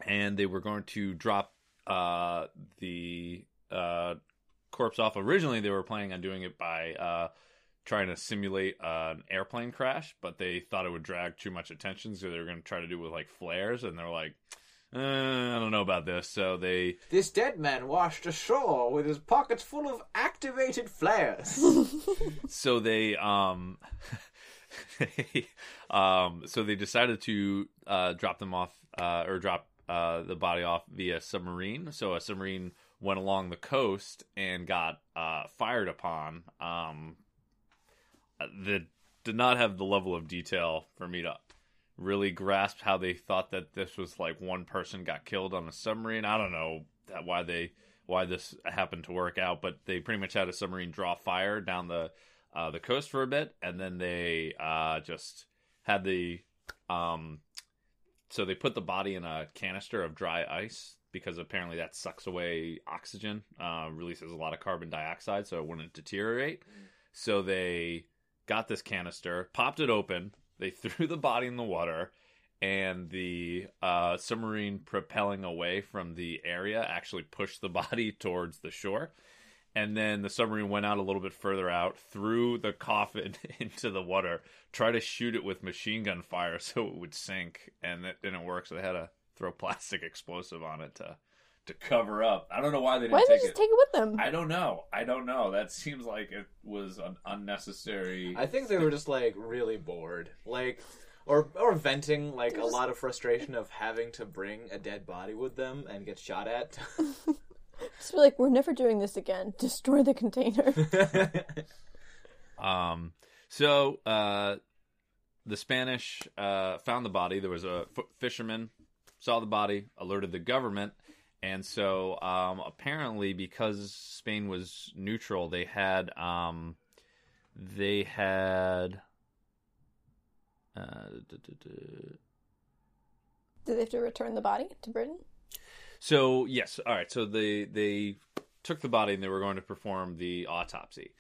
and 0.07 0.37
they 0.37 0.47
were 0.47 0.61
going 0.61 0.85
to 0.85 1.15
drop 1.15 1.53
uh, 1.87 2.47
the 2.79 3.45
uh, 3.71 4.15
corpse 4.71 4.99
off. 4.99 5.17
Originally, 5.17 5.61
they 5.61 5.71
were 5.71 5.83
planning 5.83 6.12
on 6.12 6.21
doing 6.21 6.43
it 6.43 6.59
by 6.59 6.95
uh, 6.95 7.29
trying 7.85 8.09
to 8.09 8.17
simulate 8.17 8.77
uh, 8.83 9.15
an 9.17 9.25
airplane 9.31 9.73
crash, 9.73 10.15
but 10.21 10.39
they 10.39 10.61
thought 10.61 10.87
it 10.87 10.91
would 10.91 11.03
drag 11.03 11.37
too 11.37 11.51
much 11.51 11.71
attention, 11.71 12.17
so 12.17 12.31
they 12.31 12.39
were 12.39 12.45
going 12.45 12.59
to 12.59 12.62
try 12.62 12.81
to 12.81 12.87
do 12.87 12.99
it 12.99 13.03
with 13.03 13.12
like 13.12 13.29
flares, 13.29 13.85
and 13.85 13.99
they're 13.99 14.09
like, 14.09 14.35
eh, 14.95 14.99
I 14.99 15.59
don't 15.59 15.71
know 15.71 15.83
about 15.83 16.07
this. 16.07 16.29
So 16.29 16.57
they 16.57 16.97
This 17.11 17.31
dead 17.31 17.59
man 17.59 17.89
washed 17.89 18.27
ashore 18.27 18.91
with 18.91 19.07
his 19.07 19.19
pockets 19.19 19.62
full 19.62 19.89
of 19.93 20.03
activated 20.15 20.89
flares. 20.89 21.62
so 22.49 22.81
they 22.81 23.17
um 23.17 23.79
um 25.91 26.43
so 26.47 26.62
they 26.62 26.75
decided 26.75 27.20
to 27.20 27.68
uh 27.87 28.12
drop 28.12 28.39
them 28.39 28.55
off 28.55 28.72
uh 28.99 29.25
or 29.27 29.39
drop 29.39 29.68
uh 29.89 30.22
the 30.22 30.37
body 30.37 30.62
off 30.62 30.83
via 30.93 31.20
submarine. 31.20 31.93
So 31.93 32.14
a 32.14 32.20
submarine 32.20 32.72
went 33.01 33.18
along 33.18 33.51
the 33.51 33.57
coast 33.57 34.25
and 34.37 34.66
got 34.66 35.01
uh 35.16 35.45
fired 35.59 35.89
upon. 35.89 36.45
Um 36.61 37.16
that 38.39 38.87
did 39.25 39.37
not 39.37 39.57
have 39.57 39.79
the 39.79 39.85
level 39.85 40.14
of 40.14 40.29
detail 40.29 40.87
for 40.97 41.09
me 41.09 41.22
to 41.22 41.35
really 41.97 42.31
grasp 42.31 42.79
how 42.81 42.99
they 42.99 43.14
thought 43.14 43.51
that 43.53 43.75
this 43.75 43.97
was 43.97 44.18
like 44.18 44.41
one 44.41 44.64
person 44.64 45.05
got 45.05 45.25
killed 45.25 45.55
on 45.55 45.68
a 45.68 45.72
submarine. 45.72 46.25
I 46.25 46.37
don't 46.37 46.53
know 46.53 46.85
that 47.07 47.25
why 47.25 47.43
they 47.43 47.72
why 48.07 48.25
this 48.25 48.55
happened 48.64 49.05
to 49.05 49.12
work 49.12 49.39
out 49.39 49.62
but 49.62 49.79
they 49.87 49.99
pretty 49.99 50.20
much 50.20 50.35
had 50.35 50.49
a 50.49 50.53
submarine 50.53 50.91
draw 50.91 51.14
fire 51.14 51.61
down 51.61 51.89
the 51.89 52.11
uh, 52.55 52.71
the 52.71 52.81
coast 52.81 53.11
for 53.11 53.23
a 53.23 53.27
bit, 53.27 53.55
and 53.63 53.79
then 53.81 53.99
they 53.99 54.55
uh, 54.61 55.01
just 55.01 55.47
had 55.83 56.05
the 56.05 56.41
um, 56.89 57.41
so 58.31 58.45
they 58.45 58.55
put 58.55 58.75
the 58.75 58.81
body 58.81 59.15
in 59.15 59.25
a 59.25 59.47
canister 59.55 60.03
of 60.03 60.15
dry 60.15 60.45
ice 60.45 60.97
because 61.13 61.39
apparently 61.39 61.77
that 61.77 61.95
sucks 61.95 62.27
away 62.27 62.81
oxygen, 62.89 63.43
uh, 63.61 63.89
releases 63.93 64.33
a 64.33 64.37
lot 64.37 64.53
of 64.53 64.59
carbon 64.59 64.91
dioxide, 64.91 65.47
so 65.47 65.59
it 65.59 65.67
wouldn't 65.67 65.93
deteriorate. 65.93 66.63
So 67.13 67.43
they 67.43 68.07
got 68.47 68.67
this 68.67 68.83
canister, 68.83 69.49
popped 69.53 69.79
it 69.79 69.89
open, 69.89 70.35
they 70.59 70.71
threw 70.71 71.07
the 71.07 71.17
body 71.17 71.47
in 71.47 71.57
the 71.57 71.63
water, 71.63 72.11
and 72.61 73.09
the 73.11 73.67
uh, 73.81 74.17
submarine 74.17 74.81
propelling 74.81 75.45
away 75.45 75.81
from 75.81 76.17
the 76.17 76.41
area 76.45 76.83
actually 76.83 77.23
pushed 77.23 77.61
the 77.61 77.69
body 77.89 78.11
towards 78.11 78.59
the 78.59 78.73
shore. 78.73 79.13
And 79.77 79.97
then 79.97 80.22
the 80.22 80.31
submarine 80.31 80.68
went 80.68 80.87
out 80.87 80.99
a 80.99 81.03
little 81.03 81.20
bit 81.20 81.33
further 81.33 81.68
out, 81.68 81.99
threw 81.99 82.59
the 82.59 82.72
coffin 82.72 83.35
into 83.59 83.91
the 83.91 84.03
water, 84.03 84.43
tried 84.72 84.93
to 84.93 85.01
shoot 85.01 85.35
it 85.35 85.45
with 85.45 85.62
machine 85.64 86.05
gun 86.05 86.22
fire 86.22 86.59
so 86.59 86.87
it 86.87 86.97
would 86.97 87.14
sink, 87.14 87.72
and 87.83 88.05
it 88.05 88.18
didn't 88.22 88.45
work. 88.45 88.66
So 88.66 88.77
they 88.77 88.83
had 88.83 88.93
to 88.93 89.11
throw 89.37 89.51
plastic 89.53 90.03
explosive 90.03 90.62
on 90.62 90.81
it 90.81 90.95
to 90.97 91.16
to 91.66 91.72
cover 91.75 92.22
up. 92.22 92.47
I 92.55 92.61
don't 92.61 92.72
know 92.72 92.83
why 92.83 92.99
they 92.99 93.05
didn't 93.07 93.12
Why 93.12 93.20
did 93.20 93.29
they 93.29 93.35
take 93.37 93.43
just 93.43 93.53
it. 93.53 93.57
take 93.57 93.70
it 93.70 93.79
with 93.79 93.93
them? 93.93 94.20
I 94.20 94.31
don't 94.31 94.49
know. 94.49 94.85
I 94.93 95.05
don't 95.05 95.25
know. 95.25 95.51
That 95.51 95.72
seems 95.72 96.05
like 96.05 96.31
it 96.31 96.47
was 96.62 96.99
an 96.99 97.16
unnecessary. 97.25 98.35
I 98.37 98.45
think 98.45 98.68
they 98.68 98.77
were 98.77 98.91
just 98.91 99.09
like 99.09 99.35
really 99.35 99.79
bored, 99.79 100.29
like, 100.45 100.81
or 101.27 101.49
or 101.59 101.75
venting 101.75 102.37
like 102.37 102.59
a 102.59 102.64
lot 102.66 102.91
of 102.91 102.99
frustration 102.99 103.55
of 103.55 103.70
having 103.70 104.12
to 104.12 104.27
bring 104.27 104.68
a 104.70 104.79
dead 104.79 105.07
body 105.07 105.33
with 105.35 105.57
them 105.57 105.85
and 105.89 106.05
get 106.05 106.18
shot 106.18 106.49
at. 106.49 106.79
Just 107.99 108.12
be 108.12 108.18
like, 108.18 108.39
we're 108.39 108.49
never 108.49 108.72
doing 108.72 108.99
this 108.99 109.16
again. 109.16 109.55
Destroy 109.59 110.03
the 110.03 110.14
container. 110.14 110.72
Um, 112.57 113.12
so 113.49 113.99
uh, 114.07 114.57
the 115.45 115.57
Spanish 115.57 116.22
uh, 116.39 116.78
found 116.78 117.05
the 117.05 117.11
body. 117.11 117.41
There 117.41 117.51
was 117.51 117.64
a 117.64 117.85
f- 117.99 118.05
fisherman 118.18 118.70
saw 119.24 119.41
the 119.41 119.47
body, 119.47 119.87
alerted 119.97 120.32
the 120.32 120.39
government, 120.39 120.93
and 121.43 121.64
so 121.64 122.20
um, 122.20 122.61
apparently 122.64 123.32
because 123.32 123.93
Spain 123.93 124.49
was 124.49 124.93
neutral, 124.95 125.49
they 125.49 125.64
had 125.64 126.11
um, 126.16 126.76
they 127.57 128.03
had. 128.03 129.01
Uh. 130.76 131.07
Did 133.64 133.76
they 133.76 133.80
have 133.80 133.89
to 133.91 133.99
return 133.99 134.35
the 134.35 134.43
body 134.43 134.68
to 134.82 134.91
Britain? 134.91 135.18
So 136.05 136.45
yes, 136.45 136.79
all 136.85 136.95
right. 136.95 137.11
So 137.11 137.25
they 137.25 137.65
they 137.65 138.19
took 138.63 138.83
the 138.83 138.91
body 138.91 139.15
and 139.15 139.23
they 139.23 139.29
were 139.29 139.41
going 139.41 139.57
to 139.57 139.63
perform 139.63 140.19
the 140.19 140.47
autopsy. 140.49 141.15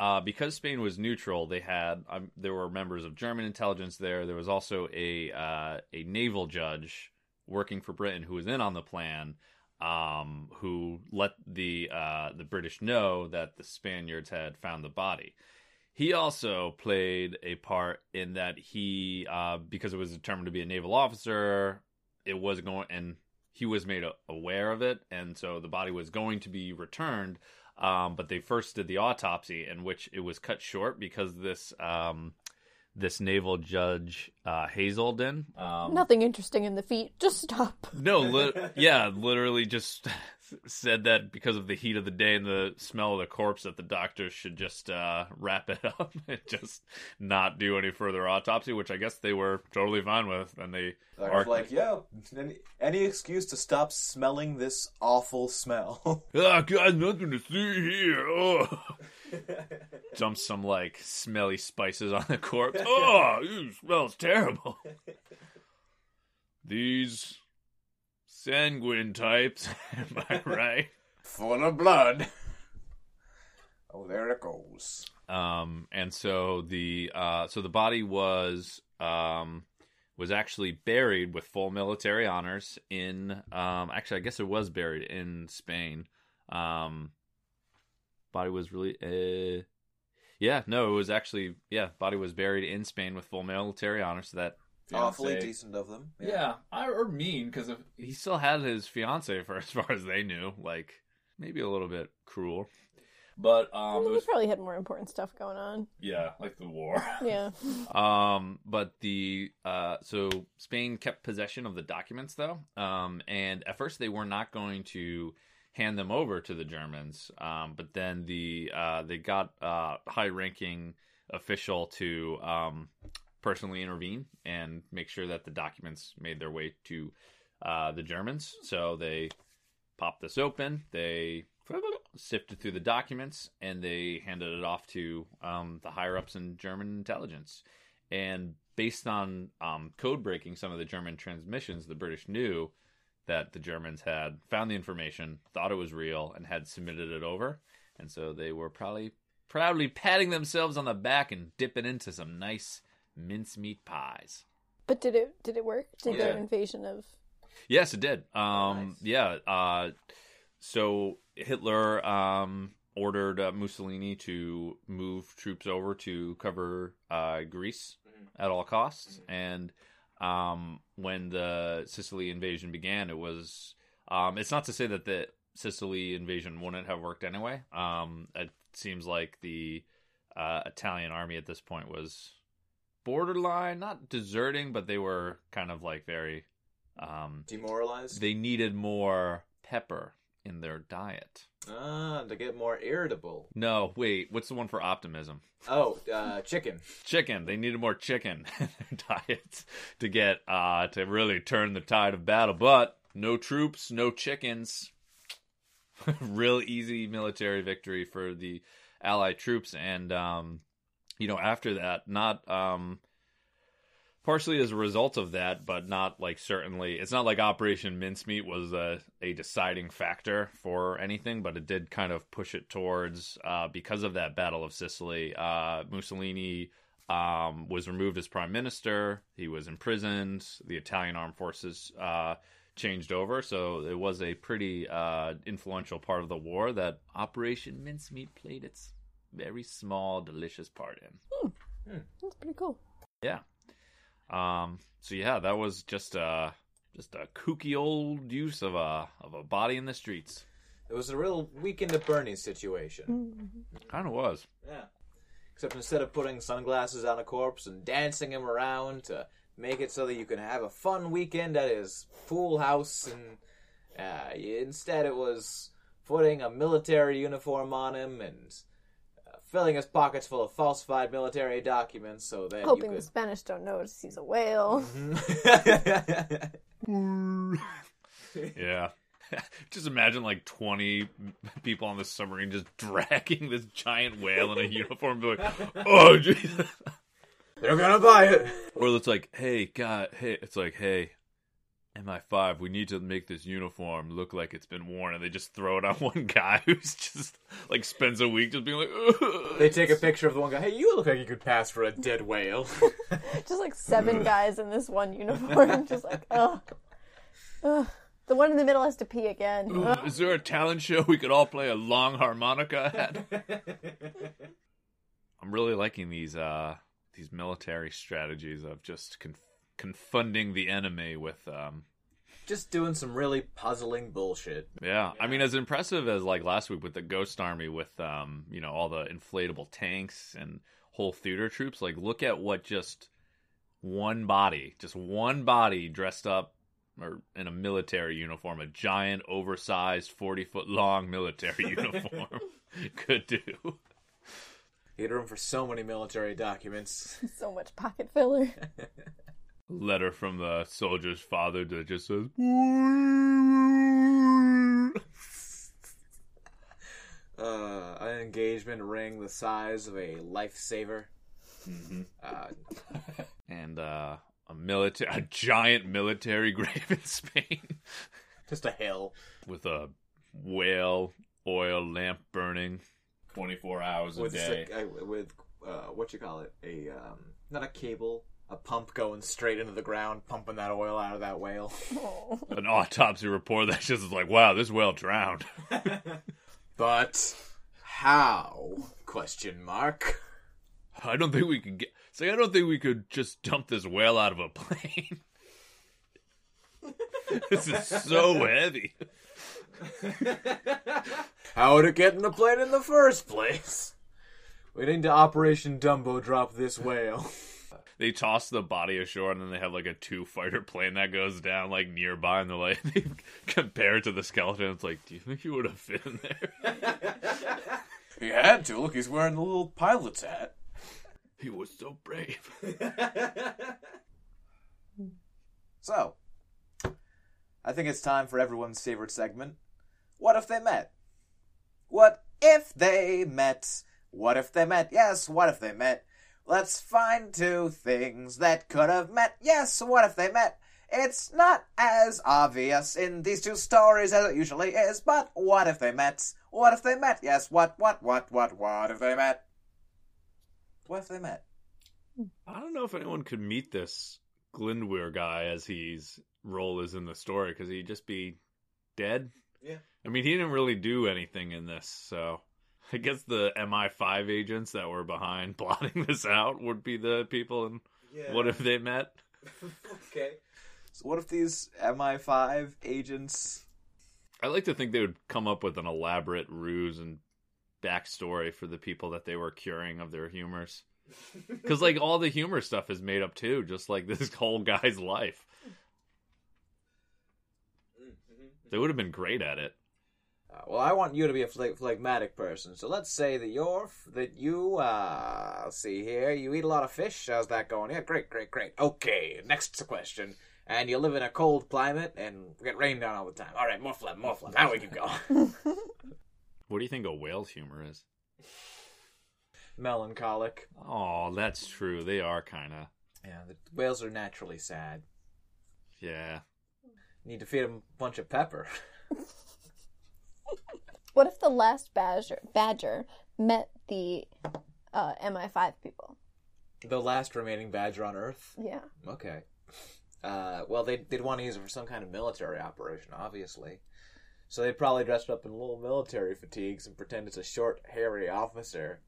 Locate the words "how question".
387.82-389.62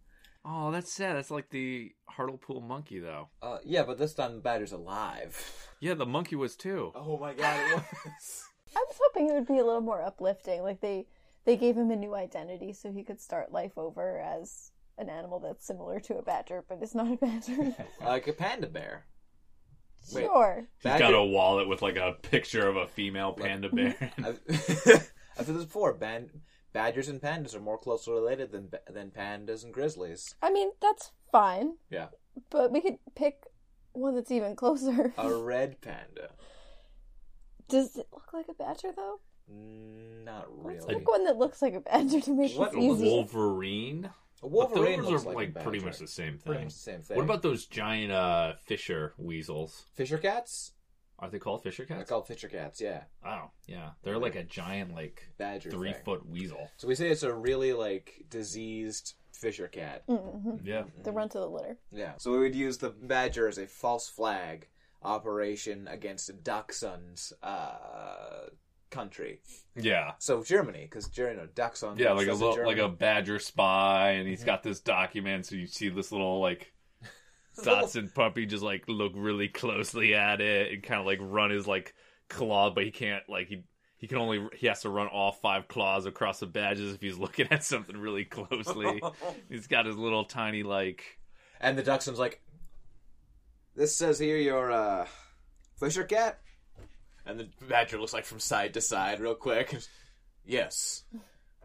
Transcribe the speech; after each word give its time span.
Oh, 0.45 0.71
that's 0.71 0.93
sad. 0.93 1.17
That's 1.17 1.31
like 1.31 1.51
the 1.51 1.93
Hartlepool 2.07 2.61
monkey, 2.61 2.99
though. 2.99 3.29
Uh, 3.43 3.59
yeah, 3.65 3.83
but 3.83 3.99
this 3.99 4.15
time 4.15 4.35
the 4.37 4.41
badger's 4.41 4.73
alive. 4.73 5.61
Yeah, 5.81 5.93
the 5.93 6.07
monkey 6.07 6.35
was 6.35 6.57
too. 6.57 6.93
Oh 6.95 7.19
my 7.19 7.35
god, 7.35 7.61
it 7.61 7.75
was. 7.75 8.45
I 8.75 8.83
was 8.89 8.99
hoping 9.03 9.29
it 9.29 9.35
would 9.35 9.47
be 9.47 9.59
a 9.59 9.65
little 9.67 9.83
more 9.83 10.01
uplifting. 10.01 10.63
Like 10.63 10.81
they 10.81 11.05
they 11.45 11.57
gave 11.57 11.77
him 11.77 11.91
a 11.91 11.97
new 11.97 12.15
identity 12.15 12.73
so 12.73 12.93
he 12.93 13.03
could 13.05 13.21
start 13.21 13.53
life 13.53 13.77
over 13.77 14.19
as 14.19 14.71
an 14.99 15.09
animal 15.11 15.41
that's 15.41 15.67
similar 15.67 16.01
to 16.01 16.17
a 16.17 16.23
badger, 16.23 16.65
but 16.69 16.79
it's 16.81 16.95
not 16.95 17.13
a 17.13 17.17
badger. 17.17 17.75
like 18.05 18.27
a 18.29 18.33
panda 18.33 18.67
bear. 18.69 19.07
Wait. 20.13 20.25
sure. 20.25 20.69
He's 20.83 20.99
got 20.99 21.15
a 21.15 21.23
wallet 21.25 21.67
with 21.69 21.81
like 21.83 21.97
a 21.97 22.13
picture 22.23 22.69
of 22.69 22.77
a 22.77 22.87
female 22.87 23.33
panda 23.33 23.69
bear. 23.73 23.95
I've, 24.19 24.41
I've 24.49 25.47
said 25.47 25.57
this 25.57 25.65
before. 25.65 25.95
Ban- 25.95 26.31
badgers 26.73 27.09
and 27.09 27.21
pandas 27.21 27.55
are 27.55 27.61
more 27.61 27.79
closely 27.79 28.13
related 28.13 28.53
than 28.53 28.71
than 28.93 29.11
pandas 29.11 29.65
and 29.65 29.73
grizzlies. 29.73 30.35
I 30.43 30.51
mean, 30.53 30.71
that's 30.81 31.11
fine, 31.33 31.75
Yeah, 31.91 32.09
but 32.51 32.71
we 32.71 32.81
could 32.83 32.99
pick 33.17 33.45
one 33.93 34.15
that's 34.15 34.31
even 34.31 34.55
closer. 34.57 35.13
a 35.17 35.35
red 35.35 35.81
panda. 35.81 36.31
Does 37.69 37.97
it 37.97 38.07
look 38.13 38.33
like 38.35 38.47
a 38.51 38.55
badger 38.55 38.93
though? 38.95 39.21
Not 39.49 40.47
Let's 40.65 40.85
really. 40.87 40.95
pick 41.01 41.09
one 41.09 41.25
that 41.25 41.37
looks 41.37 41.61
like 41.63 41.75
a 41.75 41.81
badger 41.81 42.21
to 42.21 42.35
make 42.35 42.57
What 42.57 42.73
it 42.73 42.79
a 42.79 42.81
easy. 42.81 43.05
Wolverine. 43.05 44.07
A 44.07 44.11
But 44.43 44.51
Wolverine 44.51 45.03
those 45.03 45.11
looks 45.11 45.23
are 45.25 45.27
like, 45.29 45.37
like, 45.37 45.49
a 45.57 45.61
pretty 45.69 45.85
much 45.85 45.99
the 45.99 46.09
same 46.09 46.39
Pretty 46.39 46.59
thing. 46.59 46.65
much 46.67 46.75
the 46.75 46.79
same 46.81 47.03
thing. 47.03 47.17
What 47.17 47.25
about 47.25 47.43
those 47.43 47.67
giant 47.67 48.13
uh, 48.13 48.55
fisher 48.65 49.15
weasels? 49.19 49.85
fisher 49.95 50.19
cats? 50.19 50.73
Are 51.19 51.31
they 51.31 51.39
called 51.39 51.63
fisher 51.63 51.85
cats? 51.85 51.89
They're 51.91 51.99
cats? 51.99 52.11
called 52.11 52.27
fisher 52.27 52.49
cats. 52.49 52.81
Yeah, 52.81 53.05
Oh, 53.25 53.51
yeah. 53.67 53.91
They're 54.03 54.19
like 54.19 54.35
a 54.35 54.43
giant, 54.43 54.95
like 54.95 55.29
badger. 55.39 55.71
three 55.71 55.93
thing. 55.93 56.03
foot 56.05 56.27
weasel. 56.29 56.69
So 56.77 56.89
we 56.89 56.95
say 56.97 57.09
it's 57.09 57.23
a 57.23 57.33
really 57.33 57.73
like 57.73 58.25
diseased 58.29 59.15
fisher 59.33 59.69
cat. 59.69 60.03
hmm 60.09 60.57
Yeah. 60.65 60.85
The 61.05 61.13
run 61.13 61.29
to 61.31 61.39
the 61.39 61.47
litter. 61.49 61.79
Yeah. 61.93 62.15
So 62.19 62.33
we 62.33 62.39
would 62.41 62.55
use 62.55 62.79
the 62.79 62.91
badger 62.91 63.47
as 63.47 63.59
a 63.59 63.67
false 63.67 64.09
flag 64.09 64.69
operation 65.03 65.87
against 65.89 66.31
Dachshund's 66.43 67.33
uh, 67.43 68.49
country. 68.95 69.41
Yeah. 69.75 70.13
So 70.19 70.43
Germany, 70.43 70.87
because 70.89 71.11
you 71.17 71.25
know 71.25 71.49
Dachshund. 71.55 71.99
Yeah, 71.99 72.13
like 72.13 72.29
a 72.29 72.33
little, 72.33 72.65
like 72.65 72.79
a 72.79 72.89
badger 72.89 73.39
spy, 73.39 74.13
and 74.13 74.29
he's 74.29 74.41
mm-hmm. 74.41 74.47
got 74.47 74.63
this 74.63 74.81
document. 74.81 75.47
So 75.47 75.57
you 75.57 75.67
see 75.67 75.89
this 75.89 76.13
little 76.13 76.41
like 76.41 76.73
Dotson 77.59 78.15
puppy 78.15 78.47
just 78.47 78.63
like 78.63 78.85
look 78.89 79.13
really 79.15 79.49
closely 79.49 80.15
at 80.15 80.41
it 80.41 80.73
and 80.73 80.83
kind 80.83 81.01
of 81.01 81.07
like 81.07 81.19
run 81.21 81.51
his 81.51 81.67
like 81.67 81.95
claw, 82.29 82.71
but 82.71 82.85
he 82.85 82.91
can't 82.91 83.25
like 83.29 83.49
he 83.49 83.65
he 83.97 84.07
can 84.07 84.19
only 84.19 84.47
he 84.55 84.67
has 84.67 84.83
to 84.83 84.91
run 84.91 85.09
all 85.09 85.33
five 85.33 85.67
claws 85.67 86.07
across 86.07 86.41
the 86.41 86.47
badges 86.47 86.95
if 86.95 87.01
he's 87.01 87.19
looking 87.25 87.49
at 87.51 87.65
something 87.65 87.97
really 87.97 88.25
closely. 88.25 89.03
he's 89.49 89.67
got 89.67 89.87
his 89.87 89.97
little 89.97 90.25
tiny 90.25 90.63
like 90.63 91.19
And 91.61 91.77
the 91.77 91.83
Dachshund's 91.83 92.19
like, 92.19 92.43
this 93.75 93.97
says 93.97 94.19
here 94.19 94.37
you're 94.37 94.71
a 94.71 95.09
fisher 95.81 96.05
cat? 96.05 96.39
And 97.27 97.41
the 97.41 97.49
badger 97.67 97.99
looks 97.99 98.13
like 98.13 98.25
from 98.25 98.41
side 98.41 98.75
to 98.75 98.81
side 98.81 99.21
real 99.21 99.35
quick. 99.35 99.77
yes, 100.45 101.05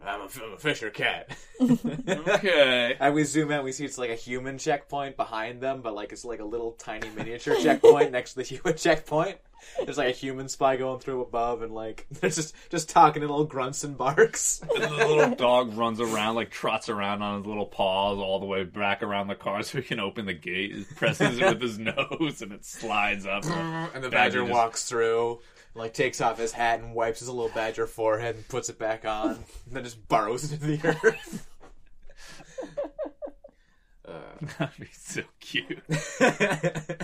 I'm 0.04 0.20
a, 0.22 0.24
I'm 0.44 0.52
a 0.54 0.58
fisher 0.58 0.90
cat. 0.90 1.36
okay. 1.60 2.96
and 2.98 3.14
we 3.14 3.24
zoom 3.24 3.50
out, 3.52 3.64
we 3.64 3.72
see 3.72 3.84
it's 3.84 3.98
like 3.98 4.10
a 4.10 4.14
human 4.14 4.58
checkpoint 4.58 5.16
behind 5.16 5.60
them, 5.60 5.82
but 5.82 5.94
like 5.94 6.12
it's 6.12 6.24
like 6.24 6.40
a 6.40 6.44
little 6.44 6.72
tiny 6.72 7.08
miniature 7.10 7.56
checkpoint 7.60 8.10
next 8.12 8.32
to 8.32 8.36
the 8.38 8.42
human 8.44 8.76
checkpoint. 8.76 9.36
There's 9.84 9.98
like 9.98 10.08
a 10.08 10.16
human 10.16 10.48
spy 10.48 10.76
going 10.76 11.00
through 11.00 11.20
above, 11.20 11.60
and 11.60 11.74
like 11.74 12.06
they're 12.10 12.30
just 12.30 12.54
just 12.70 12.88
talking 12.88 13.22
in 13.22 13.28
little 13.28 13.44
grunts 13.44 13.84
and 13.84 13.96
barks. 13.96 14.62
And 14.74 14.84
the 14.84 14.88
little 15.06 15.34
dog 15.34 15.76
runs 15.76 16.00
around, 16.00 16.34
like 16.36 16.50
trots 16.50 16.88
around 16.88 17.20
on 17.20 17.38
his 17.40 17.46
little 17.46 17.66
paws 17.66 18.18
all 18.18 18.40
the 18.40 18.46
way 18.46 18.64
back 18.64 19.02
around 19.02 19.28
the 19.28 19.34
car 19.34 19.62
so 19.62 19.78
he 19.78 19.84
can 19.84 20.00
open 20.00 20.24
the 20.24 20.32
gate. 20.32 20.74
He 20.74 20.84
presses 20.94 21.38
it 21.38 21.44
with 21.46 21.60
his 21.60 21.78
nose 21.78 22.40
and 22.40 22.52
it 22.52 22.64
slides 22.64 23.26
up. 23.26 23.44
And 23.44 24.02
the 24.02 24.08
Badger 24.08 24.10
badger 24.10 24.40
just- 24.40 24.52
walks 24.52 24.88
through, 24.88 25.40
like 25.74 25.94
takes 25.94 26.20
off 26.20 26.38
his 26.38 26.52
hat 26.52 26.80
and 26.80 26.94
wipes 26.94 27.20
his 27.20 27.28
little 27.28 27.52
badger 27.54 27.86
forehead 27.86 28.36
and 28.36 28.48
puts 28.48 28.68
it 28.68 28.78
back 28.78 29.04
on, 29.04 29.30
and 29.30 29.44
then 29.70 29.84
just 29.84 30.08
burrows 30.08 30.52
into 30.52 30.66
the 30.66 30.88
earth. 30.88 31.46
That'd 34.58 34.80
be 34.80 34.88
so 34.92 35.22
cute. 35.38 35.82